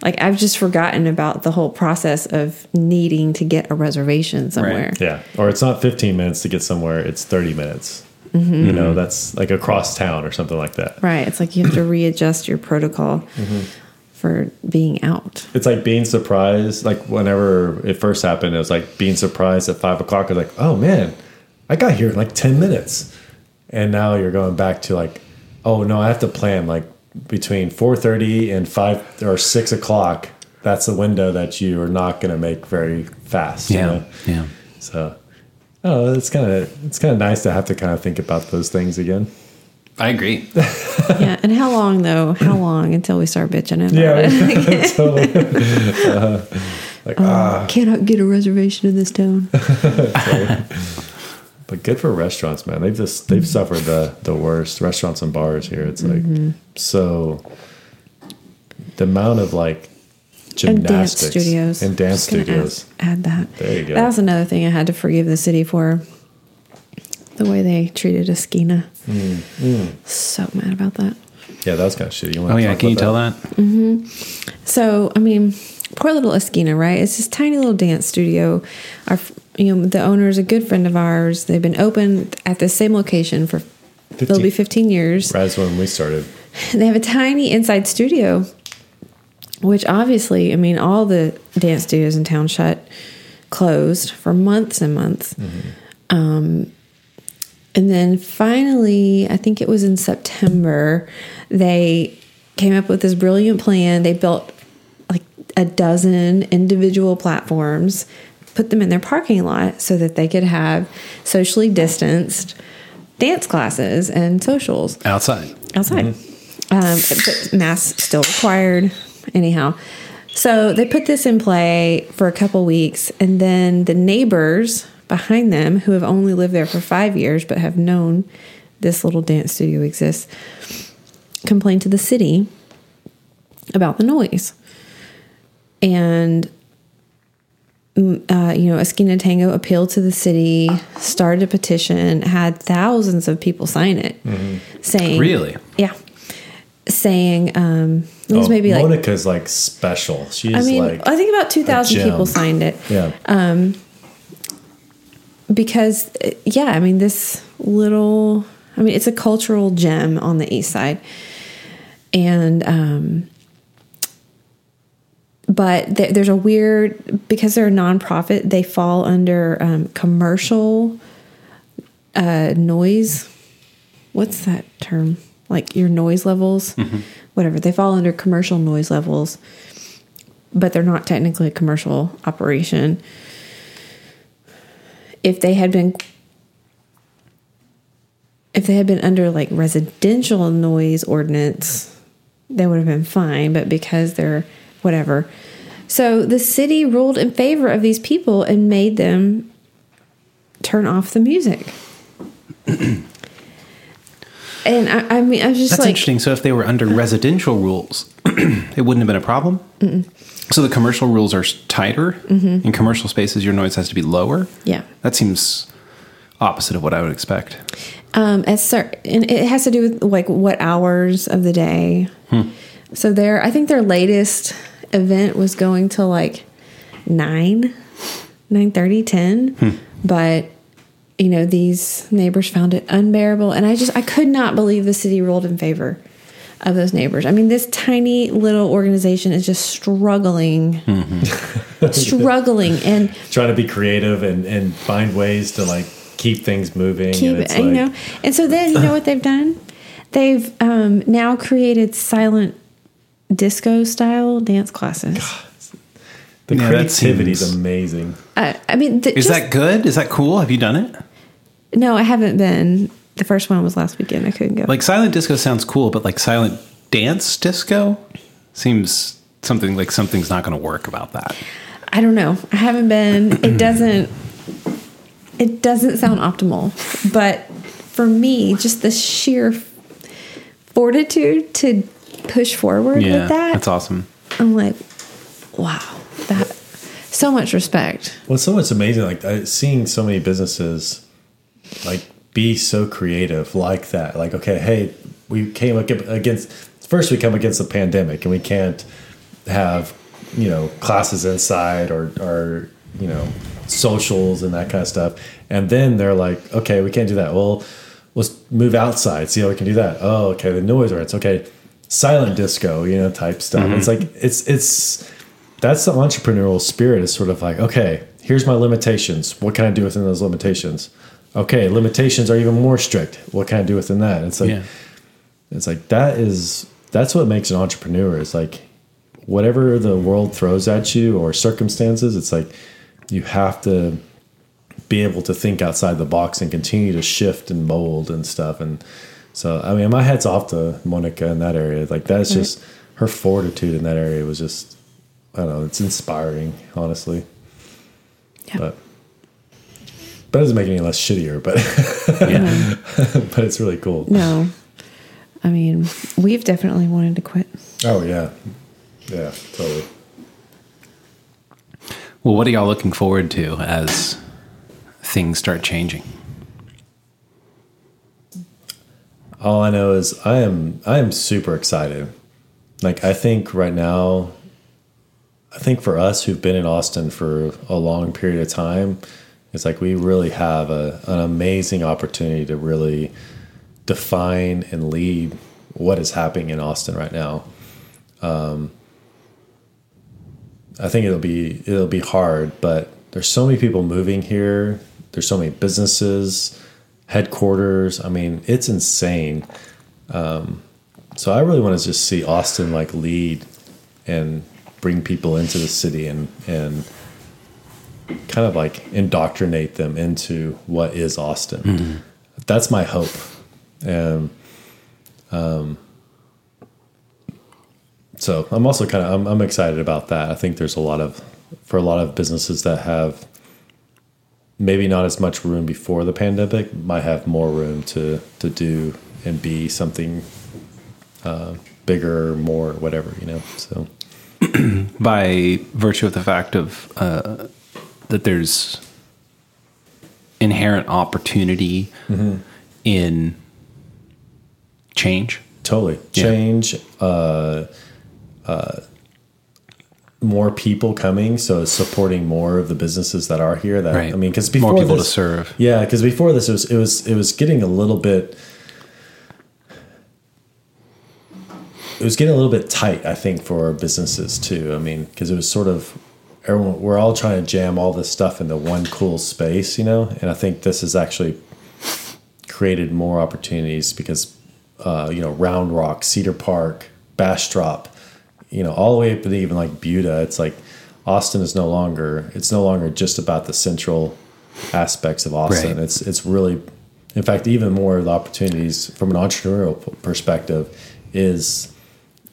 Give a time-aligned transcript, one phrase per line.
[0.03, 4.93] Like I've just forgotten about the whole process of needing to get a reservation somewhere.
[4.99, 8.03] Yeah, or it's not 15 minutes to get somewhere; it's 30 minutes.
[8.33, 8.65] Mm-hmm.
[8.65, 11.03] You know, that's like across town or something like that.
[11.03, 11.27] Right.
[11.27, 13.61] It's like you have to readjust your protocol mm-hmm.
[14.21, 15.45] For being out.
[15.53, 16.85] It's like being surprised.
[16.85, 20.27] Like whenever it first happened, it was like being surprised at five o'clock.
[20.29, 21.13] I was like, "Oh man,
[21.69, 23.17] I got here in like 10 minutes,"
[23.69, 25.21] and now you're going back to like,
[25.65, 26.85] "Oh no, I have to plan like
[27.27, 30.29] between 4:30 and five or six o'clock."
[30.63, 33.71] That's the window that you are not going to make very fast.
[33.71, 33.85] you Yeah.
[33.87, 34.03] know?
[34.27, 34.45] Yeah.
[34.79, 35.15] So,
[35.83, 38.51] oh, it's kind of it's kind of nice to have to kind of think about
[38.51, 39.25] those things again.
[39.99, 40.49] I agree.
[40.55, 41.39] yeah.
[41.43, 42.33] And how long though?
[42.33, 44.95] How long until we start bitching about Yeah, it?
[44.95, 45.31] totally.
[46.11, 46.45] Uh,
[47.05, 49.49] like ah, Cannot get a reservation in this town.
[51.67, 52.81] but good for restaurants, man.
[52.81, 55.83] They've just they've suffered the the worst restaurants and bars here.
[55.83, 56.23] It's like
[56.75, 57.43] so
[58.97, 59.89] the amount of like
[60.65, 61.81] and dance gymnastics studios.
[61.81, 62.85] and dance studios.
[62.99, 63.55] Add, add that.
[63.57, 63.95] There you go.
[63.95, 66.01] That was another thing I had to forgive the city for.
[67.43, 68.85] The way they treated Esquina.
[69.07, 69.37] Mm.
[69.37, 71.15] mm, So mad about that.
[71.65, 72.35] Yeah, that was kind of shitty.
[72.35, 72.75] You wanna Oh yeah.
[72.75, 73.33] Can you about tell that?
[73.55, 74.05] Mm-hmm.
[74.65, 75.53] So, I mean,
[75.95, 76.99] poor little Esquina, right?
[76.99, 78.61] It's this tiny little dance studio.
[79.07, 79.17] Our,
[79.57, 81.45] you know, the owner is a good friend of ours.
[81.45, 83.63] They've been open at the same location for
[84.19, 85.33] it'll be 15 years.
[85.33, 86.25] Right as when we started.
[86.73, 88.45] They have a tiny inside studio,
[89.61, 92.85] which obviously, I mean, all the dance studios in town shut,
[93.49, 95.33] closed for months and months.
[95.35, 96.15] Mm-hmm.
[96.15, 96.71] Um,
[97.73, 101.07] And then finally, I think it was in September,
[101.49, 102.17] they
[102.57, 104.03] came up with this brilliant plan.
[104.03, 104.51] They built
[105.09, 105.23] like
[105.55, 108.05] a dozen individual platforms,
[108.55, 110.89] put them in their parking lot so that they could have
[111.23, 112.55] socially distanced
[113.19, 115.55] dance classes and socials Outside.
[115.75, 116.07] outside.
[116.71, 118.91] Um, but masks still required,
[119.33, 119.75] anyhow.
[120.33, 125.51] So they put this in play for a couple weeks, and then the neighbors behind
[125.51, 128.23] them, who have only lived there for five years but have known
[128.79, 130.25] this little dance studio exists,
[131.45, 132.47] complained to the city
[133.75, 134.53] about the noise.
[135.81, 136.49] And
[137.95, 143.27] mm, uh, you know, Esquina Tango appealed to the city, started a petition, had thousands
[143.27, 144.15] of people sign it,
[144.81, 145.57] saying, Really?
[145.77, 145.93] yeah,
[146.87, 150.29] saying um, it was Oh, maybe like Monica's like special.
[150.29, 153.11] She's I mean, like I think about two thousand people signed it yeah.
[155.53, 158.45] Because, uh, yeah, I mean, this little,
[158.77, 160.99] I mean, it's a cultural gem on the east side,
[162.13, 163.29] and um,
[165.47, 170.99] but there, there's a weird because they're a nonprofit, they fall under um, commercial
[172.15, 173.27] uh, noise.
[174.13, 175.17] What's that term?
[175.49, 176.75] Like your noise levels,
[177.33, 177.59] whatever.
[177.59, 179.37] They fall under commercial noise levels,
[180.53, 183.01] but they're not technically a commercial operation.
[185.23, 185.95] If they had been
[188.53, 191.99] if they had been under like residential noise ordinance,
[192.49, 194.45] they would have been fine, but because they're
[194.81, 195.29] whatever.
[195.87, 199.51] So the city ruled in favor of these people and made them
[200.61, 201.73] turn off the music.
[204.65, 206.19] And I, I mean, I was just That's like, interesting.
[206.19, 209.59] So if they were under residential rules, it wouldn't have been a problem.
[210.51, 212.13] So the commercial rules are tighter.
[212.13, 212.65] Mm-hmm.
[212.67, 214.47] In commercial spaces, your noise has to be lower.
[214.65, 214.83] yeah.
[215.01, 215.71] That seems
[216.39, 217.57] opposite of what I would expect.
[218.13, 222.09] Um, at cer- and it has to do with like what hours of the day.
[222.29, 222.49] Hmm.
[222.93, 224.53] So their, I think their latest
[224.91, 226.43] event was going to like
[227.05, 227.73] nine,
[228.49, 229.49] nine thirty, ten.
[229.55, 229.69] Hmm.
[230.03, 230.49] But
[231.21, 234.93] you know these neighbors found it unbearable, and I just I could not believe the
[234.93, 235.97] city ruled in favor
[236.61, 237.25] of those neighbors.
[237.25, 240.81] I mean, this tiny little organization is just struggling,
[241.91, 245.85] struggling, and trying to be creative and, and find ways to like
[246.17, 247.13] keep things moving.
[247.13, 247.93] keep and it, it's you know.
[248.23, 249.59] And so then you know what they've done?
[250.11, 252.55] They've um, now created silent
[253.33, 255.17] disco style dance classes.
[256.47, 258.15] the Yeah, creativity is amazing.
[258.35, 259.85] Uh, I mean, th- Is just- that good?
[259.85, 260.39] Is that cool?
[260.39, 260.95] Have you done it?
[261.75, 261.95] No?
[261.95, 262.89] I haven't been.
[263.15, 264.25] The first one was last weekend.
[264.25, 264.65] I couldn't go.
[264.67, 266.59] Like silent disco sounds cool, but like silent
[266.91, 267.97] dance disco
[268.53, 271.35] seems something like something's not going to work about that.
[271.93, 272.37] I don't know.
[272.51, 273.31] I haven't been.
[273.43, 274.09] It doesn't.
[275.39, 276.71] It doesn't sound optimal,
[277.11, 277.45] but
[277.91, 279.51] for me, just the sheer
[280.67, 281.83] fortitude to
[282.27, 284.07] push forward Yeah, with that, that's awesome.
[284.39, 284.75] I'm like,
[285.57, 286.47] wow, that
[287.11, 288.17] so much respect.
[288.27, 289.03] Well, so much amazing.
[289.03, 291.05] Like I, seeing so many businesses
[291.85, 294.15] like be so creative like that.
[294.15, 294.93] Like, okay, hey,
[295.29, 298.83] we came against first we come against the pandemic and we can't
[299.47, 299.97] have
[300.35, 302.69] you know classes inside or or
[302.99, 303.27] you know
[303.67, 305.15] socials and that kind of stuff.
[305.49, 307.33] And then they're like, okay, we can't do that.
[307.33, 307.63] Well,
[308.15, 309.97] let's move outside, see how we can do that.
[310.01, 311.13] Oh, okay, the noise ordinance.
[311.13, 311.49] Okay,
[311.87, 313.63] silent disco, you know, type stuff.
[313.63, 313.73] Mm-hmm.
[313.73, 315.11] It's like it's it's
[315.61, 319.71] that's the entrepreneurial spirit is sort of like okay here's my limitations what can i
[319.71, 320.89] do within those limitations
[321.35, 323.15] okay limitations are even more strict.
[323.31, 324.23] What can i do within that?
[324.23, 324.63] It's like Yeah.
[325.51, 328.17] it's like that is that's what makes an entrepreneur.
[328.17, 328.61] It's like
[329.25, 332.51] whatever the world throws at you or circumstances it's like
[333.11, 333.97] you have to
[334.89, 338.59] be able to think outside the box and continue to shift and mold and stuff.
[338.59, 338.83] And
[339.33, 341.85] so i mean my head's off to monica in that area.
[341.89, 342.41] Like that's mm-hmm.
[342.41, 342.63] just
[342.95, 344.77] her fortitude in that area was just
[345.33, 347.25] i don't know it's inspiring honestly.
[348.47, 348.57] Yeah.
[348.57, 348.77] but
[350.31, 351.57] but it doesn't make it any less shittier but
[352.29, 352.75] Yeah.
[353.35, 354.47] but it's really cool No,
[355.43, 357.47] I mean, we've definitely wanted to quit.
[357.85, 358.29] oh yeah
[359.07, 359.83] yeah totally
[362.23, 364.15] well, what are y'all looking forward to as
[365.01, 366.03] things start changing?
[369.41, 372.13] All I know is I am I am super excited.
[372.83, 374.31] Like I think right now
[375.53, 378.99] I think for us who've been in Austin for a long period of time,
[379.53, 383.11] it's like we really have a, an amazing opportunity to really
[383.85, 385.37] define and lead
[385.73, 387.43] what is happening in Austin right now.
[388.21, 388.71] Um,
[390.79, 394.79] I think it'll be it'll be hard, but there's so many people moving here
[395.11, 396.61] there's so many businesses,
[397.07, 398.03] headquarters.
[398.03, 399.45] I mean, it's insane.
[400.09, 400.61] Um,
[401.17, 403.45] so I really want to just see Austin like lead
[404.07, 404.43] and
[404.79, 406.89] bring people into the city and and
[408.27, 412.03] kind of like indoctrinate them into what is Austin.
[412.47, 413.09] That's my hope.
[413.85, 414.29] And
[415.31, 415.77] um,
[418.17, 420.29] so I'm also kind of I'm, I'm excited about that.
[420.29, 421.23] I think there's a lot of
[421.63, 423.25] for a lot of businesses that have
[424.59, 428.93] maybe not as much room before the pandemic might have more room to to do
[429.25, 430.23] and be something
[431.23, 431.55] uh,
[431.85, 433.39] bigger, more whatever you know.
[433.57, 433.87] So
[434.99, 437.47] by virtue of the fact of uh,
[438.11, 438.77] that there's
[440.39, 441.91] inherent opportunity
[442.83, 443.35] in
[444.95, 445.39] change.
[445.63, 446.23] totally Yeah.
[446.23, 446.75] change.
[446.99, 447.65] Uh,
[448.45, 448.79] uh,
[450.23, 453.81] more people coming, so supporting more of the businesses that are here.
[453.81, 454.13] That Right.
[454.13, 455.53] I mean, because before More people to this- serve.
[455.57, 458.35] Yeah, because before this, it was it was it was getting a little bit.
[461.99, 464.73] It was getting a little bit tight, I think, for businesses too.
[464.73, 465.97] I mean, because it was sort of
[466.45, 470.15] everyone we're all trying to jam all this stuff into one cool space, you know.
[470.21, 471.39] And I think this has actually
[472.47, 474.35] created more opportunities because,
[474.79, 476.87] uh, you know, Round Rock, Cedar Park,
[477.17, 477.87] Bastrop,
[478.49, 480.21] you know, all the way up to even like Buda.
[480.21, 480.55] It's like
[481.05, 482.31] Austin is no longer.
[482.35, 484.17] It's no longer just about the central
[484.73, 485.77] aspects of Austin.
[485.77, 485.83] Right.
[485.83, 486.61] It's it's really,
[487.15, 491.73] in fact, even more of the opportunities from an entrepreneurial perspective is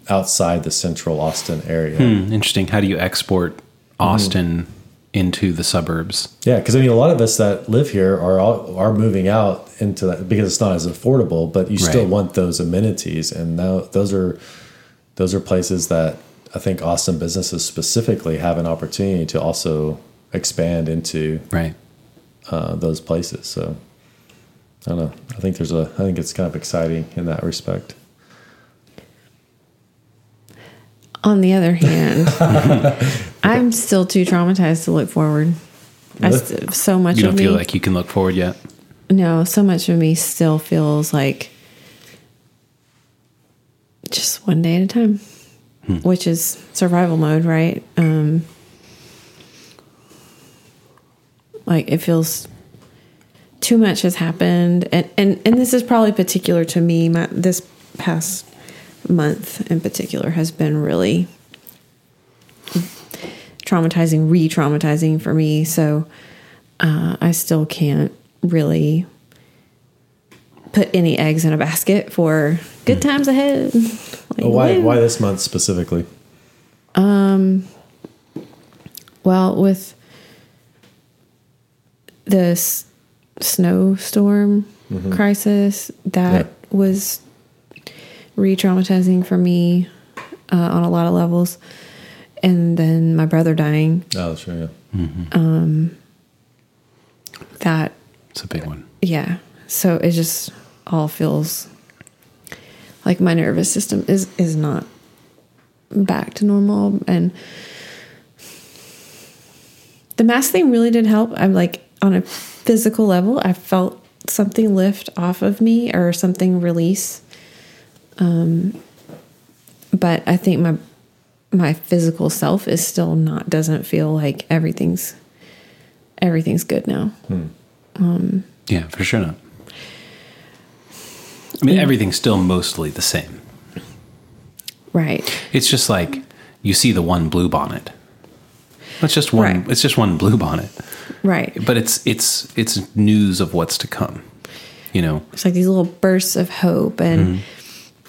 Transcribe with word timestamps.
outside 0.09 0.65
the 0.65 0.71
central 0.71 1.21
Austin 1.21 1.63
area. 1.67 1.99
Hmm, 1.99 2.33
interesting. 2.33 2.69
How 2.69 2.81
do 2.81 2.87
you 2.87 2.99
export 2.99 3.61
Austin 3.99 4.67
into 5.13 5.53
the 5.53 5.65
suburbs? 5.65 6.37
Yeah, 6.43 6.59
because 6.59 6.77
I 6.77 6.81
mean, 6.81 6.91
a 6.91 6.95
lot 6.95 7.11
of 7.11 7.21
us 7.21 7.37
that 7.39 7.69
live 7.69 7.91
here 7.91 8.15
are 8.15 8.39
all, 8.39 8.77
are 8.79 8.93
moving 8.93 9.27
out 9.29 9.69
into 9.79 10.07
that 10.07 10.29
because 10.29 10.53
it's 10.53 10.61
not 10.61 10.73
as 10.73 10.87
affordable, 10.87 11.53
but 11.53 11.71
you 11.71 11.79
still 11.79 12.07
want 12.07 12.35
those 12.35 12.61
amenities, 12.61 13.33
and 13.33 13.57
now 13.57 13.81
those 13.81 14.13
are 14.13 14.39
those 15.17 15.35
are 15.35 15.41
places 15.41 15.89
that 15.89 16.17
I 16.55 16.59
think 16.59 16.83
Austin 16.83 17.19
businesses 17.19 17.65
specifically 17.65 18.39
have 18.39 18.57
an 18.59 18.67
opportunity 18.67 19.27
to 19.27 19.41
also 19.41 19.99
expand 20.33 20.89
into 20.89 21.41
Right. 21.51 21.75
uh, 22.51 22.75
those 22.77 23.01
places. 23.01 23.47
So 23.47 23.77
I 24.87 24.91
don't 24.91 24.99
know. 24.99 25.13
I 25.37 25.41
think 25.41 25.57
there's 25.57 25.73
a. 25.73 25.91
I 25.95 26.03
think 26.05 26.19
it's 26.19 26.33
kind 26.33 26.47
of 26.47 26.55
exciting 26.55 27.07
in 27.17 27.27
that 27.27 27.43
respect. 27.43 27.95
On 31.25 31.41
the 31.41 31.53
other 31.55 31.75
hand, 31.75 32.29
I'm 33.43 33.73
still 33.73 34.07
too 34.07 34.25
traumatized 34.25 34.85
to 34.85 34.93
look 34.93 35.09
forward. 35.09 35.53
I 36.23 36.29
Really? 36.29 36.39
st- 36.39 36.75
so 36.75 36.99
much 36.99 37.17
You 37.17 37.25
don't 37.25 37.33
of 37.35 37.39
feel 37.39 37.53
me, 37.53 37.59
like 37.59 37.75
you 37.75 37.81
can 37.81 37.95
look 37.95 38.07
forward 38.09 38.35
yet? 38.35 38.57
no, 39.11 39.43
so 39.45 39.63
much 39.63 39.89
of 39.89 39.99
me 39.99 40.15
still 40.15 40.59
feels 40.59 41.13
like 41.15 41.51
just 44.11 44.47
one 44.47 44.63
day 44.63 44.77
at 44.77 44.83
a 44.83 44.87
time, 44.87 45.21
which 46.03 46.27
is 46.27 46.63
survival 46.73 47.17
mode, 47.17 47.45
right? 47.45 47.83
Um, 47.97 48.45
like 51.67 51.91
it 51.91 51.99
feels 51.99 52.49
too 53.61 53.77
much 53.79 54.03
has 54.03 54.17
happened, 54.17 54.89
and 54.93 55.09
and 55.19 55.41
and 55.45 55.59
this 55.59 55.75
is 55.75 55.83
probably 55.83 56.13
particular 56.13 56.65
to 56.67 56.81
me. 56.81 57.09
My 57.09 57.27
this 57.31 57.61
past 57.99 58.47
month 59.09 59.71
in 59.71 59.81
particular 59.81 60.31
has 60.31 60.51
been 60.51 60.77
really 60.79 61.29
traumatizing, 63.65 64.31
re-traumatizing 64.31 65.21
for 65.21 65.35
me. 65.35 65.65
So 65.65 66.07
uh, 66.81 67.17
I 67.21 67.33
still 67.33 67.67
can't 67.67 68.13
really 68.43 69.07
put 70.73 70.89
any 70.95 71.19
eggs 71.19 71.45
in 71.45 71.53
a 71.53 71.57
basket 71.57 72.13
for 72.13 72.59
good 72.85 73.03
times 73.03 73.29
ahead. 73.29 73.75
Like, 73.75 74.45
Oh, 74.45 74.51
why? 74.51 74.75
woo. 74.79 74.83
Why 74.83 74.97
this 75.01 75.21
month 75.21 75.41
specifically? 75.41 76.05
Um, 76.95 77.65
Well, 79.25 79.61
with 79.61 79.95
this 82.25 82.85
snowstorm 83.41 84.65
crisis, 85.11 85.91
that 86.07 86.47
Yeah. 86.47 86.53
was 86.71 87.21
re-traumatizing 88.39 89.27
for 89.27 89.37
me 89.37 89.89
uh, 90.53 90.57
on 90.57 90.83
a 90.85 90.91
lot 90.91 91.07
of 91.07 91.13
levels. 91.13 91.59
And 92.43 92.77
then 92.79 93.17
my 93.17 93.27
brother 93.27 93.55
dying, 93.55 94.05
Oh, 94.17 94.35
sure. 94.37 94.55
Yeah. 94.95 95.89
that 97.61 97.93
It's 98.31 98.43
a 98.45 98.47
big 98.47 98.65
one. 98.65 98.87
yeah 99.03 99.39
so 99.67 99.97
it 99.97 100.13
just 100.13 100.51
all 100.87 101.09
feels 101.09 101.69
like 103.05 103.21
my 103.21 103.35
nervous 103.35 103.71
system 103.71 104.05
is 104.09 104.29
is 104.39 104.57
not 104.57 104.87
back 105.91 106.35
to 106.35 106.45
normal 106.47 107.01
and 107.07 107.33
the 110.17 110.25
mask 110.25 110.53
thing 110.53 110.71
really 110.71 110.91
did 110.91 111.07
help 111.07 111.33
i'm 111.37 111.53
like 111.53 111.83
on 112.03 112.15
a 112.15 112.23
physical 112.23 113.07
level 113.07 113.41
i 113.45 113.53
felt 113.53 114.03
something 114.29 114.75
lift 114.75 115.11
off 115.17 115.43
of 115.43 115.61
me 115.61 115.93
or 115.93 116.13
something 116.13 116.61
release 116.61 117.21
um 118.19 118.81
but 119.93 120.23
i 120.27 120.37
think 120.37 120.61
my 120.61 120.77
my 121.53 121.73
physical 121.73 122.29
self 122.31 122.69
is 122.69 122.87
still 122.87 123.15
not 123.17 123.49
doesn't 123.49 123.85
feel 123.85 124.13
like 124.13 124.45
everything's 124.51 125.15
everything's 126.21 126.65
good 126.65 126.87
now 126.87 127.07
hmm. 127.29 127.47
um, 127.97 128.45
Yeah, 128.69 128.89
for 128.89 129.05
sure 129.05 129.21
not. 129.21 129.35
I 131.61 131.65
mean, 131.65 131.79
everything's 131.79 132.17
still 132.17 132.37
mostly 132.37 132.91
the 132.91 133.03
same. 133.03 133.41
right 134.93 135.25
It's 135.53 135.69
just 135.69 135.89
like 135.89 136.23
you 136.63 136.75
see 136.75 136.93
the 136.93 137.03
one 137.03 137.29
blue 137.29 137.49
bonnet. 137.49 137.91
It's 139.01 139.15
just 139.15 139.33
one. 139.33 139.61
Right. 139.61 139.71
It's 139.71 139.81
just 139.81 139.97
one 139.97 140.19
blue 140.19 140.37
bonnet, 140.37 140.71
right 141.23 141.57
but 141.65 141.77
it's 141.77 142.07
it's 142.07 142.53
it's 142.59 142.95
news 142.97 143.41
of 143.41 143.55
what's 143.55 143.79
to 143.79 143.89
come. 143.89 144.23
You 144.93 145.03
know, 145.03 145.23
it's 145.33 145.45
like 145.45 145.55
these 145.55 145.69
little 145.69 145.85
bursts 145.85 146.37
of 146.37 146.51
hope 146.51 147.01
and 147.01 147.27
mm-hmm. 147.27 147.43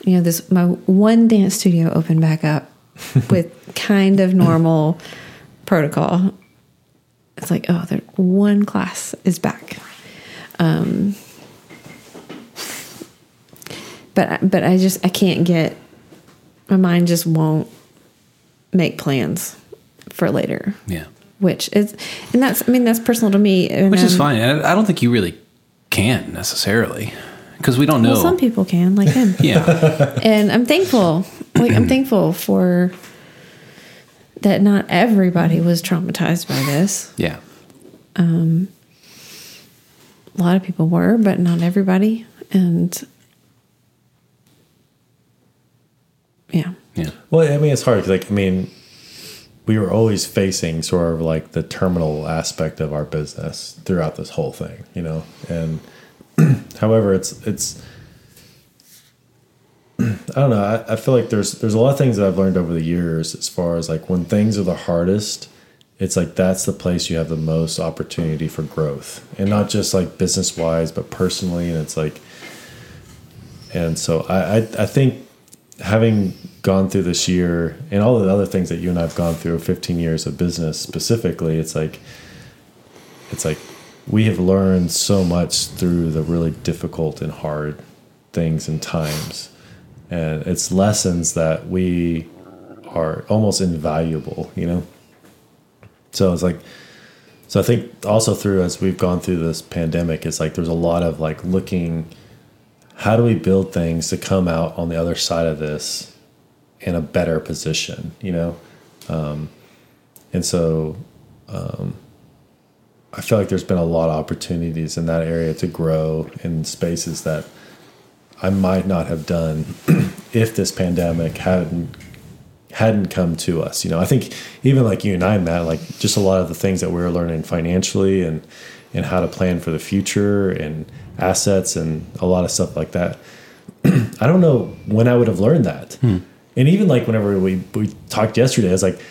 You 0.09 0.15
know 0.17 0.21
this 0.21 0.49
my 0.51 0.65
one 0.65 1.27
dance 1.27 1.55
studio 1.55 1.91
opened 1.93 2.19
back 2.21 2.43
up 2.43 2.69
with 3.29 3.53
kind 3.75 4.19
of 4.19 4.33
normal 4.33 4.97
protocol. 5.65 6.33
It's 7.37 7.51
like 7.51 7.67
oh 7.69 7.85
there 7.87 7.99
one 8.15 8.65
class 8.65 9.13
is 9.23 9.37
back. 9.39 9.77
Um 10.57 11.15
but 14.15 14.29
I- 14.31 14.39
but 14.41 14.63
i 14.63 14.77
just 14.77 15.05
i 15.05 15.09
can't 15.09 15.45
get 15.45 15.77
my 16.69 16.75
mind 16.77 17.07
just 17.07 17.25
won't 17.25 17.67
make 18.73 18.97
plans 18.97 19.55
for 20.09 20.29
later. 20.29 20.73
Yeah, 20.87 21.05
which 21.39 21.69
is 21.73 21.95
and 22.33 22.41
that's 22.43 22.67
i 22.67 22.71
mean 22.71 22.83
that's 22.83 22.99
personal 22.99 23.31
to 23.31 23.39
me 23.39 23.69
and, 23.69 23.89
which 23.91 24.01
is 24.01 24.13
um, 24.13 24.17
fine. 24.19 24.41
I 24.41 24.73
don't 24.75 24.85
think 24.85 25.01
you 25.01 25.11
really 25.11 25.37
can 25.89 26.33
necessarily 26.33 27.13
because 27.59 27.77
we 27.77 27.85
don't 27.85 28.01
know. 28.01 28.13
well 28.13 28.21
some 28.21 28.37
people 28.37 28.65
can 28.65 28.95
like 28.95 29.09
him 29.09 29.35
yeah, 29.39 30.17
and 30.23 30.51
I'm 30.51 30.65
thankful. 30.65 31.25
Like 31.55 31.71
I'm 31.71 31.87
thankful 31.87 32.33
for 32.33 32.91
that. 34.41 34.61
Not 34.61 34.85
everybody 34.89 35.61
was 35.61 35.81
traumatized 35.83 36.47
by 36.47 36.59
this. 36.71 37.13
yeah, 37.17 37.39
Um. 38.15 38.67
A 40.37 40.41
lot 40.41 40.55
of 40.55 40.63
people 40.63 40.87
were, 40.87 41.17
but 41.17 41.37
not 41.37 41.61
everybody. 41.61 42.25
And 42.51 43.05
yeah, 46.51 46.73
yeah. 46.95 47.09
Well, 47.29 47.51
I 47.51 47.57
mean, 47.57 47.73
it's 47.73 47.81
hard. 47.83 48.07
Like, 48.07 48.31
I 48.31 48.33
mean, 48.33 48.71
we 49.65 49.77
were 49.77 49.91
always 49.91 50.25
facing 50.25 50.81
sort 50.81 51.13
of 51.13 51.21
like 51.21 51.51
the 51.51 51.61
terminal 51.61 52.27
aspect 52.27 52.79
of 52.79 52.93
our 52.93 53.03
business 53.05 53.79
throughout 53.83 54.15
this 54.15 54.29
whole 54.31 54.53
thing, 54.53 54.83
you 54.93 55.01
know. 55.01 55.23
And 55.49 55.79
however, 56.79 57.13
it's 57.13 57.45
it's 57.45 57.81
I 59.99 60.03
don't 60.35 60.49
know. 60.49 60.63
I, 60.63 60.93
I 60.93 60.95
feel 60.95 61.13
like 61.13 61.29
there's 61.29 61.53
there's 61.53 61.73
a 61.73 61.79
lot 61.79 61.91
of 61.91 61.97
things 61.97 62.17
that 62.17 62.27
I've 62.27 62.37
learned 62.37 62.57
over 62.57 62.73
the 62.73 62.83
years 62.83 63.35
as 63.35 63.49
far 63.49 63.77
as 63.77 63.89
like 63.89 64.09
when 64.09 64.25
things 64.25 64.57
are 64.57 64.63
the 64.63 64.75
hardest, 64.75 65.49
it's 65.99 66.15
like 66.15 66.35
that's 66.35 66.65
the 66.65 66.73
place 66.73 67.09
you 67.09 67.17
have 67.17 67.29
the 67.29 67.35
most 67.35 67.79
opportunity 67.79 68.47
for 68.47 68.63
growth, 68.63 69.27
and 69.39 69.49
not 69.49 69.69
just 69.69 69.93
like 69.93 70.17
business 70.17 70.55
wise, 70.57 70.91
but 70.91 71.09
personally. 71.09 71.69
And 71.69 71.79
it's 71.79 71.97
like, 71.97 72.21
and 73.73 73.97
so 73.97 74.25
I 74.29 74.39
I, 74.39 74.57
I 74.57 74.85
think 74.85 75.25
having 75.81 76.33
gone 76.61 76.89
through 76.89 77.03
this 77.03 77.27
year 77.27 77.77
and 77.89 78.03
all 78.03 78.19
the 78.19 78.29
other 78.29 78.45
things 78.45 78.69
that 78.69 78.77
you 78.77 78.89
and 78.89 78.99
I've 78.99 79.15
gone 79.15 79.33
through 79.33 79.59
15 79.59 79.97
years 79.97 80.25
of 80.25 80.37
business 80.37 80.79
specifically, 80.79 81.57
it's 81.57 81.75
like 81.75 81.99
it's 83.31 83.45
like 83.45 83.57
we 84.09 84.25
have 84.25 84.39
learned 84.39 84.91
so 84.91 85.23
much 85.23 85.67
through 85.67 86.11
the 86.11 86.23
really 86.23 86.51
difficult 86.51 87.21
and 87.21 87.31
hard 87.31 87.79
things 88.33 88.67
and 88.67 88.81
times. 88.81 89.51
And 90.09 90.41
it's 90.47 90.71
lessons 90.71 91.35
that 91.35 91.67
we 91.67 92.27
are 92.89 93.23
almost 93.29 93.61
invaluable 93.61 94.51
you 94.55 94.65
know? 94.65 94.83
So 96.11 96.33
it's 96.33 96.43
like 96.43 96.59
so 97.47 97.59
i 97.59 97.63
think 97.63 97.91
also 98.05 98.35
through 98.35 98.61
as 98.63 98.81
we've 98.81 98.97
gone 98.97 99.19
through 99.19 99.37
this 99.37 99.61
pandemic 99.61 100.25
it's 100.25 100.39
like 100.39 100.53
there's 100.53 100.67
a 100.67 100.73
lot 100.73 101.03
of 101.03 101.19
like 101.19 101.43
looking 101.43 102.07
how 102.95 103.15
do 103.15 103.23
we 103.23 103.33
build 103.33 103.73
things 103.73 104.09
to 104.09 104.17
come 104.17 104.47
out 104.47 104.77
on 104.77 104.89
the 104.89 104.95
other 104.95 105.15
side 105.15 105.47
of 105.47 105.59
this 105.59 106.15
in 106.81 106.95
a 106.95 107.01
better 107.01 107.39
position 107.39 108.11
you 108.21 108.31
know? 108.31 108.55
Um, 109.07 109.49
and 110.33 110.45
so 110.45 110.95
um, 111.47 111.95
i 113.13 113.21
feel 113.21 113.37
like 113.37 113.49
there's 113.49 113.63
been 113.63 113.77
a 113.77 113.83
lot 113.83 114.09
of 114.09 114.15
opportunities 114.15 114.97
in 114.97 115.05
that 115.05 115.23
area 115.23 115.53
to 115.53 115.67
grow 115.67 116.29
in 116.43 116.63
spaces 116.63 117.23
that 117.23 117.45
I 118.41 118.49
might 118.49 118.87
not 118.87 119.07
have 119.07 119.25
done 119.25 119.65
if 120.33 120.55
this 120.55 120.71
pandemic 120.71 121.37
hadn't 121.37 121.95
hadn't 122.71 123.07
come 123.07 123.35
to 123.35 123.61
us. 123.63 123.83
You 123.83 123.91
know, 123.91 123.99
I 123.99 124.05
think 124.05 124.33
even 124.63 124.83
like 124.83 125.03
you 125.03 125.13
and 125.13 125.23
I, 125.23 125.37
Matt, 125.39 125.65
like 125.65 125.81
just 125.99 126.15
a 126.15 126.19
lot 126.19 126.39
of 126.39 126.47
the 126.47 126.55
things 126.55 126.81
that 126.81 126.89
we 126.89 127.01
were 127.01 127.09
learning 127.09 127.43
financially 127.43 128.21
and 128.21 128.45
and 128.93 129.05
how 129.05 129.19
to 129.19 129.27
plan 129.27 129.59
for 129.59 129.71
the 129.71 129.79
future 129.79 130.49
and 130.49 130.89
assets 131.17 131.75
and 131.75 132.05
a 132.19 132.25
lot 132.25 132.45
of 132.45 132.51
stuff 132.51 132.75
like 132.75 132.91
that. 132.91 133.17
I 133.85 134.27
don't 134.27 134.41
know 134.41 134.75
when 134.85 135.07
I 135.07 135.15
would 135.15 135.27
have 135.27 135.39
learned 135.39 135.65
that. 135.65 135.95
Hmm. 135.95 136.19
And 136.55 136.67
even 136.67 136.87
like 136.87 137.07
whenever 137.07 137.37
we 137.39 137.61
we 137.73 137.93
talked 138.09 138.37
yesterday, 138.37 138.69
I 138.69 138.73
was 138.73 138.83
like, 138.83 139.01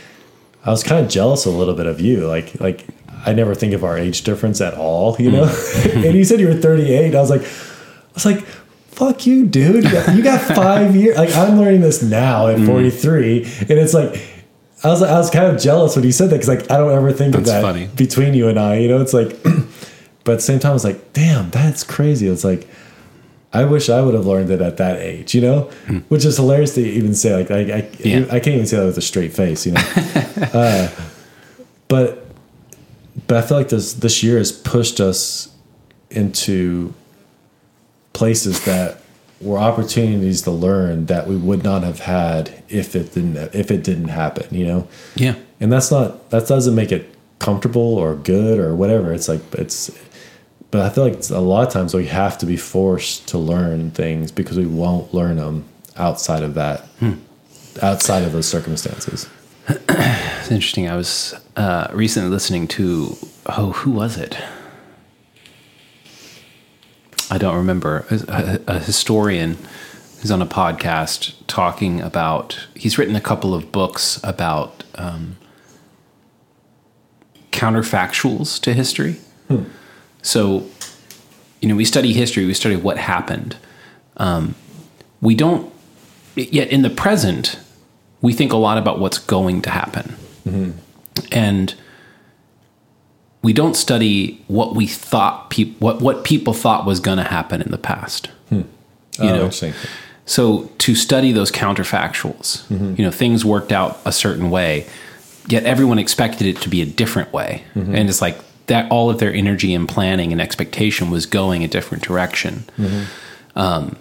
I 0.65 0.71
was 0.71 0.83
kind 0.83 1.05
of 1.05 1.11
jealous 1.11 1.45
a 1.45 1.51
little 1.51 1.75
bit 1.75 1.87
of 1.87 2.01
you. 2.01 2.27
Like 2.27 2.59
like 2.61 2.87
I 3.29 3.35
never 3.35 3.55
think 3.55 3.75
of 3.75 3.85
our 3.85 3.99
age 3.99 4.23
difference 4.23 4.63
at 4.63 4.73
all, 4.73 5.15
you 5.19 5.31
know. 5.31 5.45
and 5.85 6.15
you 6.15 6.25
said 6.25 6.41
you 6.41 6.49
were 6.49 6.55
38. 6.55 7.15
I 7.15 7.21
was 7.21 7.29
like, 7.29 7.43
I 7.43 8.15
was 8.15 8.25
like, 8.25 8.41
fuck 8.99 9.27
you, 9.27 9.47
dude. 9.47 9.85
You 9.85 10.23
got, 10.23 10.41
five 10.57 10.97
years. 10.97 11.19
Like 11.19 11.35
I'm 11.37 11.59
learning 11.59 11.83
this 11.83 12.03
now 12.03 12.49
at 12.49 12.59
mm. 12.59 12.67
43, 12.67 13.43
and 13.43 13.71
it's 13.71 13.93
like 13.93 14.21
I 14.83 14.89
was 14.89 15.03
I 15.03 15.19
was 15.19 15.29
kind 15.29 15.47
of 15.55 15.61
jealous 15.61 15.95
when 15.95 16.05
he 16.05 16.13
said 16.13 16.31
that 16.31 16.37
because 16.37 16.49
like 16.49 16.71
I 16.71 16.79
don't 16.79 16.93
ever 16.93 17.13
think 17.13 17.35
that's 17.35 17.49
of 17.49 17.55
that 17.55 17.63
funny. 17.63 17.89
between 17.89 18.33
you 18.33 18.49
and 18.49 18.59
I. 18.59 18.79
You 18.79 18.89
know, 18.89 19.01
it's 19.01 19.13
like, 19.13 19.43
but 20.25 20.33
at 20.33 20.37
the 20.37 20.41
same 20.41 20.59
time, 20.59 20.71
I 20.71 20.75
was 20.75 20.85
like, 20.85 21.13
damn, 21.13 21.51
that's 21.51 21.85
crazy. 21.85 22.29
It's 22.29 22.45
like. 22.45 22.69
I 23.51 23.65
wish 23.65 23.89
I 23.89 24.03
would 24.03 24.13
have 24.13 24.27
learned 24.27 24.51
it 24.51 24.61
at 24.61 24.77
that 24.77 24.99
age, 24.99 25.35
you 25.35 25.41
know, 25.41 25.71
mm. 25.87 26.05
which 26.11 26.27
is 26.27 26.37
hilarious 26.37 26.75
to 26.75 26.83
even 26.83 27.15
say. 27.15 27.35
Like, 27.35 27.51
I, 27.51 27.61
I, 27.79 27.91
yeah. 27.99 28.27
I 28.27 28.41
can't 28.41 28.49
even 28.49 28.67
say 28.67 28.77
that 28.77 28.85
with 28.85 28.99
a 28.99 29.01
straight 29.01 29.33
face, 29.33 29.65
you 29.65 29.73
know. 29.73 29.81
uh, 30.53 30.91
but, 31.89 32.28
but 33.29 33.37
I 33.37 33.47
feel 33.47 33.57
like 33.57 33.69
this 33.69 33.93
this 33.93 34.23
year 34.23 34.39
has 34.39 34.51
pushed 34.51 34.99
us 34.99 35.55
into 36.11 36.93
places 38.13 38.65
that 38.65 39.01
were 39.41 39.59
opportunities 39.59 40.43
to 40.43 40.51
learn 40.51 41.07
that 41.07 41.29
we 41.29 41.37
would 41.37 41.63
not 41.63 41.85
have 41.85 42.01
had 42.01 42.65
if 42.69 42.97
it 42.97 43.13
didn't 43.15 43.37
if 43.55 43.71
it 43.71 43.85
didn't 43.85 44.09
happen 44.09 44.53
you 44.53 44.67
know? 44.67 44.89
Yeah. 45.15 45.37
And 45.61 45.73
that's 45.73 45.93
not 45.93 46.31
that 46.31 46.49
doesn't 46.49 46.75
make 46.75 46.91
it 46.91 47.15
comfortable 47.39 47.95
or 47.95 48.17
good 48.17 48.59
or 48.59 48.75
whatever. 48.75 49.13
It's 49.13 49.29
like 49.29 49.41
it's 49.53 49.97
but 50.71 50.81
i 50.83 50.91
feel 50.91 51.09
like 51.09 51.31
a 51.31 51.39
lot 51.39 51.67
of 51.67 51.73
times 51.73 51.95
we 51.95 52.07
have 52.07 52.39
to 52.39 52.47
be 52.47 52.57
forced 52.57 53.29
to 53.29 53.39
learn 53.39 53.91
things 53.91 54.31
because 54.31 54.57
we 54.57 54.67
won't 54.67 55.13
learn 55.15 55.37
them 55.37 55.65
outside 55.97 56.43
of 56.43 56.55
that 56.55 56.81
hmm. 57.01 57.15
outside 57.83 58.23
of 58.23 58.33
those 58.33 58.47
circumstances 58.47 59.29
it's 59.89 60.51
interesting 60.51 60.89
i 60.89 60.97
was 60.97 61.35
uh, 61.57 61.89
recently 61.93 62.31
listening 62.31 62.67
to 62.67 63.17
oh 63.47 63.73
who 63.73 63.91
was 63.91 64.17
it 64.17 64.37
I 67.31 67.39
don't 67.39 67.57
remember, 67.57 68.07
a, 68.11 68.61
a 68.67 68.79
historian 68.79 69.59
who's 70.21 70.31
on 70.31 70.41
a 70.41 70.47
podcast 70.47 71.35
talking 71.47 72.01
about, 72.01 72.67
he's 72.75 72.97
written 72.97 73.15
a 73.15 73.21
couple 73.21 73.55
of 73.55 73.71
books 73.71 74.19
about 74.25 74.83
um, 74.95 75.37
counterfactuals 77.53 78.61
to 78.63 78.73
history. 78.73 79.15
Hmm. 79.49 79.65
So, 80.23 80.67
you 81.61 81.69
know, 81.69 81.77
we 81.77 81.85
study 81.85 82.13
history, 82.13 82.47
we 82.47 82.55
study 82.55 82.77
what 82.77 82.97
happened. 82.97 83.57
Um, 84.17 84.55
we 85.21 85.35
don't, 85.35 85.73
yet 86.35 86.69
in 86.69 86.83
the 86.83 86.91
present, 86.91 87.61
we 88.21 88.33
think 88.33 88.53
a 88.53 88.57
lot 88.57 88.79
about 88.79 88.99
what's 88.99 89.19
going 89.19 89.63
to 89.63 89.71
happen. 89.71 90.17
Mm-hmm. 90.47 90.71
And 91.33 91.75
we 93.43 93.53
don't 93.53 93.75
study 93.75 94.45
what 94.49 94.75
we 94.75 94.87
thought 94.87 95.51
pe- 95.51 95.73
what 95.75 96.01
what 96.01 96.25
people 96.25 96.53
thought 96.53 96.85
was 96.85 97.01
going 97.01 97.19
to 97.19 97.25
happen 97.25 97.63
in 97.63 97.71
the 97.71 97.79
past. 97.79 98.27
Hmm. 98.49 98.63
Oh, 99.21 99.25
you 99.25 99.31
know, 99.31 99.73
so 100.27 100.71
to 100.79 100.95
study 100.95 101.33
those 101.33 101.51
counterfactuals, 101.51 102.67
mm-hmm. 102.69 102.95
you 102.97 103.05
know, 103.05 103.11
things 103.11 103.45
worked 103.45 103.73
out 103.73 103.99
a 104.05 104.13
certain 104.13 104.51
way, 104.51 104.87
yet 105.49 105.65
everyone 105.65 105.99
expected 105.99 106.47
it 106.47 106.61
to 106.63 106.69
be 106.69 106.83
a 106.83 106.87
different 106.87 107.33
way, 107.33 107.65
mm-hmm. 107.75 107.95
and 107.95 108.09
it's 108.09 108.21
like 108.21 108.39
that. 108.67 108.91
All 108.91 109.11
of 109.11 109.19
their 109.19 109.33
energy 109.33 109.73
and 109.75 109.89
planning 109.89 110.33
and 110.33 110.41
expectation 110.41 111.11
was 111.11 111.27
going 111.27 111.65
a 111.65 111.69
different 111.69 112.05
direction. 112.05 112.65
Mm-hmm. 112.77 113.59
Um, 113.59 113.97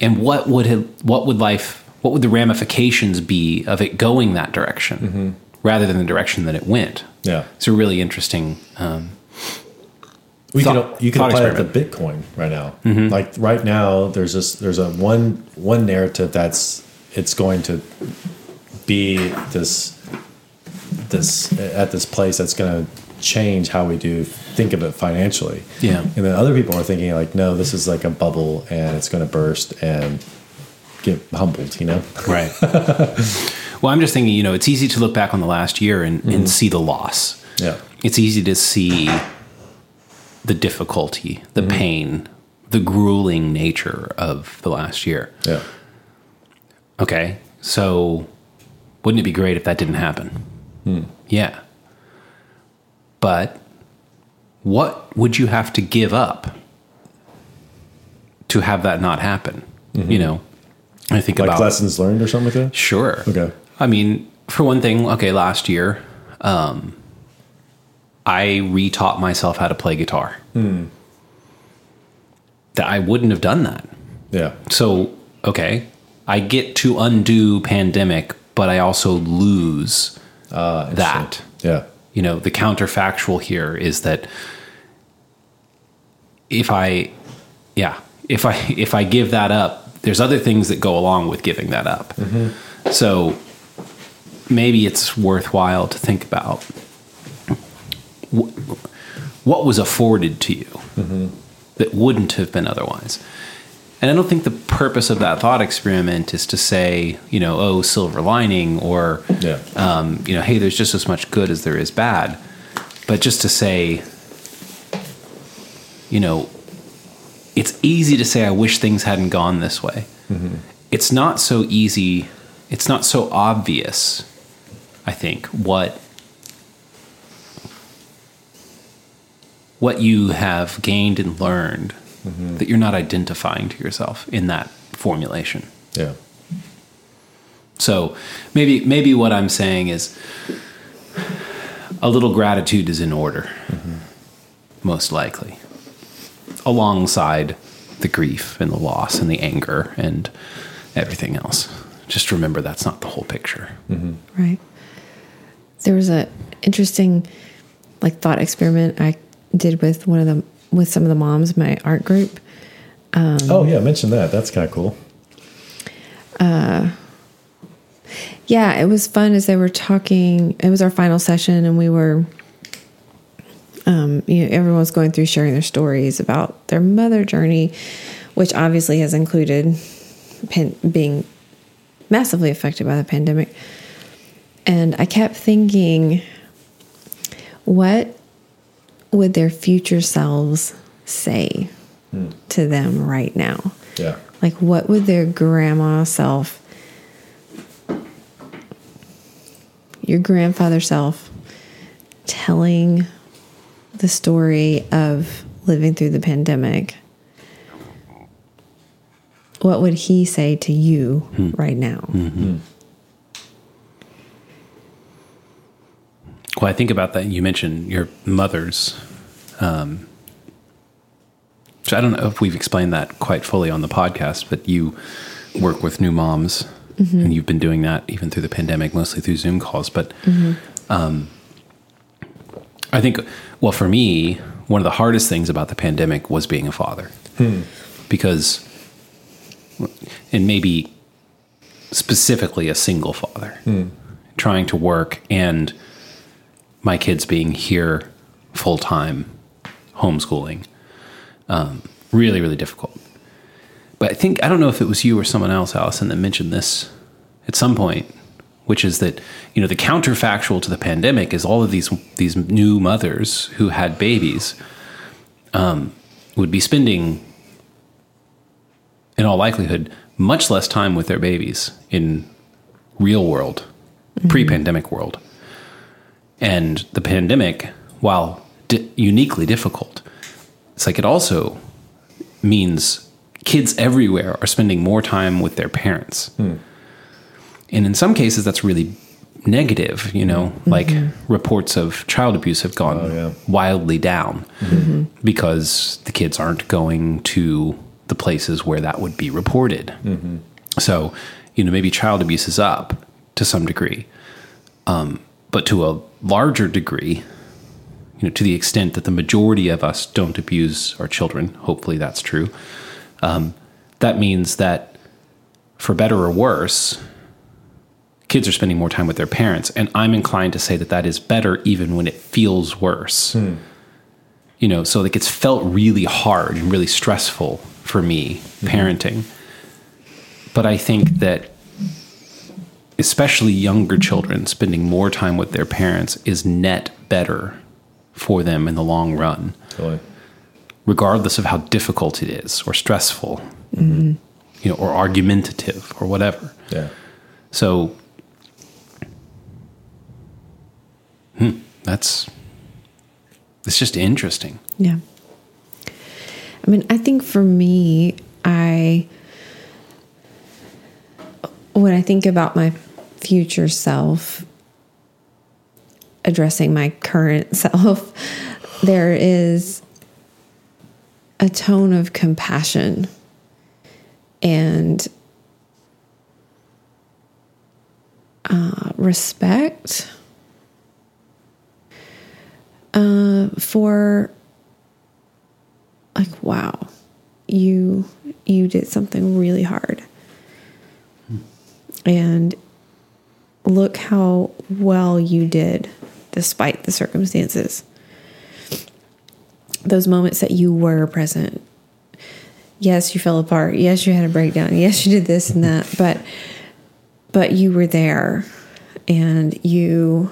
and 0.00 0.18
what 0.18 0.48
would 0.48 0.66
have, 0.66 0.86
what 1.02 1.26
would 1.26 1.38
life 1.38 1.85
what 2.06 2.12
would 2.12 2.22
the 2.22 2.28
ramifications 2.28 3.20
be 3.20 3.64
of 3.64 3.82
it 3.82 3.98
going 3.98 4.34
that 4.34 4.52
direction 4.52 4.98
mm-hmm. 4.98 5.30
rather 5.64 5.88
than 5.88 5.98
the 5.98 6.04
direction 6.04 6.44
that 6.44 6.54
it 6.54 6.64
went? 6.64 7.04
Yeah, 7.24 7.46
it's 7.56 7.66
a 7.66 7.72
really 7.72 8.00
interesting. 8.00 8.58
Um, 8.76 9.10
we 10.54 10.62
thought, 10.62 10.98
can 10.98 11.04
you 11.04 11.10
can 11.10 11.22
apply 11.22 11.40
that 11.40 11.56
to 11.56 11.64
Bitcoin 11.64 12.22
right 12.36 12.52
now. 12.52 12.76
Mm-hmm. 12.84 13.08
Like 13.08 13.32
right 13.38 13.64
now, 13.64 14.06
there's 14.06 14.34
this 14.34 14.54
there's 14.54 14.78
a 14.78 14.90
one 14.90 15.44
one 15.56 15.84
narrative 15.84 16.30
that's 16.30 16.86
it's 17.16 17.34
going 17.34 17.62
to 17.62 17.82
be 18.86 19.16
this 19.50 20.00
this 21.08 21.58
at 21.58 21.90
this 21.90 22.06
place 22.06 22.38
that's 22.38 22.54
going 22.54 22.86
to 22.86 23.20
change 23.20 23.70
how 23.70 23.84
we 23.84 23.96
do 23.96 24.22
think 24.22 24.72
of 24.72 24.84
it 24.84 24.92
financially. 24.92 25.64
Yeah, 25.80 26.02
and 26.02 26.24
then 26.24 26.36
other 26.36 26.54
people 26.54 26.76
are 26.76 26.84
thinking 26.84 27.12
like, 27.14 27.34
no, 27.34 27.56
this 27.56 27.74
is 27.74 27.88
like 27.88 28.04
a 28.04 28.10
bubble 28.10 28.64
and 28.70 28.96
it's 28.96 29.08
going 29.08 29.26
to 29.26 29.32
burst 29.32 29.82
and 29.82 30.24
get 31.02 31.20
humbled. 31.32 31.80
You 31.80 31.86
know, 31.86 32.02
right. 32.28 32.52
Well, 33.82 33.92
I'm 33.92 34.00
just 34.00 34.14
thinking, 34.14 34.34
you 34.34 34.42
know, 34.42 34.54
it's 34.54 34.68
easy 34.68 34.88
to 34.88 35.00
look 35.00 35.14
back 35.14 35.34
on 35.34 35.40
the 35.40 35.46
last 35.46 35.80
year 35.80 36.02
and, 36.02 36.20
mm-hmm. 36.20 36.30
and 36.30 36.48
see 36.48 36.68
the 36.68 36.80
loss. 36.80 37.44
Yeah. 37.58 37.78
It's 38.02 38.18
easy 38.18 38.42
to 38.44 38.54
see 38.54 39.10
the 40.44 40.54
difficulty, 40.54 41.42
the 41.54 41.60
mm-hmm. 41.60 41.70
pain, 41.70 42.28
the 42.70 42.80
grueling 42.80 43.52
nature 43.52 44.12
of 44.16 44.60
the 44.62 44.70
last 44.70 45.06
year. 45.06 45.32
Yeah. 45.42 45.62
Okay. 47.00 47.38
So 47.60 48.26
wouldn't 49.04 49.20
it 49.20 49.24
be 49.24 49.32
great 49.32 49.56
if 49.56 49.64
that 49.64 49.78
didn't 49.78 49.94
happen? 49.94 50.28
Hmm. 50.84 51.02
Yeah. 51.28 51.60
But 53.20 53.60
what 54.62 55.16
would 55.16 55.38
you 55.38 55.46
have 55.46 55.72
to 55.74 55.80
give 55.82 56.14
up 56.14 56.56
to 58.48 58.60
have 58.60 58.82
that 58.84 59.00
not 59.00 59.20
happen? 59.20 59.62
Mm-hmm. 59.94 60.10
You 60.10 60.18
know, 60.18 60.40
I 61.10 61.20
think 61.20 61.38
like 61.38 61.48
about 61.48 61.60
lessons 61.60 61.98
learned 61.98 62.20
or 62.20 62.28
something 62.28 62.46
like 62.46 62.70
that. 62.70 62.74
Sure. 62.74 63.22
Okay. 63.28 63.52
I 63.78 63.86
mean, 63.86 64.30
for 64.48 64.64
one 64.64 64.80
thing, 64.80 65.06
okay, 65.10 65.32
last 65.32 65.68
year, 65.68 66.02
um, 66.40 66.96
I 68.24 68.60
retaught 68.62 69.20
myself 69.20 69.56
how 69.58 69.68
to 69.68 69.74
play 69.74 69.94
guitar. 69.94 70.38
Mm. 70.54 70.88
That 72.74 72.88
I 72.88 72.98
wouldn't 72.98 73.30
have 73.30 73.40
done 73.40 73.62
that. 73.62 73.88
Yeah. 74.32 74.54
So, 74.70 75.16
okay, 75.44 75.86
I 76.26 76.40
get 76.40 76.74
to 76.76 76.98
undo 76.98 77.60
pandemic, 77.60 78.34
but 78.54 78.68
I 78.68 78.78
also 78.80 79.12
lose 79.12 80.18
uh, 80.50 80.92
that. 80.94 81.42
Yeah. 81.62 81.84
You 82.12 82.22
know, 82.22 82.38
the 82.38 82.50
counterfactual 82.50 83.40
here 83.42 83.76
is 83.76 84.02
that 84.02 84.26
if 86.50 86.70
I, 86.70 87.10
yeah, 87.76 88.00
if 88.28 88.44
I 88.44 88.54
if 88.76 88.94
I 88.94 89.04
give 89.04 89.30
that 89.30 89.50
up, 89.50 89.85
there's 90.06 90.20
other 90.20 90.38
things 90.38 90.68
that 90.68 90.78
go 90.78 90.96
along 90.96 91.26
with 91.26 91.42
giving 91.42 91.70
that 91.70 91.84
up. 91.88 92.14
Mm-hmm. 92.14 92.90
So 92.92 93.36
maybe 94.48 94.86
it's 94.86 95.16
worthwhile 95.16 95.88
to 95.88 95.98
think 95.98 96.24
about 96.24 96.62
wh- 98.30 98.54
what 99.44 99.64
was 99.66 99.78
afforded 99.80 100.40
to 100.42 100.54
you 100.54 101.32
that 101.78 101.92
wouldn't 101.92 102.34
have 102.34 102.52
been 102.52 102.68
otherwise. 102.68 103.18
And 104.00 104.08
I 104.08 104.14
don't 104.14 104.28
think 104.28 104.44
the 104.44 104.52
purpose 104.52 105.10
of 105.10 105.18
that 105.18 105.40
thought 105.40 105.60
experiment 105.60 106.32
is 106.32 106.46
to 106.46 106.56
say, 106.56 107.18
you 107.28 107.40
know, 107.40 107.58
oh, 107.58 107.82
silver 107.82 108.20
lining, 108.20 108.78
or, 108.78 109.24
Yeah. 109.40 109.58
um, 109.74 110.22
you 110.24 110.34
know, 110.36 110.42
hey, 110.42 110.58
there's 110.58 110.76
just 110.78 110.94
as 110.94 111.08
much 111.08 111.32
good 111.32 111.50
as 111.50 111.64
there 111.64 111.76
is 111.76 111.90
bad. 111.90 112.38
But 113.08 113.20
just 113.20 113.40
to 113.40 113.48
say, 113.48 114.04
you 116.10 116.20
know, 116.20 116.48
it's 117.56 117.78
easy 117.82 118.16
to 118.18 118.24
say, 118.24 118.44
I 118.44 118.50
wish 118.50 118.78
things 118.78 119.02
hadn't 119.02 119.30
gone 119.30 119.60
this 119.60 119.82
way. 119.82 120.04
Mm-hmm. 120.30 120.56
It's 120.90 121.10
not 121.10 121.40
so 121.40 121.64
easy, 121.68 122.28
it's 122.70 122.88
not 122.88 123.04
so 123.04 123.28
obvious, 123.32 124.22
I 125.06 125.12
think, 125.12 125.46
what. 125.46 126.00
What 129.78 130.00
you 130.00 130.28
have 130.28 130.80
gained 130.80 131.18
and 131.18 131.38
learned 131.38 131.92
mm-hmm. 132.24 132.56
that 132.56 132.68
you're 132.68 132.78
not 132.78 132.94
identifying 132.94 133.68
to 133.68 133.82
yourself 133.82 134.28
in 134.28 134.46
that 134.46 134.70
formulation. 134.92 135.66
Yeah. 135.92 136.14
So 137.78 138.16
maybe 138.54 138.84
maybe 138.84 139.12
what 139.12 139.32
I'm 139.32 139.50
saying 139.50 139.88
is 139.88 140.18
a 142.00 142.08
little 142.08 142.32
gratitude 142.32 142.88
is 142.88 143.00
in 143.00 143.12
order, 143.12 143.50
mm-hmm. 143.66 143.96
most 144.82 145.12
likely, 145.12 145.58
alongside 146.66 147.56
the 148.00 148.08
grief 148.08 148.60
and 148.60 148.70
the 148.70 148.76
loss 148.76 149.18
and 149.18 149.30
the 149.30 149.40
anger 149.40 149.94
and 149.96 150.28
everything 150.94 151.36
else. 151.36 151.72
Just 152.08 152.30
remember 152.30 152.60
that's 152.60 152.84
not 152.84 153.00
the 153.00 153.08
whole 153.08 153.24
picture. 153.24 153.70
Mm-hmm. 153.90 154.42
Right. 154.42 154.58
There 155.84 155.94
was 155.94 156.10
a 156.10 156.28
interesting 156.62 157.26
like 158.02 158.18
thought 158.18 158.38
experiment 158.40 159.00
I 159.00 159.16
did 159.56 159.80
with 159.80 160.06
one 160.06 160.18
of 160.18 160.26
the 160.26 160.44
with 160.70 160.88
some 160.88 161.02
of 161.04 161.08
the 161.08 161.14
moms 161.14 161.56
in 161.56 161.62
my 161.62 161.78
art 161.84 162.04
group. 162.04 162.38
Um, 163.14 163.38
oh 163.48 163.64
yeah, 163.64 163.78
mention 163.80 164.10
that. 164.10 164.30
That's 164.30 164.50
kind 164.50 164.66
of 164.66 164.72
cool. 164.74 164.96
Uh, 166.38 166.90
yeah, 168.46 168.74
it 168.74 168.86
was 168.86 169.06
fun 169.06 169.32
as 169.32 169.46
they 169.46 169.56
were 169.56 169.68
talking. 169.68 170.54
It 170.60 170.70
was 170.70 170.82
our 170.82 170.90
final 170.90 171.18
session, 171.18 171.64
and 171.64 171.78
we 171.78 171.88
were, 171.88 172.24
um, 173.86 174.22
you 174.26 174.44
know, 174.44 174.54
everyone 174.54 174.80
was 174.80 174.90
going 174.90 175.12
through 175.12 175.26
sharing 175.26 175.52
their 175.52 175.62
stories 175.62 176.20
about 176.20 176.66
their 176.68 176.80
mother 176.80 177.24
journey, 177.24 177.72
which 178.34 178.52
obviously 178.52 178.98
has 178.98 179.14
included 179.14 179.76
pan- 180.50 180.74
being 180.90 181.24
massively 182.10 182.50
affected 182.50 182.86
by 182.86 182.96
the 182.96 183.04
pandemic. 183.04 183.54
And 184.66 184.96
I 184.98 185.06
kept 185.06 185.36
thinking, 185.36 186.20
what 187.64 188.18
would 189.12 189.34
their 189.34 189.50
future 189.50 190.00
selves 190.00 190.74
say 191.04 191.70
to 192.48 192.66
them 192.66 193.06
right 193.06 193.34
now? 193.36 193.72
Yeah. 193.96 194.16
Like, 194.42 194.54
what 194.54 194.88
would 194.88 195.06
their 195.06 195.24
grandma 195.24 196.04
self, 196.04 196.60
your 200.02 200.18
grandfather 200.18 200.80
self, 200.80 201.30
telling 202.26 203.06
the 203.98 204.08
story 204.08 204.84
of 204.92 205.44
living 205.66 205.94
through 205.94 206.10
the 206.10 206.20
pandemic? 206.20 206.96
What 209.62 209.80
would 209.80 209.94
he 209.94 210.24
say 210.24 210.56
to 210.56 210.72
you 210.72 211.20
hmm. 211.34 211.50
right 211.50 211.76
now? 211.76 212.08
Mm-hmm. 212.12 212.56
Hmm. 212.56 212.56
Well, 216.60 216.70
I 216.70 216.72
think 216.72 216.90
about 216.90 217.12
that. 217.12 217.26
You 217.26 217.42
mentioned 217.42 217.90
your 217.90 218.08
mother's. 218.24 218.98
Um, 219.60 220.06
which 221.86 221.92
I 221.92 222.00
don't 222.00 222.12
know 222.12 222.26
if 222.26 222.40
we've 222.40 222.56
explained 222.56 222.92
that 222.94 223.20
quite 223.20 223.44
fully 223.44 223.70
on 223.70 223.80
the 223.80 223.88
podcast, 223.88 224.50
but 224.50 224.68
you 224.68 224.96
work 225.60 225.84
with 225.84 226.00
new 226.00 226.10
moms, 226.10 226.64
mm-hmm. 226.96 227.20
and 227.20 227.32
you've 227.32 227.46
been 227.46 227.60
doing 227.60 227.82
that 227.82 228.02
even 228.08 228.28
through 228.28 228.42
the 228.42 228.48
pandemic, 228.48 228.92
mostly 228.92 229.20
through 229.20 229.36
Zoom 229.36 229.60
calls. 229.60 229.88
But 229.88 230.10
mm-hmm. 230.22 230.54
um, 230.90 231.28
I 232.92 233.00
think, 233.00 233.18
well, 233.60 233.72
for 233.72 233.88
me, 233.88 234.34
one 234.68 234.80
of 234.80 234.84
the 234.84 234.90
hardest 234.90 235.28
things 235.28 235.48
about 235.48 235.68
the 235.68 235.74
pandemic 235.74 236.30
was 236.30 236.46
being 236.46 236.66
a 236.66 236.72
father, 236.72 237.10
because, 238.08 238.66
and 240.32 240.46
maybe 240.46 240.92
specifically 241.90 242.68
a 242.68 242.74
single 242.74 243.12
father, 243.12 243.58
trying 244.36 244.66
to 244.66 244.76
work 244.76 245.20
and 245.30 245.72
my 246.82 246.98
kids 246.98 247.24
being 247.26 247.52
here 247.52 248.10
full 248.54 248.78
time, 248.78 249.30
homeschooling, 249.96 250.64
um, 251.48 251.82
really, 252.12 252.40
really 252.40 252.56
difficult. 252.56 252.98
But 253.98 254.10
I 254.10 254.14
think, 254.14 254.42
I 254.42 254.48
don't 254.48 254.60
know 254.60 254.68
if 254.68 254.80
it 254.80 254.86
was 254.86 255.04
you 255.04 255.18
or 255.18 255.24
someone 255.24 255.50
else, 255.50 255.74
Allison, 255.74 256.08
that 256.08 256.16
mentioned 256.16 256.52
this 256.52 256.90
at 257.48 257.54
some 257.54 257.74
point, 257.74 258.12
which 258.66 258.84
is 258.84 258.98
that, 258.98 259.20
you 259.54 259.62
know, 259.62 259.68
the 259.68 259.76
counterfactual 259.76 260.60
to 260.62 260.70
the 260.70 260.78
pandemic 260.78 261.32
is 261.32 261.44
all 261.44 261.62
of 261.62 261.70
these, 261.70 261.88
these 262.16 262.36
new 262.36 262.78
mothers 262.78 263.46
who 263.56 263.70
had 263.70 263.98
babies 263.98 264.54
um, 265.54 265.92
would 266.36 266.50
be 266.50 266.60
spending, 266.60 267.24
in 269.16 269.24
all 269.24 269.36
likelihood, 269.36 269.90
much 270.18 270.50
less 270.50 270.68
time 270.68 270.94
with 270.94 271.06
their 271.06 271.18
babies 271.18 271.70
in 271.90 272.28
real 272.98 273.24
world, 273.24 273.66
pre 274.28 274.44
pandemic 274.44 274.90
world. 274.90 275.18
And 276.40 276.78
the 276.92 277.00
pandemic, 277.00 277.66
while 278.00 278.44
di- 278.68 278.90
uniquely 278.96 279.46
difficult, 279.46 280.02
it's 280.74 280.86
like 280.86 280.98
it 280.98 281.04
also 281.04 281.58
means 282.42 283.08
kids 283.44 283.76
everywhere 283.78 284.36
are 284.40 284.46
spending 284.46 284.80
more 284.82 285.00
time 285.00 285.40
with 285.40 285.56
their 285.56 285.68
parents. 285.68 286.30
And 287.70 287.86
in 287.86 287.94
some 287.94 288.14
cases, 288.14 288.44
that's 288.44 288.62
really 288.64 288.92
negative, 289.46 290.12
you 290.14 290.24
know, 290.24 290.52
like 290.66 290.90
reports 291.28 291.76
of 291.76 292.06
child 292.06 292.34
abuse 292.34 292.62
have 292.62 292.74
gone 292.74 292.98
Oh, 293.00 293.14
yeah. 293.14 293.32
wildly 293.46 293.98
down 293.98 294.44
because 295.22 295.98
the 296.04 296.12
kids 296.12 296.38
aren't 296.40 296.66
going 296.68 297.22
to 297.24 297.78
the 298.08 298.14
places 298.14 298.64
where 298.64 298.80
that 298.80 299.00
would 299.00 299.16
be 299.16 299.30
reported. 299.30 299.92
So, 300.78 301.12
you 301.54 301.64
know, 301.64 301.70
maybe 301.72 301.90
child 301.90 302.22
abuse 302.22 302.48
is 302.48 302.58
up 302.58 303.06
to 303.36 303.44
some 303.44 303.66
degree, 303.66 304.06
um, 304.86 305.20
but 305.50 305.64
to 305.66 305.86
a 305.86 306.00
larger 306.22 306.68
degree, 306.68 307.22
you 308.18 308.28
know, 308.28 308.30
to 308.30 308.44
the 308.44 308.54
extent 308.54 308.94
that 308.94 309.04
the 309.04 309.10
majority 309.10 309.68
of 309.68 309.84
us 309.84 310.06
don't 310.06 310.38
abuse 310.38 310.98
our 311.00 311.08
children, 311.08 311.48
hopefully 311.54 311.98
that's 311.98 312.20
true. 312.22 312.48
Um, 313.22 313.54
that 314.00 314.18
means 314.18 314.56
that, 314.56 314.96
for 315.78 315.94
better 315.94 316.16
or 316.16 316.30
worse, 316.30 317.02
kids 318.28 318.48
are 318.48 318.52
spending 318.52 318.78
more 318.78 318.88
time 318.88 319.06
with 319.06 319.16
their 319.16 319.26
parents, 319.26 319.70
and 319.70 319.88
I'm 319.94 320.14
inclined 320.14 320.52
to 320.54 320.58
say 320.58 320.76
that 320.76 320.88
that 320.88 321.06
is 321.06 321.18
better, 321.20 321.62
even 321.62 321.96
when 321.96 322.06
it 322.06 322.14
feels 322.14 322.80
worse. 322.80 323.32
Hmm. 323.32 323.54
You 324.58 324.68
know, 324.68 324.84
so 324.84 325.02
like 325.02 325.16
it's 325.16 325.28
felt 325.28 325.62
really 325.64 326.04
hard 326.04 326.56
and 326.56 326.72
really 326.72 326.86
stressful 326.86 327.58
for 327.82 328.02
me 328.02 328.36
mm-hmm. 328.36 328.66
parenting, 328.68 329.24
but 330.54 330.64
I 330.66 330.76
think 330.76 331.10
that 331.18 331.50
especially 332.98 333.52
younger 333.52 333.98
children 333.98 334.46
spending 334.46 334.84
more 334.84 335.10
time 335.10 335.36
with 335.36 335.52
their 335.52 335.66
parents 335.66 336.16
is 336.24 336.44
net 336.44 336.90
better 337.08 337.54
for 338.12 338.42
them 338.42 338.66
in 338.66 338.74
the 338.74 338.82
long 338.82 339.14
run, 339.14 339.54
Totally. 339.70 340.00
regardless 340.86 341.38
of 341.38 341.44
how 341.44 341.58
difficult 341.58 342.22
it 342.22 342.30
is 342.30 342.62
or 342.62 342.72
stressful, 342.72 343.42
mm-hmm. 343.74 344.12
you 344.62 344.70
know, 344.70 344.76
or 344.76 344.88
argumentative 344.90 345.92
or 346.00 346.06
whatever. 346.06 346.54
Yeah. 346.70 346.88
So, 347.50 347.94
hmm, 351.38 351.58
that's 351.84 352.28
it's 353.66 353.78
just 353.78 353.96
interesting. 353.96 354.58
Yeah. 354.78 354.98
I 356.66 356.70
mean, 356.70 356.84
I 356.88 356.98
think 356.98 357.22
for 357.22 357.42
me, 357.42 358.16
I 358.44 359.08
when 361.72 361.92
I 361.92 362.00
think 362.00 362.26
about 362.26 362.56
my 362.56 362.70
future 363.18 363.68
self 363.68 364.44
addressing 366.24 366.74
my 366.74 366.90
current 367.00 367.56
self, 367.56 368.12
there 368.82 369.12
is 369.12 369.82
a 371.38 371.48
tone 371.48 371.92
of 371.92 372.12
compassion 372.12 373.06
and 374.42 375.06
uh, 378.46 378.92
respect 378.96 380.10
uh, 382.96 383.48
for 383.60 384.30
like 386.16 386.42
wow 386.42 386.88
you 387.46 388.04
you 388.44 388.66
did 388.66 388.88
something 388.88 389.38
really 389.38 389.62
hard 389.62 390.02
and 392.06 392.54
look 393.64 393.96
how 393.96 394.50
well 394.70 395.18
you 395.18 395.46
did 395.46 395.90
despite 396.30 396.84
the 396.84 396.92
circumstances. 396.92 397.82
Those 399.84 400.06
moments 400.06 400.40
that 400.40 400.52
you 400.52 400.72
were 400.72 401.06
present. 401.06 401.60
Yes, 402.78 403.14
you 403.14 403.20
fell 403.20 403.38
apart. 403.38 403.76
Yes, 403.76 404.06
you 404.06 404.12
had 404.12 404.24
a 404.24 404.32
breakdown. 404.32 404.76
Yes, 404.76 405.06
you 405.06 405.12
did 405.12 405.26
this 405.26 405.50
and 405.50 405.64
that, 405.64 405.92
but 405.98 406.20
but 407.32 407.52
you 407.52 407.72
were 407.72 407.86
there 407.86 408.44
and 409.08 409.58
you 409.64 410.30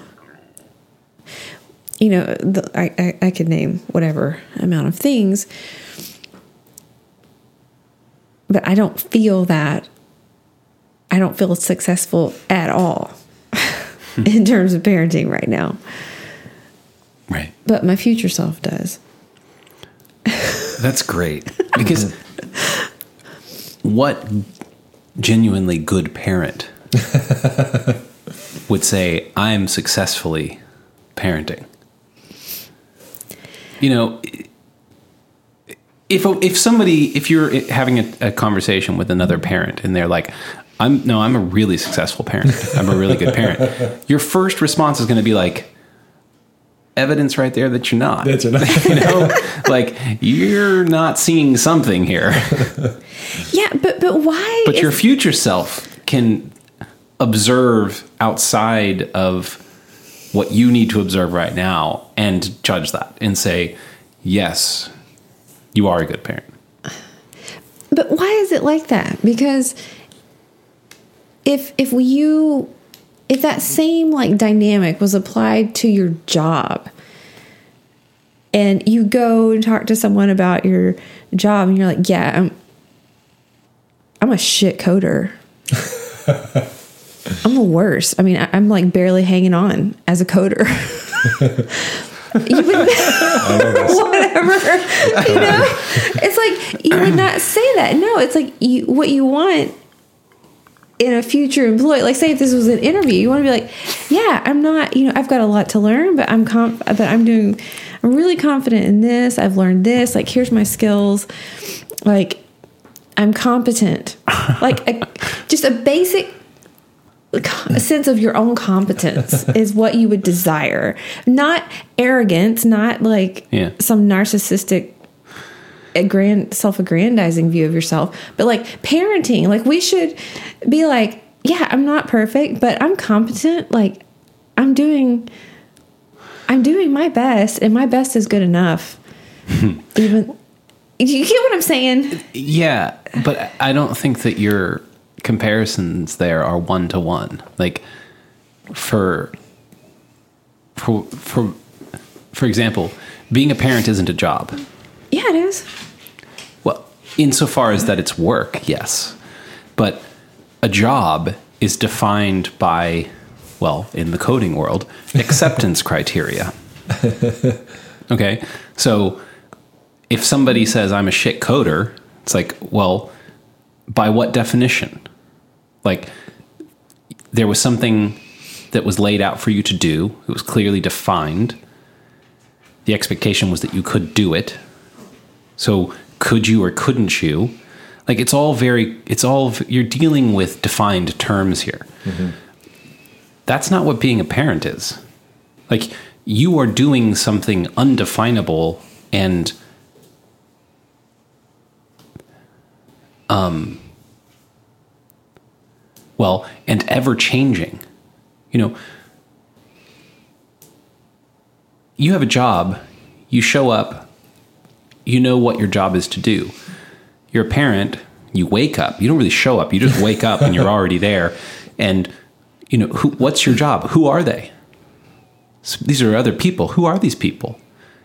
you 2.04 2.10
know, 2.10 2.24
the, 2.40 2.70
I, 2.74 2.94
I, 2.98 3.26
I 3.28 3.30
could 3.30 3.48
name 3.48 3.78
whatever 3.92 4.38
amount 4.56 4.88
of 4.88 4.94
things, 4.94 5.46
but 8.46 8.68
I 8.68 8.74
don't 8.74 9.00
feel 9.00 9.46
that. 9.46 9.88
I 11.10 11.18
don't 11.18 11.34
feel 11.34 11.56
successful 11.56 12.34
at 12.50 12.68
all 12.68 13.10
in 14.18 14.44
terms 14.44 14.74
of 14.74 14.82
parenting 14.82 15.30
right 15.30 15.48
now. 15.48 15.78
Right. 17.30 17.54
But 17.66 17.84
my 17.84 17.96
future 17.96 18.28
self 18.28 18.60
does. 18.60 18.98
That's 20.82 21.00
great. 21.00 21.50
Because 21.78 22.12
what 23.82 24.30
genuinely 25.20 25.78
good 25.78 26.14
parent 26.14 26.68
would 28.68 28.84
say, 28.84 29.32
I'm 29.36 29.68
successfully 29.68 30.60
parenting? 31.16 31.64
You 33.80 33.90
know, 33.90 34.22
if 36.08 36.24
if 36.26 36.56
somebody 36.58 37.16
if 37.16 37.30
you're 37.30 37.50
having 37.70 37.98
a, 37.98 38.28
a 38.28 38.32
conversation 38.32 38.96
with 38.96 39.10
another 39.10 39.38
parent 39.38 39.84
and 39.84 39.94
they're 39.96 40.08
like, 40.08 40.30
"I'm 40.78 41.04
no, 41.06 41.20
I'm 41.20 41.34
a 41.36 41.40
really 41.40 41.76
successful 41.76 42.24
parent. 42.24 42.52
I'm 42.76 42.88
a 42.88 42.96
really 42.96 43.16
good 43.16 43.34
parent," 43.34 44.04
your 44.08 44.18
first 44.18 44.60
response 44.60 45.00
is 45.00 45.06
going 45.06 45.16
to 45.18 45.24
be 45.24 45.34
like, 45.34 45.74
"Evidence 46.96 47.38
right 47.38 47.52
there 47.54 47.68
that 47.70 47.90
you're 47.90 47.98
not." 47.98 48.26
That's 48.26 48.44
enough. 48.44 48.84
you 48.84 48.94
know, 48.96 49.30
like 49.68 49.96
you're 50.20 50.84
not 50.84 51.18
seeing 51.18 51.56
something 51.56 52.04
here. 52.04 52.32
Yeah, 53.50 53.70
but 53.82 54.00
but 54.00 54.20
why? 54.20 54.62
But 54.66 54.76
is- 54.76 54.82
your 54.82 54.92
future 54.92 55.32
self 55.32 55.88
can 56.06 56.52
observe 57.18 58.08
outside 58.20 59.02
of 59.12 59.63
what 60.34 60.50
you 60.50 60.70
need 60.70 60.90
to 60.90 61.00
observe 61.00 61.32
right 61.32 61.54
now 61.54 62.06
and 62.16 62.62
judge 62.62 62.92
that 62.92 63.16
and 63.20 63.38
say, 63.38 63.76
yes, 64.22 64.90
you 65.72 65.86
are 65.88 66.00
a 66.00 66.06
good 66.06 66.24
parent. 66.24 66.44
But 67.90 68.10
why 68.10 68.26
is 68.26 68.50
it 68.50 68.64
like 68.64 68.88
that? 68.88 69.22
Because 69.24 69.74
if 71.44 71.72
if 71.78 71.92
you 71.92 72.68
if 73.28 73.42
that 73.42 73.62
same 73.62 74.10
like 74.10 74.36
dynamic 74.36 75.00
was 75.00 75.14
applied 75.14 75.74
to 75.76 75.88
your 75.88 76.08
job 76.26 76.90
and 78.52 78.86
you 78.88 79.04
go 79.04 79.50
and 79.50 79.62
talk 79.62 79.86
to 79.86 79.96
someone 79.96 80.30
about 80.30 80.64
your 80.64 80.96
job 81.36 81.68
and 81.68 81.78
you're 81.78 81.86
like, 81.86 82.08
"Yeah, 82.08 82.32
I'm 82.36 82.50
I'm 84.20 84.32
a 84.32 84.38
shit 84.38 84.78
coder." 84.78 85.30
I'm 87.44 87.54
the 87.54 87.62
worst. 87.62 88.14
I 88.18 88.22
mean, 88.22 88.36
I, 88.36 88.48
I'm 88.52 88.68
like 88.68 88.92
barely 88.92 89.22
hanging 89.22 89.54
on 89.54 89.94
as 90.06 90.20
a 90.20 90.24
coder. 90.24 90.66
you 92.34 92.56
would 92.56 92.66
whatever. 93.96 94.54
You 95.28 95.40
know? 95.40 95.64
It's 96.22 96.36
like 96.36 96.84
you 96.84 96.98
would 96.98 97.14
not 97.14 97.40
say 97.40 97.74
that. 97.76 97.96
No 97.96 98.18
it's 98.18 98.34
like 98.34 98.52
you 98.60 98.86
what 98.86 99.08
you 99.08 99.24
want 99.24 99.72
in 100.98 101.12
a 101.12 101.22
future 101.22 101.66
employee 101.66 102.02
like 102.02 102.14
say 102.14 102.30
if 102.30 102.38
this 102.38 102.54
was 102.54 102.68
an 102.68 102.78
interview 102.78 103.14
you 103.14 103.28
want 103.28 103.40
to 103.40 103.42
be 103.42 103.50
like 103.50 103.68
yeah 104.12 104.40
i'm 104.44 104.62
not 104.62 104.96
you 104.96 105.04
know 105.04 105.12
i've 105.16 105.26
got 105.26 105.40
a 105.40 105.44
lot 105.44 105.68
to 105.68 105.80
learn 105.80 106.14
but 106.14 106.30
i'm 106.30 106.44
conf- 106.44 106.80
but 106.86 107.00
i'm 107.00 107.24
doing 107.24 107.60
i'm 108.04 108.14
really 108.14 108.36
confident 108.36 108.84
in 108.84 109.00
this. 109.00 109.36
I've 109.38 109.56
learned 109.56 109.84
this. 109.84 110.14
Like 110.14 110.28
here's 110.28 110.52
my 110.52 110.62
skills. 110.62 111.26
Like 112.04 112.38
i'm 113.16 113.32
competent. 113.32 114.16
Like 114.60 114.86
a, 114.88 115.06
just 115.48 115.64
a 115.64 115.70
basic 115.70 116.32
a 117.36 117.80
sense 117.80 118.08
of 118.08 118.18
your 118.18 118.36
own 118.36 118.54
competence 118.54 119.48
is 119.56 119.72
what 119.74 119.94
you 119.94 120.08
would 120.08 120.22
desire. 120.22 120.96
Not 121.26 121.64
arrogance 121.98 122.64
not 122.64 123.02
like 123.02 123.46
Yeah. 123.50 123.70
some 123.78 124.08
narcissistic 124.08 124.92
a 125.96 126.02
grand 126.02 126.52
self-aggrandizing 126.52 127.50
view 127.50 127.64
of 127.66 127.72
yourself 127.72 128.16
but 128.36 128.46
like 128.46 128.64
parenting. 128.82 129.46
Like 129.48 129.64
we 129.64 129.80
should 129.80 130.18
be 130.68 130.86
like 130.86 131.22
yeah 131.44 131.68
i'm 131.70 131.84
not 131.84 132.08
perfect 132.08 132.60
but 132.60 132.80
i'm 132.82 132.96
competent. 132.96 133.70
Like 133.70 134.02
i'm 134.56 134.74
doing 134.74 135.28
i'm 136.48 136.62
doing 136.62 136.92
my 136.92 137.08
best 137.08 137.62
and 137.62 137.72
my 137.72 137.86
best 137.86 138.16
is 138.16 138.26
good 138.26 138.42
enough. 138.42 138.98
Even 139.96 140.36
you 140.98 141.24
get 141.26 141.42
what 141.42 141.52
i'm 141.54 141.62
saying? 141.62 142.20
Yeah, 142.32 142.96
but 143.24 143.50
I 143.60 143.72
don't 143.72 143.96
think 143.96 144.22
that 144.22 144.38
your 144.38 144.80
comparisons 145.24 146.16
there 146.18 146.44
are 146.44 146.56
one 146.58 146.86
to 146.88 147.00
one. 147.00 147.42
Like 147.58 147.82
for 148.72 149.32
for 150.76 151.02
for 151.04 151.52
for 152.32 152.46
example, 152.46 152.90
being 153.32 153.50
a 153.50 153.54
parent 153.54 153.88
isn't 153.88 154.08
a 154.08 154.12
job. 154.14 154.52
yeah 155.10 155.28
it 155.28 155.36
is 155.36 155.64
Well, 156.64 156.84
insofar 157.16 157.72
as 157.72 157.84
that 157.86 157.98
it's 157.98 158.16
work, 158.18 158.68
yes. 158.68 159.16
But 159.76 160.00
a 160.62 160.68
job 160.68 161.34
is 161.60 161.76
defined 161.76 162.50
by, 162.58 163.08
well, 163.60 163.86
in 163.94 164.10
the 164.10 164.18
coding 164.18 164.54
world, 164.56 164.86
acceptance 165.14 165.82
criteria. 165.82 166.52
Okay. 168.10 168.42
So 168.76 169.20
if 170.10 170.22
somebody 170.24 170.66
says 170.66 170.92
I'm 170.92 171.08
a 171.08 171.10
shit 171.12 171.40
coder, 171.40 171.96
it's 172.22 172.34
like, 172.34 172.54
well, 172.60 173.10
by 173.88 174.10
what 174.10 174.32
definition? 174.32 175.00
Like, 175.84 176.08
there 177.32 177.46
was 177.46 177.60
something 177.60 178.18
that 178.70 178.84
was 178.84 178.98
laid 178.98 179.20
out 179.20 179.40
for 179.40 179.50
you 179.50 179.62
to 179.62 179.74
do, 179.74 180.16
it 180.28 180.32
was 180.32 180.42
clearly 180.42 180.80
defined. 180.80 181.56
The 182.86 182.94
expectation 182.94 183.50
was 183.50 183.60
that 183.62 183.72
you 183.72 183.82
could 183.82 184.14
do 184.14 184.34
it. 184.34 184.58
So 185.56 185.94
could 186.18 186.48
you 186.48 186.62
or 186.62 186.70
couldn't 186.70 187.22
you? 187.22 187.50
Like 188.06 188.18
it's 188.18 188.34
all 188.34 188.54
very 188.54 189.00
it's 189.06 189.24
all 189.24 189.52
you're 189.68 189.84
dealing 189.84 190.34
with 190.34 190.60
defined 190.60 191.18
terms 191.18 191.62
here. 191.62 191.86
That's 193.46 193.70
not 193.70 193.84
what 193.84 194.00
being 194.00 194.20
a 194.20 194.24
parent 194.24 194.66
is. 194.66 194.98
Like 195.70 195.90
you 196.24 196.58
are 196.58 196.66
doing 196.66 197.14
something 197.14 197.66
undefinable 197.76 198.82
and 199.12 199.52
um 203.30 203.80
well, 206.16 206.48
and 206.66 206.88
ever 206.88 207.14
changing. 207.14 207.80
You 208.50 208.60
know, 208.60 208.76
you 211.96 212.12
have 212.12 212.22
a 212.22 212.26
job, 212.26 212.78
you 213.28 213.42
show 213.42 213.70
up, 213.70 214.08
you 215.04 215.20
know 215.20 215.36
what 215.36 215.58
your 215.58 215.68
job 215.68 215.94
is 215.94 216.08
to 216.08 216.20
do. 216.20 216.50
You're 217.30 217.46
a 217.46 217.50
parent, 217.50 217.98
you 218.34 218.46
wake 218.46 218.78
up. 218.78 219.00
You 219.00 219.08
don't 219.08 219.16
really 219.16 219.30
show 219.30 219.60
up. 219.60 219.72
You 219.72 219.80
just 219.80 220.02
wake 220.02 220.24
up 220.24 220.42
and 220.42 220.54
you're 220.54 220.68
already 220.68 220.98
there. 220.98 221.34
And 221.78 222.12
you 222.68 222.78
know, 222.78 222.88
who, 222.88 223.10
what's 223.10 223.46
your 223.46 223.54
job? 223.54 223.90
Who 223.90 224.06
are 224.06 224.22
they? 224.22 224.50
So 225.62 225.84
these 225.84 226.02
are 226.02 226.14
other 226.16 226.32
people. 226.32 226.68
Who 226.68 226.84
are 226.84 226.98
these 226.98 227.14
people? 227.14 227.58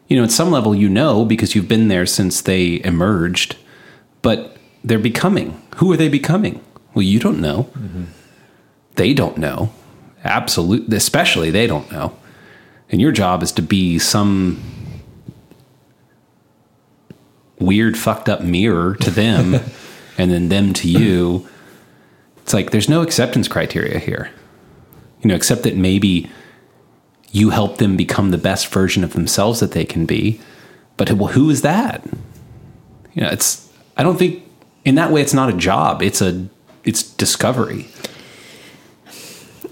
You 0.07 0.17
know, 0.17 0.23
at 0.23 0.31
some 0.31 0.51
level 0.51 0.73
you 0.73 0.87
know 0.87 1.25
because 1.25 1.55
you've 1.55 1.67
been 1.67 1.87
there 1.87 2.05
since 2.05 2.41
they 2.41 2.81
emerged, 2.83 3.57
but 4.21 4.57
they're 4.83 4.99
becoming. 4.99 5.61
Who 5.77 5.91
are 5.91 5.97
they 5.97 6.09
becoming? 6.09 6.63
Well, 6.99 7.05
you 7.05 7.19
don't 7.21 7.39
know. 7.39 7.69
They 8.95 9.13
don't 9.13 9.37
know. 9.37 9.71
Absolutely, 10.25 10.97
especially 10.97 11.49
they 11.49 11.65
don't 11.65 11.89
know. 11.93 12.13
And 12.89 12.99
your 12.99 13.13
job 13.13 13.41
is 13.41 13.53
to 13.53 13.61
be 13.61 13.99
some 13.99 14.61
weird, 17.57 17.97
fucked 17.97 18.27
up 18.27 18.41
mirror 18.41 18.95
to 18.95 19.11
them 19.11 19.61
and 20.17 20.29
then 20.29 20.49
them 20.49 20.73
to 20.73 20.89
you. 20.89 21.47
It's 22.39 22.53
like 22.53 22.71
there's 22.71 22.89
no 22.89 23.01
acceptance 23.01 23.47
criteria 23.47 23.97
here. 23.97 24.29
You 25.21 25.29
know, 25.29 25.35
except 25.35 25.63
that 25.63 25.77
maybe 25.77 26.29
you 27.31 27.51
help 27.51 27.77
them 27.77 27.95
become 27.95 28.31
the 28.31 28.37
best 28.37 28.67
version 28.67 29.05
of 29.05 29.13
themselves 29.13 29.61
that 29.61 29.71
they 29.71 29.85
can 29.85 30.05
be. 30.05 30.41
But 30.97 31.13
well, 31.13 31.31
who 31.31 31.49
is 31.49 31.61
that? 31.61 32.03
You 33.13 33.21
know, 33.21 33.29
it's 33.29 33.71
I 33.95 34.03
don't 34.03 34.19
think 34.19 34.43
in 34.83 34.95
that 34.95 35.13
way 35.13 35.21
it's 35.21 35.33
not 35.33 35.47
a 35.47 35.53
job. 35.53 36.01
It's 36.01 36.21
a 36.21 36.49
it's 36.83 37.03
discovery. 37.03 37.87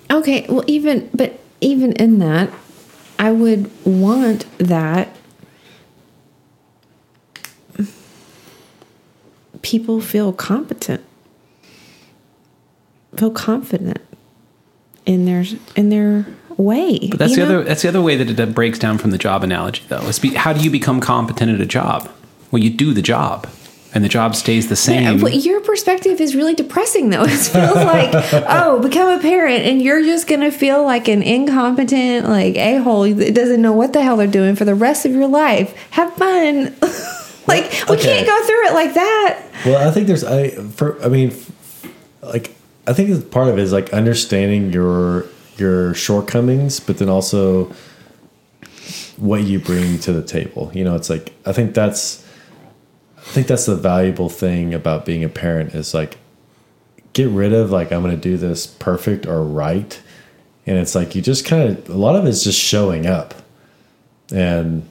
Okay, 0.10 0.46
well, 0.50 0.64
even 0.68 1.10
but 1.14 1.40
even 1.62 1.94
in 1.94 2.20
that, 2.20 2.52
I 3.20 3.32
would 3.32 3.70
want 3.86 4.46
that 4.58 5.10
people 9.62 10.00
feel 10.00 10.32
competent, 10.32 11.04
feel 13.18 13.32
confident 13.32 14.00
in 15.06 15.26
their 15.26 15.44
in 15.76 15.90
their 15.90 16.26
way. 16.58 17.10
But 17.10 17.20
that's 17.20 17.36
the 17.36 17.40
know? 17.40 17.46
other 17.46 17.64
that's 17.64 17.82
the 17.82 17.90
other 17.90 18.02
way 18.02 18.16
that 18.16 18.40
it 18.40 18.56
breaks 18.56 18.80
down 18.80 18.98
from 18.98 19.12
the 19.12 19.18
job 19.18 19.44
analogy 19.44 19.84
though. 19.90 20.02
Is 20.02 20.20
be, 20.20 20.30
how 20.30 20.54
do 20.54 20.62
you 20.62 20.70
become 20.70 21.02
competent 21.02 21.52
at 21.52 21.60
a 21.60 21.66
job? 21.66 22.10
Well, 22.52 22.62
you 22.62 22.70
do 22.70 22.94
the 22.94 23.02
job. 23.02 23.48
And 23.98 24.06
the 24.06 24.10
job 24.10 24.36
stays 24.36 24.69
the 24.69 24.76
same. 24.76 25.02
Yeah, 25.02 25.18
but 25.19 25.38
your 25.38 25.60
perspective 25.60 26.22
is 26.22 26.36
really 26.36 26.53
depressing, 26.53 27.10
though. 27.10 27.24
It 27.28 27.40
feels 27.40 27.74
like, 27.78 28.11
oh, 28.48 28.80
become 28.80 29.10
a 29.10 29.19
parent, 29.19 29.65
and 29.65 29.82
you're 29.82 30.03
just 30.03 30.28
gonna 30.28 30.52
feel 30.52 30.84
like 30.84 31.07
an 31.07 31.24
incompetent, 31.24 32.30
like 32.30 32.56
a 32.57 32.78
hole 32.78 33.11
that 33.11 33.34
doesn't 33.34 33.60
know 33.60 33.74
what 33.74 33.94
the 33.94 34.03
hell 34.03 34.15
they're 34.15 34.28
doing 34.28 34.56
for 34.56 34.65
the 34.65 34.76
rest 34.76 35.07
of 35.07 35.14
your 35.14 35.26
life. 35.26 35.76
Have 35.90 36.14
fun. 36.14 36.76
like 37.48 37.72
we 37.90 37.95
okay. 37.95 38.03
can't 38.03 38.28
go 38.28 38.45
through 38.45 38.68
it 38.68 38.74
like 38.76 38.94
that. 38.94 39.44
Well, 39.65 39.88
I 39.88 39.91
think 39.91 40.06
there's 40.06 40.24
I 40.24 40.49
for 40.49 41.03
I 41.03 41.07
mean, 41.07 41.34
like 42.22 42.56
I 42.86 42.94
think 42.94 43.32
part 43.32 43.48
of 43.48 43.57
it 43.57 43.64
is 43.64 43.74
like 43.74 43.91
understanding 43.94 44.72
your 44.72 45.26
your 45.57 45.95
shortcomings, 45.95 46.80
but 46.80 46.99
then 46.99 47.10
also 47.10 47.74
what 49.15 49.41
you 49.41 49.57
bring 49.57 49.98
to 50.02 50.14
the 50.14 50.22
table. 50.22 50.69
You 50.76 50.84
know, 50.84 50.95
it's 50.95 51.10
like 51.10 51.34
I 51.48 51.52
think 51.52 51.74
that's 51.74 52.27
I 53.28 53.32
think 53.32 53.48
that's 53.48 53.66
the 53.66 53.76
valuable 53.76 54.30
thing 54.30 54.74
about 54.74 55.06
being 55.06 55.24
a 55.24 55.30
parent 55.30 55.76
is 55.76 55.94
like 55.94 56.18
get 57.14 57.28
rid 57.30 57.54
of 57.54 57.72
like 57.72 57.91
I'm 57.91 58.02
going 58.02 58.16
to 58.16 58.22
do 58.22 58.38
this 58.38 58.66
perfect 58.66 59.26
or 59.26 59.44
right, 59.44 59.99
and 60.66 60.78
it's 60.78 60.95
like 60.95 61.14
you 61.14 61.22
just 61.22 61.45
kind 61.45 61.70
of 61.70 61.90
a 61.90 61.98
lot 61.98 62.16
of 62.16 62.26
it's 62.26 62.44
just 62.44 62.60
showing 62.60 63.06
up, 63.06 63.34
and 64.32 64.88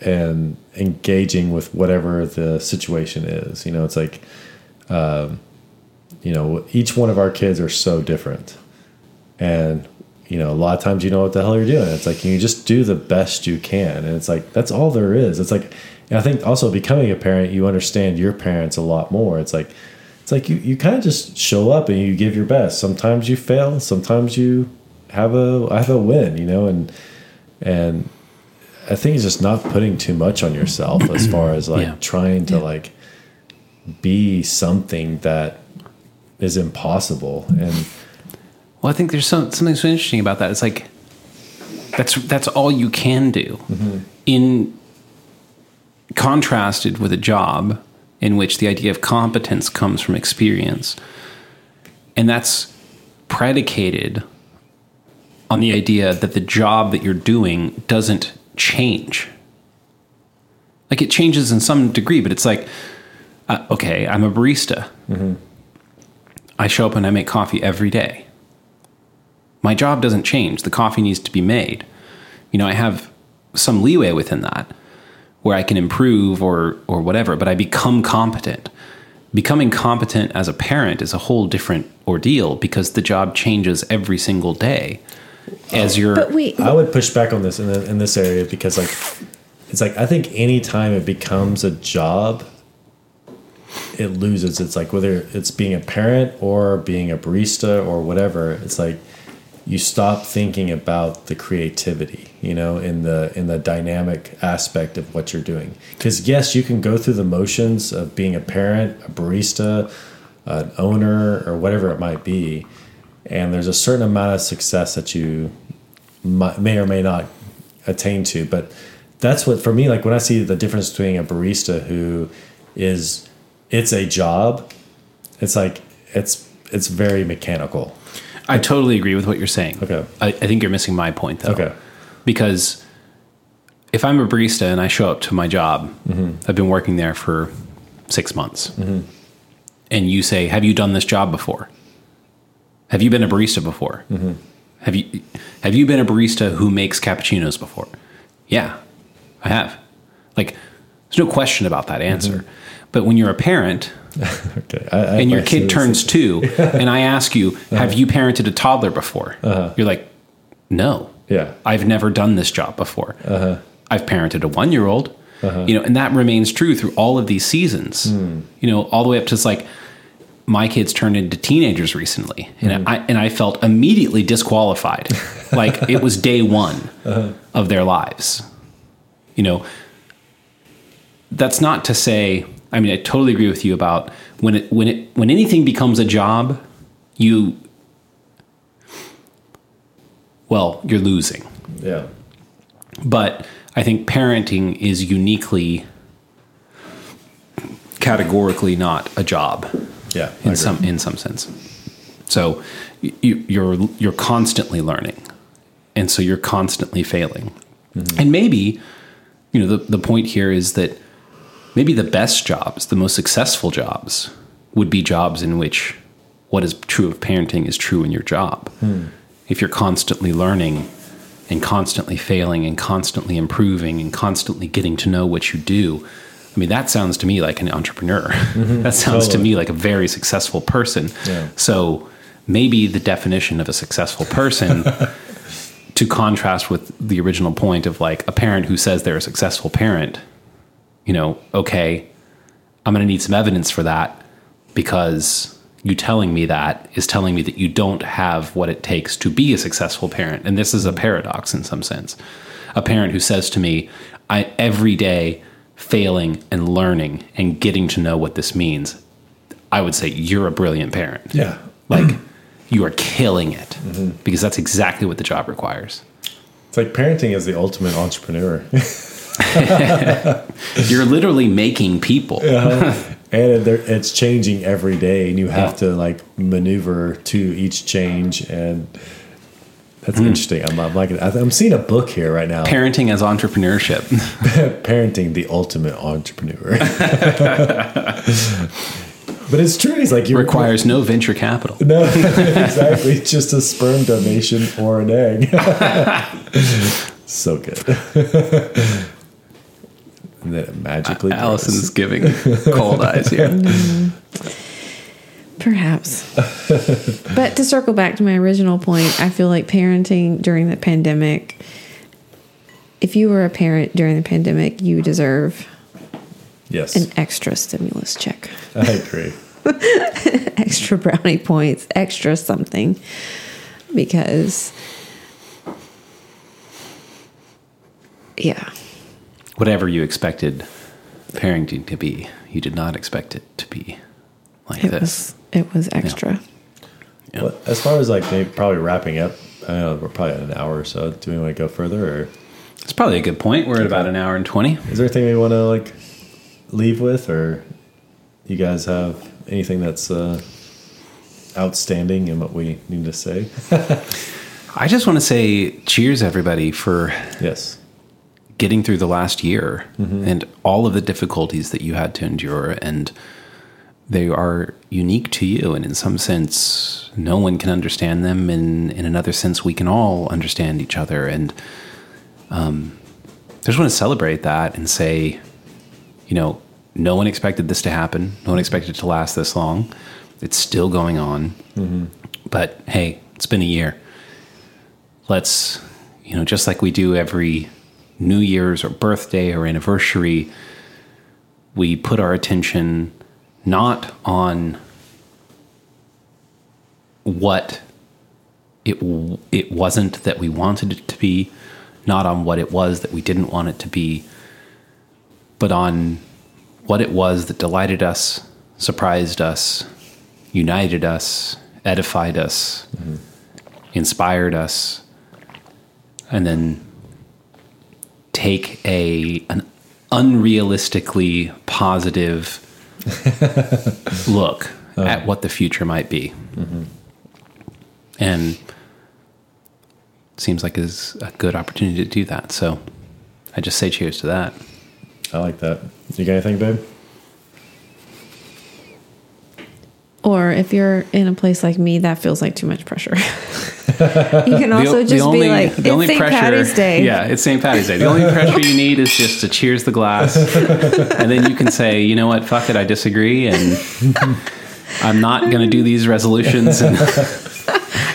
and 0.00 0.56
engaging 0.76 1.52
with 1.52 1.74
whatever 1.74 2.26
the 2.26 2.60
situation 2.60 3.24
is. 3.24 3.66
You 3.66 3.72
know, 3.72 3.84
it's 3.84 3.96
like, 3.96 4.20
um, 4.88 5.40
you 6.22 6.32
know, 6.32 6.64
each 6.72 6.96
one 6.96 7.10
of 7.10 7.18
our 7.18 7.30
kids 7.30 7.60
are 7.60 7.68
so 7.68 8.02
different. 8.02 8.56
And, 9.38 9.88
you 10.28 10.38
know, 10.38 10.50
a 10.50 10.54
lot 10.54 10.76
of 10.76 10.84
times 10.84 11.04
you 11.04 11.10
know 11.10 11.22
what 11.22 11.32
the 11.32 11.42
hell 11.42 11.56
you're 11.56 11.66
doing. 11.66 11.88
It's 11.88 12.06
like 12.06 12.24
you 12.24 12.38
just 12.38 12.66
do 12.66 12.84
the 12.84 12.94
best 12.94 13.46
you 13.46 13.58
can. 13.58 14.04
And 14.04 14.14
it's 14.16 14.28
like, 14.28 14.52
that's 14.52 14.70
all 14.70 14.90
there 14.90 15.14
is. 15.14 15.40
It's 15.40 15.50
like, 15.50 15.72
and 16.10 16.18
I 16.18 16.22
think 16.22 16.46
also 16.46 16.70
becoming 16.70 17.10
a 17.10 17.16
parent, 17.16 17.52
you 17.52 17.66
understand 17.66 18.18
your 18.18 18.32
parents 18.32 18.76
a 18.76 18.82
lot 18.82 19.10
more. 19.12 19.38
It's 19.38 19.52
like, 19.52 19.70
it's 20.22 20.32
like 20.32 20.48
you, 20.48 20.56
you 20.56 20.76
kind 20.76 20.94
of 20.96 21.02
just 21.02 21.36
show 21.36 21.70
up 21.70 21.88
and 21.88 21.98
you 21.98 22.14
give 22.16 22.34
your 22.36 22.44
best. 22.46 22.78
Sometimes 22.80 23.28
you 23.28 23.36
fail, 23.36 23.78
sometimes 23.80 24.36
you 24.36 24.68
have 25.10 25.34
a 25.34 25.74
have 25.74 25.88
a 25.90 25.98
win, 25.98 26.36
you 26.36 26.44
know, 26.46 26.66
and 26.66 26.92
and 27.60 28.08
I 28.90 28.94
think 28.96 29.14
it's 29.16 29.24
just 29.24 29.42
not 29.42 29.62
putting 29.62 29.98
too 29.98 30.14
much 30.14 30.42
on 30.42 30.54
yourself 30.54 31.08
as 31.10 31.26
far 31.34 31.52
as 31.54 31.68
like 31.68 31.86
Yeah. 31.86 31.96
trying 32.00 32.46
to 32.46 32.58
like 32.58 32.92
be 34.02 34.42
something 34.42 35.18
that 35.20 35.58
is 36.38 36.56
impossible. 36.56 37.46
And 37.48 37.86
Well, 38.82 38.90
I 38.90 38.92
think 38.92 39.10
there's 39.10 39.26
some, 39.26 39.50
something 39.50 39.74
so 39.74 39.88
interesting 39.88 40.20
about 40.20 40.38
that. 40.40 40.50
It's 40.50 40.62
like 40.62 40.86
that's 41.96 42.14
that's 42.26 42.48
all 42.48 42.70
you 42.70 42.90
can 42.90 43.30
do. 43.30 43.58
Mm-hmm. 43.70 43.98
In 44.26 44.77
contrasted 46.14 46.98
with 46.98 47.12
a 47.12 47.16
job 47.16 47.82
in 48.20 48.36
which 48.36 48.58
the 48.58 48.68
idea 48.68 48.90
of 48.90 49.00
competence 49.00 49.68
comes 49.68 50.00
from 50.00 50.14
experience, 50.14 50.96
and 52.16 52.28
that's 52.28 52.74
predicated 53.28 54.22
on 55.50 55.60
the 55.60 55.72
idea 55.72 56.14
that 56.14 56.32
the 56.32 56.40
job 56.40 56.90
that 56.92 57.02
you're 57.02 57.14
doing 57.14 57.82
doesn't 57.86 58.32
change. 58.56 59.28
Like 60.90 61.02
it 61.02 61.10
changes 61.10 61.52
in 61.52 61.60
some 61.60 61.92
degree, 61.92 62.20
but 62.20 62.32
it's 62.32 62.44
like, 62.44 62.66
uh, 63.48 63.66
okay, 63.70 64.06
I'm 64.06 64.24
a 64.24 64.30
barista. 64.30 64.88
I 66.58 66.66
show 66.66 66.86
up 66.86 66.96
and 66.96 67.06
I 67.06 67.10
make 67.10 67.26
coffee 67.26 67.62
every 67.62 67.90
day. 67.90 68.26
My 69.62 69.74
job 69.74 70.02
doesn't 70.02 70.24
change. 70.24 70.62
The 70.62 70.70
coffee 70.70 71.02
needs 71.02 71.18
to 71.20 71.30
be 71.30 71.40
made. 71.40 71.86
You 72.50 72.58
know, 72.58 72.66
I 72.66 72.72
have 72.74 73.10
some 73.54 73.82
leeway 73.82 74.12
within 74.12 74.40
that 74.42 74.70
where 75.42 75.56
I 75.56 75.62
can 75.62 75.76
improve 75.76 76.42
or 76.42 76.76
or 76.86 77.00
whatever, 77.00 77.36
but 77.36 77.48
I 77.48 77.54
become 77.54 78.02
competent. 78.02 78.70
Becoming 79.34 79.70
competent 79.70 80.32
as 80.34 80.48
a 80.48 80.54
parent 80.54 81.02
is 81.02 81.12
a 81.12 81.18
whole 81.18 81.46
different 81.46 81.90
ordeal 82.06 82.56
because 82.56 82.92
the 82.92 83.02
job 83.02 83.34
changes 83.34 83.84
every 83.90 84.16
single 84.16 84.54
day. 84.54 85.00
As 85.72 85.96
oh. 85.96 86.00
you're 86.00 86.14
But 86.14 86.32
wait, 86.32 86.58
I 86.58 86.72
would 86.72 86.92
push 86.92 87.10
back 87.10 87.32
on 87.32 87.42
this 87.42 87.58
in, 87.58 87.66
the, 87.66 87.88
in 87.88 87.98
this 87.98 88.16
area 88.16 88.44
because 88.44 88.78
like 88.78 88.90
it's 89.68 89.80
like 89.80 89.96
I 89.96 90.06
think 90.06 90.28
any 90.32 90.60
time 90.60 90.92
it 90.92 91.04
becomes 91.04 91.62
a 91.62 91.70
job, 91.70 92.44
it 93.98 94.08
loses. 94.08 94.60
It's 94.60 94.76
like 94.76 94.92
whether 94.92 95.28
it's 95.32 95.50
being 95.50 95.74
a 95.74 95.80
parent 95.80 96.34
or 96.42 96.78
being 96.78 97.10
a 97.10 97.18
barista 97.18 97.86
or 97.86 98.02
whatever. 98.02 98.52
It's 98.52 98.78
like 98.78 98.98
you 99.68 99.76
stop 99.76 100.24
thinking 100.24 100.70
about 100.70 101.26
the 101.26 101.34
creativity, 101.34 102.28
you 102.40 102.54
know, 102.54 102.78
in 102.78 103.02
the 103.02 103.30
in 103.36 103.48
the 103.48 103.58
dynamic 103.58 104.38
aspect 104.40 104.96
of 104.96 105.14
what 105.14 105.34
you're 105.34 105.42
doing. 105.42 105.74
Because 105.90 106.26
yes, 106.26 106.54
you 106.54 106.62
can 106.62 106.80
go 106.80 106.96
through 106.96 107.14
the 107.14 107.24
motions 107.24 107.92
of 107.92 108.14
being 108.14 108.34
a 108.34 108.40
parent, 108.40 108.98
a 109.04 109.10
barista, 109.10 109.92
an 110.46 110.72
owner, 110.78 111.44
or 111.44 111.54
whatever 111.58 111.90
it 111.90 112.00
might 112.00 112.24
be, 112.24 112.66
and 113.26 113.52
there's 113.52 113.66
a 113.66 113.74
certain 113.74 114.06
amount 114.06 114.34
of 114.34 114.40
success 114.40 114.94
that 114.94 115.14
you 115.14 115.52
may 116.24 116.78
or 116.78 116.86
may 116.86 117.02
not 117.02 117.26
attain 117.86 118.24
to. 118.24 118.46
But 118.46 118.72
that's 119.18 119.46
what 119.46 119.60
for 119.60 119.74
me, 119.74 119.90
like 119.90 120.02
when 120.02 120.14
I 120.14 120.18
see 120.18 120.42
the 120.42 120.56
difference 120.56 120.88
between 120.88 121.16
a 121.16 121.24
barista 121.24 121.82
who 121.82 122.30
is 122.74 123.28
it's 123.70 123.92
a 123.92 124.06
job, 124.06 124.72
it's 125.40 125.56
like 125.56 125.82
it's 126.14 126.48
it's 126.72 126.86
very 126.86 127.22
mechanical. 127.22 127.97
I 128.48 128.58
totally 128.58 128.96
agree 128.96 129.14
with 129.14 129.26
what 129.26 129.38
you're 129.38 129.46
saying. 129.46 129.78
Okay. 129.82 130.04
I, 130.20 130.28
I 130.28 130.32
think 130.32 130.62
you're 130.62 130.70
missing 130.70 130.94
my 130.94 131.10
point 131.10 131.40
though. 131.40 131.52
Okay. 131.52 131.72
Because 132.24 132.84
if 133.92 134.04
I'm 134.04 134.18
a 134.20 134.26
barista 134.26 134.62
and 134.62 134.80
I 134.80 134.88
show 134.88 135.10
up 135.10 135.20
to 135.22 135.34
my 135.34 135.48
job, 135.48 135.94
mm-hmm. 136.08 136.36
I've 136.48 136.54
been 136.54 136.68
working 136.68 136.96
there 136.96 137.14
for 137.14 137.50
six 138.08 138.34
months, 138.34 138.70
mm-hmm. 138.70 139.00
and 139.90 140.10
you 140.10 140.22
say, 140.22 140.46
"Have 140.46 140.64
you 140.64 140.74
done 140.74 140.92
this 140.92 141.04
job 141.04 141.30
before? 141.30 141.68
Have 142.88 143.02
you 143.02 143.10
been 143.10 143.22
a 143.22 143.28
barista 143.28 143.62
before? 143.62 144.04
Mm-hmm. 144.10 144.32
Have 144.80 144.96
you 144.96 145.22
have 145.62 145.74
you 145.74 145.86
been 145.86 146.00
a 146.00 146.04
barista 146.04 146.54
who 146.54 146.70
makes 146.70 147.00
cappuccinos 147.00 147.58
before?" 147.58 147.88
Yeah, 148.46 148.78
I 149.44 149.48
have. 149.48 149.78
Like, 150.36 150.56
there's 151.10 151.18
no 151.18 151.30
question 151.30 151.66
about 151.66 151.86
that 151.88 152.00
answer. 152.00 152.44
But 152.92 153.04
when 153.04 153.18
you're 153.18 153.28
a 153.28 153.34
parent 153.34 153.92
Okay. 154.58 154.86
I, 154.92 154.98
I 154.98 155.20
and 155.20 155.30
your 155.30 155.42
kid 155.42 155.70
turns 155.70 156.04
two, 156.04 156.42
and 156.58 156.90
I 156.90 157.00
ask 157.00 157.34
you, 157.34 157.52
"Have 157.70 157.94
you 157.94 158.06
parented 158.06 158.46
a 158.46 158.50
toddler 158.50 158.90
before?" 158.90 159.36
Uh-huh. 159.42 159.72
You're 159.76 159.86
like, 159.86 160.08
"No, 160.68 161.10
Yeah. 161.28 161.54
I've 161.64 161.86
never 161.86 162.10
done 162.10 162.36
this 162.36 162.50
job 162.50 162.76
before. 162.76 163.14
Uh-huh. 163.24 163.58
I've 163.90 164.02
parented 164.02 164.44
a 164.44 164.48
one 164.48 164.72
year 164.72 164.86
old, 164.86 165.14
uh-huh. 165.42 165.64
you 165.68 165.74
know, 165.74 165.82
and 165.82 165.96
that 165.96 166.12
remains 166.12 166.52
true 166.52 166.74
through 166.74 166.92
all 166.94 167.18
of 167.18 167.26
these 167.26 167.44
seasons. 167.44 168.10
Hmm. 168.10 168.40
You 168.60 168.70
know, 168.70 168.82
all 168.84 169.02
the 169.02 169.08
way 169.08 169.18
up 169.18 169.26
to 169.26 169.34
it's 169.34 169.44
like 169.44 169.66
my 170.46 170.68
kids 170.68 170.92
turned 170.92 171.16
into 171.16 171.36
teenagers 171.36 171.94
recently, 171.94 172.50
and 172.60 172.82
hmm. 172.82 172.88
I 172.88 172.98
and 173.08 173.18
I 173.18 173.28
felt 173.28 173.62
immediately 173.62 174.22
disqualified, 174.22 175.08
like 175.52 175.88
it 175.88 176.02
was 176.02 176.16
day 176.16 176.42
one 176.42 176.90
of 177.54 177.68
their 177.68 177.84
lives. 177.84 178.42
You 179.34 179.42
know, 179.42 179.66
that's 181.30 181.60
not 181.60 181.84
to 181.86 181.94
say. 181.94 182.46
I 182.72 182.80
mean, 182.80 182.92
I 182.92 182.96
totally 182.96 183.32
agree 183.32 183.48
with 183.48 183.64
you 183.64 183.74
about 183.74 184.10
when 184.40 184.54
it 184.54 184.72
when 184.72 184.88
it 184.88 185.16
when 185.16 185.30
anything 185.30 185.64
becomes 185.64 185.98
a 185.98 186.04
job, 186.04 186.60
you 187.16 187.56
well, 190.48 190.80
you're 190.84 190.98
losing. 191.00 191.46
Yeah. 191.80 192.06
But 193.04 193.46
I 193.76 193.82
think 193.82 194.08
parenting 194.08 194.76
is 194.78 195.04
uniquely 195.10 195.86
categorically 198.00 198.76
not 198.76 199.10
a 199.18 199.24
job 199.24 199.68
Yeah. 200.14 200.32
In 200.44 200.56
some 200.56 200.82
in 200.84 200.98
some 200.98 201.16
sense. 201.16 201.48
So 202.26 202.62
you, 203.00 203.44
you're 203.48 203.74
you're 203.98 204.12
constantly 204.12 204.80
learning, 204.80 205.20
and 205.94 206.10
so 206.10 206.22
you're 206.22 206.36
constantly 206.36 207.02
failing. 207.02 207.52
Mm-hmm. 207.94 208.20
And 208.20 208.32
maybe 208.32 208.80
you 209.52 209.60
know 209.60 209.66
the 209.66 209.84
the 209.84 209.98
point 209.98 210.26
here 210.26 210.50
is 210.50 210.72
that 210.74 210.98
maybe 211.78 211.92
the 211.92 212.02
best 212.02 212.44
jobs, 212.44 212.86
the 212.86 212.96
most 212.96 213.14
successful 213.14 213.70
jobs, 213.70 214.30
would 214.74 214.90
be 214.90 215.00
jobs 215.00 215.42
in 215.42 215.58
which 215.58 215.94
what 216.48 216.64
is 216.64 216.74
true 216.88 217.06
of 217.06 217.20
parenting 217.20 217.66
is 217.66 217.76
true 217.76 218.02
in 218.02 218.10
your 218.10 218.22
job. 218.22 218.68
Hmm. 218.80 219.04
If 219.48 219.60
you're 219.60 219.70
constantly 219.70 220.32
learning 220.32 220.90
and 221.48 221.62
constantly 221.62 222.16
failing 222.16 222.66
and 222.66 222.76
constantly 222.76 223.36
improving 223.36 224.00
and 224.00 224.12
constantly 224.12 224.66
getting 224.66 224.96
to 224.96 225.08
know 225.08 225.24
what 225.24 225.52
you 225.52 225.60
do. 225.60 226.04
I 226.56 226.58
mean, 226.58 226.68
that 226.68 226.90
sounds 226.90 227.16
to 227.18 227.26
me 227.26 227.40
like 227.40 227.60
an 227.60 227.70
entrepreneur. 227.70 228.28
Mm-hmm. 228.58 228.82
that 228.82 228.94
sounds 228.94 229.28
to 229.28 229.38
me 229.38 229.54
like 229.54 229.68
a 229.68 229.78
very 229.90 230.08
successful 230.08 230.60
person. 230.60 231.10
Yeah. 231.26 231.48
So 231.54 232.08
maybe 232.48 232.88
the 232.88 232.98
definition 232.98 233.60
of 233.60 233.68
a 233.68 233.72
successful 233.72 234.26
person, 234.26 234.82
to 235.94 236.06
contrast 236.06 236.70
with 236.70 236.92
the 236.98 237.20
original 237.20 237.52
point 237.52 237.86
of 237.86 238.00
like 238.00 238.26
a 238.26 238.32
parent 238.32 238.66
who 238.66 238.76
says 238.76 239.04
they're 239.04 239.16
a 239.16 239.20
successful 239.20 239.70
parent, 239.70 240.18
you 241.08 241.14
know, 241.14 241.38
okay, 241.54 242.06
I'm 242.84 242.92
going 242.92 243.04
to 243.04 243.10
need 243.10 243.22
some 243.22 243.34
evidence 243.34 243.70
for 243.70 243.82
that 243.82 244.22
because 244.74 245.58
you 245.82 245.94
telling 245.94 246.34
me 246.34 246.44
that 246.44 246.88
is 246.94 247.06
telling 247.06 247.34
me 247.34 247.40
that 247.42 247.56
you 247.56 247.66
don't 247.66 248.02
have 248.02 248.54
what 248.54 248.68
it 248.68 248.82
takes 248.82 249.16
to 249.16 249.30
be 249.30 249.54
a 249.54 249.58
successful 249.58 250.10
parent. 250.10 250.46
And 250.46 250.58
this 250.58 250.74
is 250.74 250.84
a 250.84 250.92
paradox 250.92 251.54
in 251.54 251.64
some 251.64 251.82
sense. 251.82 252.14
A 252.76 252.82
parent 252.82 253.12
who 253.12 253.20
says 253.20 253.48
to 253.50 253.58
me, 253.58 253.88
I 254.28 254.52
every 254.58 254.96
day 254.96 255.42
failing 255.76 256.44
and 256.50 256.68
learning 256.68 257.24
and 257.36 257.58
getting 257.58 257.88
to 257.88 258.00
know 258.00 258.18
what 258.18 258.34
this 258.34 258.54
means, 258.54 259.02
I 259.72 259.80
would 259.80 259.94
say 259.94 260.08
you're 260.08 260.46
a 260.46 260.52
brilliant 260.52 260.92
parent. 260.92 261.34
Yeah. 261.34 261.56
Like 261.88 262.16
you 262.68 262.84
are 262.84 262.90
killing 262.90 263.52
it 263.52 263.70
mm-hmm. 263.80 264.10
because 264.24 264.42
that's 264.42 264.58
exactly 264.58 265.06
what 265.06 265.16
the 265.16 265.24
job 265.24 265.48
requires. 265.48 266.02
It's 266.68 266.76
like 266.76 266.92
parenting 266.92 267.34
is 267.34 267.46
the 267.46 267.58
ultimate 267.58 267.94
entrepreneur. 267.94 268.62
You're 270.88 271.04
literally 271.04 271.48
making 271.48 272.00
people. 272.00 272.40
and 273.32 273.64
they're- 273.64 273.84
it's 273.86 274.12
changing 274.12 274.64
every 274.64 274.96
day 274.96 275.30
and 275.30 275.38
you 275.38 275.48
have 275.48 275.76
to 275.76 275.94
like 275.94 276.20
maneuver 276.38 277.16
to 277.16 277.38
each 277.38 277.86
change 277.86 278.48
and 278.48 278.88
that's 280.02 280.18
mm-hmm. 280.18 280.28
interesting. 280.28 280.64
I'm, 280.64 280.80
I'm 280.80 280.94
like 280.94 281.10
i'm 281.10 281.50
seeing 281.50 281.74
a 281.74 281.78
book 281.78 282.08
here 282.08 282.32
right 282.32 282.48
now. 282.48 282.64
Parenting 282.64 283.12
as 283.12 283.20
entrepreneurship. 283.20 284.00
parenting 284.82 285.34
the 285.34 285.46
ultimate 285.48 285.94
entrepreneur. 285.94 286.78
But 289.50 289.60
it's 289.60 289.78
true 289.78 289.94
it's 289.94 290.12
like 290.12 290.28
you 290.28 290.36
requires 290.36 290.84
no 290.84 291.00
venture 291.00 291.32
capital. 291.32 291.76
no 291.80 292.04
exactly. 292.04 293.20
Just 293.20 293.52
a 293.52 293.60
sperm 293.60 294.04
donation 294.04 294.66
or 294.78 295.00
an 295.00 295.10
egg. 295.10 295.48
So 297.26 297.58
good 297.58 297.78
and 300.42 300.54
then 300.54 300.64
it 300.64 300.76
magically 300.76 301.30
grows. 301.30 301.40
Allison's 301.42 301.90
giving 301.90 302.32
cold 302.72 303.00
eyes 303.04 303.28
here. 303.28 303.48
Perhaps. 305.58 306.34
but 307.34 307.56
to 307.56 307.64
circle 307.64 307.92
back 307.92 308.16
to 308.16 308.22
my 308.22 308.36
original 308.36 308.78
point, 308.78 309.20
I 309.20 309.28
feel 309.28 309.48
like 309.48 309.66
parenting 309.66 310.40
during 310.40 310.70
the 310.70 310.76
pandemic, 310.76 311.60
if 313.00 313.16
you 313.16 313.28
were 313.28 313.44
a 313.44 313.50
parent 313.50 313.94
during 313.96 314.16
the 314.16 314.22
pandemic, 314.22 314.80
you 314.80 315.02
deserve 315.02 315.68
yes 316.70 316.94
an 316.96 317.10
extra 317.16 317.56
stimulus 317.56 318.14
check, 318.14 318.50
i 318.74 318.82
agree 318.82 319.32
extra 320.58 320.98
brownie 320.98 321.38
points, 321.38 321.86
extra 321.94 322.36
something. 322.36 322.98
Because, 323.94 324.72
yeah, 328.36 328.70
Whatever 329.58 329.88
you 329.88 330.02
expected 330.02 330.64
parenting 331.32 331.84
to 331.86 331.96
be, 331.96 332.28
you 332.50 332.60
did 332.60 332.74
not 332.74 332.96
expect 332.96 333.34
it 333.34 333.42
to 333.58 333.66
be 333.68 333.98
like 334.68 334.84
it 334.84 334.90
this. 334.90 335.00
was 335.00 335.34
it 335.52 335.74
was 335.74 335.88
extra. 335.92 336.40
Yeah. 337.34 337.42
Well, 337.42 337.54
as 337.66 337.80
far 337.80 337.98
as 337.98 338.08
like 338.08 338.22
maybe 338.30 338.48
probably 338.48 338.78
wrapping 338.78 339.18
up, 339.18 339.32
I 339.68 339.72
know 339.74 339.96
we're 339.96 340.08
probably 340.08 340.34
at 340.36 340.40
an 340.42 340.52
hour 340.54 340.78
or 340.78 340.84
so. 340.84 341.10
Do 341.12 341.30
we 341.30 341.38
want 341.38 341.54
to 341.56 341.62
go 341.62 341.68
further, 341.68 342.22
or 342.22 342.28
It's 342.82 342.92
probably 342.92 343.18
a 343.18 343.22
good 343.22 343.38
point. 343.38 343.66
We're 343.68 343.80
at 343.80 343.86
about 343.86 344.06
an 344.06 344.16
hour 344.16 344.34
and 344.36 344.46
20. 344.46 344.74
is 344.74 344.98
there 344.98 345.04
anything 345.06 345.24
we 345.26 345.36
want 345.36 345.52
to 345.52 345.64
like 345.66 345.92
leave 346.70 347.00
with, 347.00 347.28
or 347.28 347.64
you 348.46 348.56
guys 348.56 348.86
have 348.86 349.30
anything 349.48 349.80
that's 349.80 350.10
uh, 350.10 350.40
outstanding 351.56 352.28
in 352.28 352.38
what 352.40 352.52
we 352.52 352.78
need 352.88 353.04
to 353.04 353.12
say? 353.12 353.48
I 354.76 354.86
just 354.86 355.06
want 355.06 355.16
to 355.16 355.20
say 355.24 355.72
cheers, 355.80 356.22
everybody, 356.22 356.70
for 356.70 357.08
yes, 357.40 357.77
getting 358.58 358.82
through 358.82 358.98
the 358.98 359.06
last 359.06 359.42
year 359.44 359.86
and 360.26 360.44
all 360.64 360.86
of 360.86 360.92
the 360.92 361.00
difficulties 361.00 361.70
that 361.70 361.80
you 361.80 361.94
had 361.94 362.14
to 362.16 362.24
endure. 362.24 362.76
And 362.82 363.10
they 364.10 364.28
are 364.28 364.74
unique 364.90 365.30
to 365.32 365.46
you. 365.46 365.74
And 365.74 365.84
in 365.84 365.94
some 365.94 366.18
sense, 366.18 367.10
no 367.16 367.38
one 367.38 367.56
can 367.56 367.70
understand 367.70 368.24
them. 368.24 368.50
And 368.50 368.90
in 368.92 369.04
another 369.06 369.32
sense, 369.32 369.64
we 369.64 369.74
can 369.74 369.86
all 369.86 370.28
understand 370.28 370.82
each 370.82 370.96
other. 370.96 371.26
And 371.26 371.52
um, 372.50 372.98
I 373.28 373.64
just 373.64 373.78
want 373.78 373.90
to 373.90 373.96
celebrate 373.96 374.42
that 374.42 374.76
and 374.76 374.90
say, 374.90 375.40
you 376.26 376.34
know, 376.34 376.60
no 376.94 377.14
one 377.14 377.26
expected 377.26 377.68
this 377.68 377.82
to 377.82 377.90
happen. 377.90 378.32
No 378.44 378.52
one 378.52 378.58
expected 378.58 378.90
it 378.90 378.98
to 379.00 379.06
last 379.06 379.36
this 379.36 379.54
long. 379.54 379.92
It's 380.40 380.56
still 380.56 380.88
going 380.88 381.16
on. 381.18 381.50
But 382.50 382.80
hey, 382.88 383.20
it's 383.36 383.46
been 383.46 383.62
a 383.62 383.66
year. 383.66 384.00
Let's, 385.28 385.80
you 386.24 386.34
know, 386.34 386.44
just 386.44 386.66
like 386.66 386.82
we 386.82 386.90
do 386.90 387.14
every 387.14 387.68
New 388.18 388.38
Year's 388.38 388.84
or 388.84 388.88
birthday 388.88 389.52
or 389.52 389.66
anniversary, 389.66 390.50
we 391.74 391.96
put 391.96 392.18
our 392.18 392.32
attention 392.32 393.12
not 393.64 394.14
on 394.24 394.78
what 397.22 397.80
it 398.84 398.98
it 399.52 399.70
wasn't 399.70 400.22
that 400.24 400.38
we 400.38 400.48
wanted 400.48 400.92
it 400.92 401.08
to 401.08 401.18
be, 401.18 401.50
not 402.06 402.26
on 402.26 402.44
what 402.44 402.58
it 402.58 402.72
was 402.72 403.00
that 403.00 403.12
we 403.12 403.20
didn't 403.20 403.50
want 403.50 403.68
it 403.68 403.78
to 403.80 403.88
be, 403.88 404.24
but 405.58 405.70
on 405.70 406.18
what 406.86 407.00
it 407.00 407.10
was 407.10 407.46
that 407.46 407.58
delighted 407.58 408.02
us, 408.02 408.48
surprised 408.78 409.40
us, 409.40 409.84
united 410.52 411.04
us, 411.04 411.56
edified 411.84 412.38
us, 412.38 412.86
mm-hmm. 412.96 413.16
inspired 413.92 414.54
us, 414.54 415.02
and 416.30 416.46
then 416.46 416.87
take 418.38 418.80
a 418.86 419.44
an 419.50 419.66
unrealistically 420.12 421.52
positive 421.66 422.64
look 424.28 424.70
oh. 424.96 425.04
at 425.04 425.26
what 425.26 425.42
the 425.42 425.48
future 425.48 425.84
might 425.84 426.08
be. 426.08 426.32
Mm-hmm. 426.54 426.84
And 428.20 428.58
seems 430.36 430.62
like 430.62 430.78
is 430.78 431.16
a 431.20 431.32
good 431.32 431.56
opportunity 431.56 432.04
to 432.04 432.08
do 432.08 432.24
that. 432.26 432.52
So 432.52 432.78
I 433.56 433.60
just 433.60 433.76
say 433.76 433.90
cheers 433.90 434.18
to 434.20 434.28
that. 434.28 434.54
I 435.32 435.38
like 435.38 435.58
that. 435.58 435.80
You 436.16 436.24
got 436.24 436.34
anything, 436.34 436.58
babe? 436.58 436.78
Or 440.24 440.50
if 440.50 440.72
you're 440.72 441.04
in 441.12 441.28
a 441.28 441.32
place 441.32 441.62
like 441.62 441.78
me, 441.78 442.00
that 442.00 442.18
feels 442.18 442.42
like 442.42 442.56
too 442.56 442.66
much 442.66 442.84
pressure. 442.84 443.14
you 443.16 444.58
can 444.58 444.72
also 444.72 444.98
o- 444.98 445.04
just 445.04 445.32
be 445.32 445.48
like, 445.48 445.76
the 445.76 445.90
only 445.90 446.06
it's 446.06 446.12
St. 446.12 446.18
pressure, 446.20 446.38
Patty's 446.38 446.74
Day. 446.74 447.04
Yeah, 447.04 447.24
it's 447.26 447.42
St. 447.42 447.62
Patty's 447.62 447.86
Day. 447.86 447.98
The 447.98 448.04
only 448.06 448.22
pressure 448.30 448.60
you 448.60 448.74
need 448.76 448.98
is 448.98 449.16
just 449.16 449.40
to 449.42 449.48
cheers 449.48 449.84
the 449.84 449.92
glass, 449.92 450.36
and 450.56 451.30
then 451.30 451.48
you 451.48 451.54
can 451.56 451.70
say, 451.70 452.02
you 452.02 452.16
know 452.16 452.26
what, 452.26 452.44
fuck 452.44 452.68
it, 452.68 452.74
I 452.76 452.84
disagree, 452.84 453.46
and 453.46 453.78
I'm 455.02 455.20
not 455.20 455.50
going 455.52 455.60
to 455.60 455.68
do 455.68 455.82
these 455.84 456.08
resolutions. 456.08 456.80
And 456.80 456.96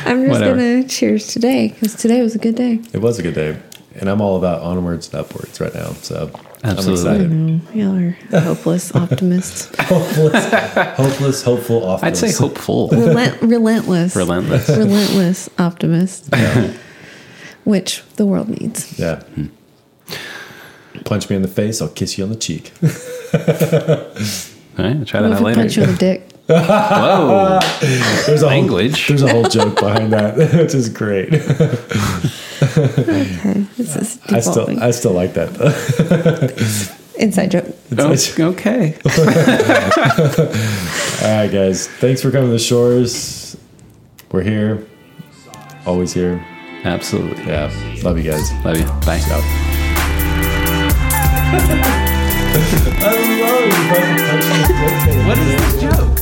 I'm 0.05 0.25
just 0.25 0.41
going 0.41 0.83
to 0.83 0.87
cheers 0.87 1.27
today 1.27 1.69
because 1.69 1.95
today 1.95 2.21
was 2.21 2.35
a 2.35 2.39
good 2.39 2.55
day. 2.55 2.81
It 2.91 2.99
was 2.99 3.17
a 3.17 3.23
good 3.23 3.35
day, 3.35 3.57
and 3.95 4.09
I'm 4.09 4.19
all 4.19 4.37
about 4.37 4.61
onwards 4.61 5.07
and 5.07 5.21
upwards 5.21 5.61
right 5.61 5.73
now. 5.73 5.93
So 5.93 6.29
Absolutely. 6.63 7.09
I'm 7.09 7.55
excited. 7.59 7.75
Y'all 7.77 7.97
are 8.37 8.39
hopeless 8.41 8.95
optimists. 8.95 9.69
hopeless, 9.79 10.53
hopeless, 10.95 11.43
hopeful, 11.43 11.85
I'd 12.01 12.15
say 12.15 12.31
hopeful, 12.31 12.87
Relent- 12.89 13.41
relentless. 13.41 14.15
relentless. 14.15 14.69
relentless 14.69 15.49
optimist. 15.59 16.33
Which 17.65 18.03
the 18.15 18.25
world 18.25 18.49
needs. 18.49 18.97
Yeah. 18.99 19.23
Punch 21.05 21.29
me 21.29 21.35
in 21.35 21.41
the 21.41 21.47
face, 21.49 21.81
I'll 21.81 21.89
kiss 21.89 22.17
you 22.17 22.23
on 22.23 22.29
the 22.29 22.35
cheek. 22.37 22.71
All 24.77 24.85
right, 24.85 24.95
I'll 24.97 25.05
try 25.05 25.21
What 25.21 25.29
that 25.29 25.31
if 25.31 25.37
out 25.37 25.41
I 25.41 25.43
later. 25.43 25.55
punch 25.61 25.77
you 25.77 25.83
on 25.83 25.91
the 25.91 25.97
dick? 25.97 26.29
Whoa, 26.47 27.59
There's 28.25 28.41
a 28.41 28.47
Language. 28.47 29.07
Whole, 29.07 29.17
there's 29.17 29.21
a 29.21 29.31
whole 29.31 29.43
joke 29.49 29.79
behind 29.79 30.11
that, 30.13 30.35
which 30.37 30.73
is 30.73 30.89
great. 30.89 31.29
Okay. 32.63 33.65
This 33.77 33.95
is 33.95 34.19
I 34.29 34.39
still. 34.39 34.67
I 34.81 34.91
still 34.91 35.13
like 35.13 35.33
that 35.33 35.53
though. 35.53 35.73
Inside 37.23 37.51
joke. 37.51 37.65
Oh, 37.97 38.15
okay. 38.39 38.97
All 41.21 41.37
right, 41.37 41.51
guys. 41.51 41.87
Thanks 41.87 42.21
for 42.21 42.31
coming 42.31 42.47
to 42.47 42.53
the 42.53 42.59
shores. 42.59 43.55
We're 44.31 44.41
here, 44.41 44.85
always 45.85 46.13
here. 46.13 46.43
Absolutely. 46.83 47.45
Yeah, 47.45 47.69
love 48.03 48.17
you 48.17 48.23
guys. 48.31 48.51
Love 48.65 48.77
you. 48.77 48.85
Bye. 49.05 49.21
Out. 49.29 49.43
I 51.53 51.57
love 51.69 51.77
you. 51.77 51.83
What 55.27 55.37
is 55.37 55.61
this 55.61 55.81
joke? 55.81 56.12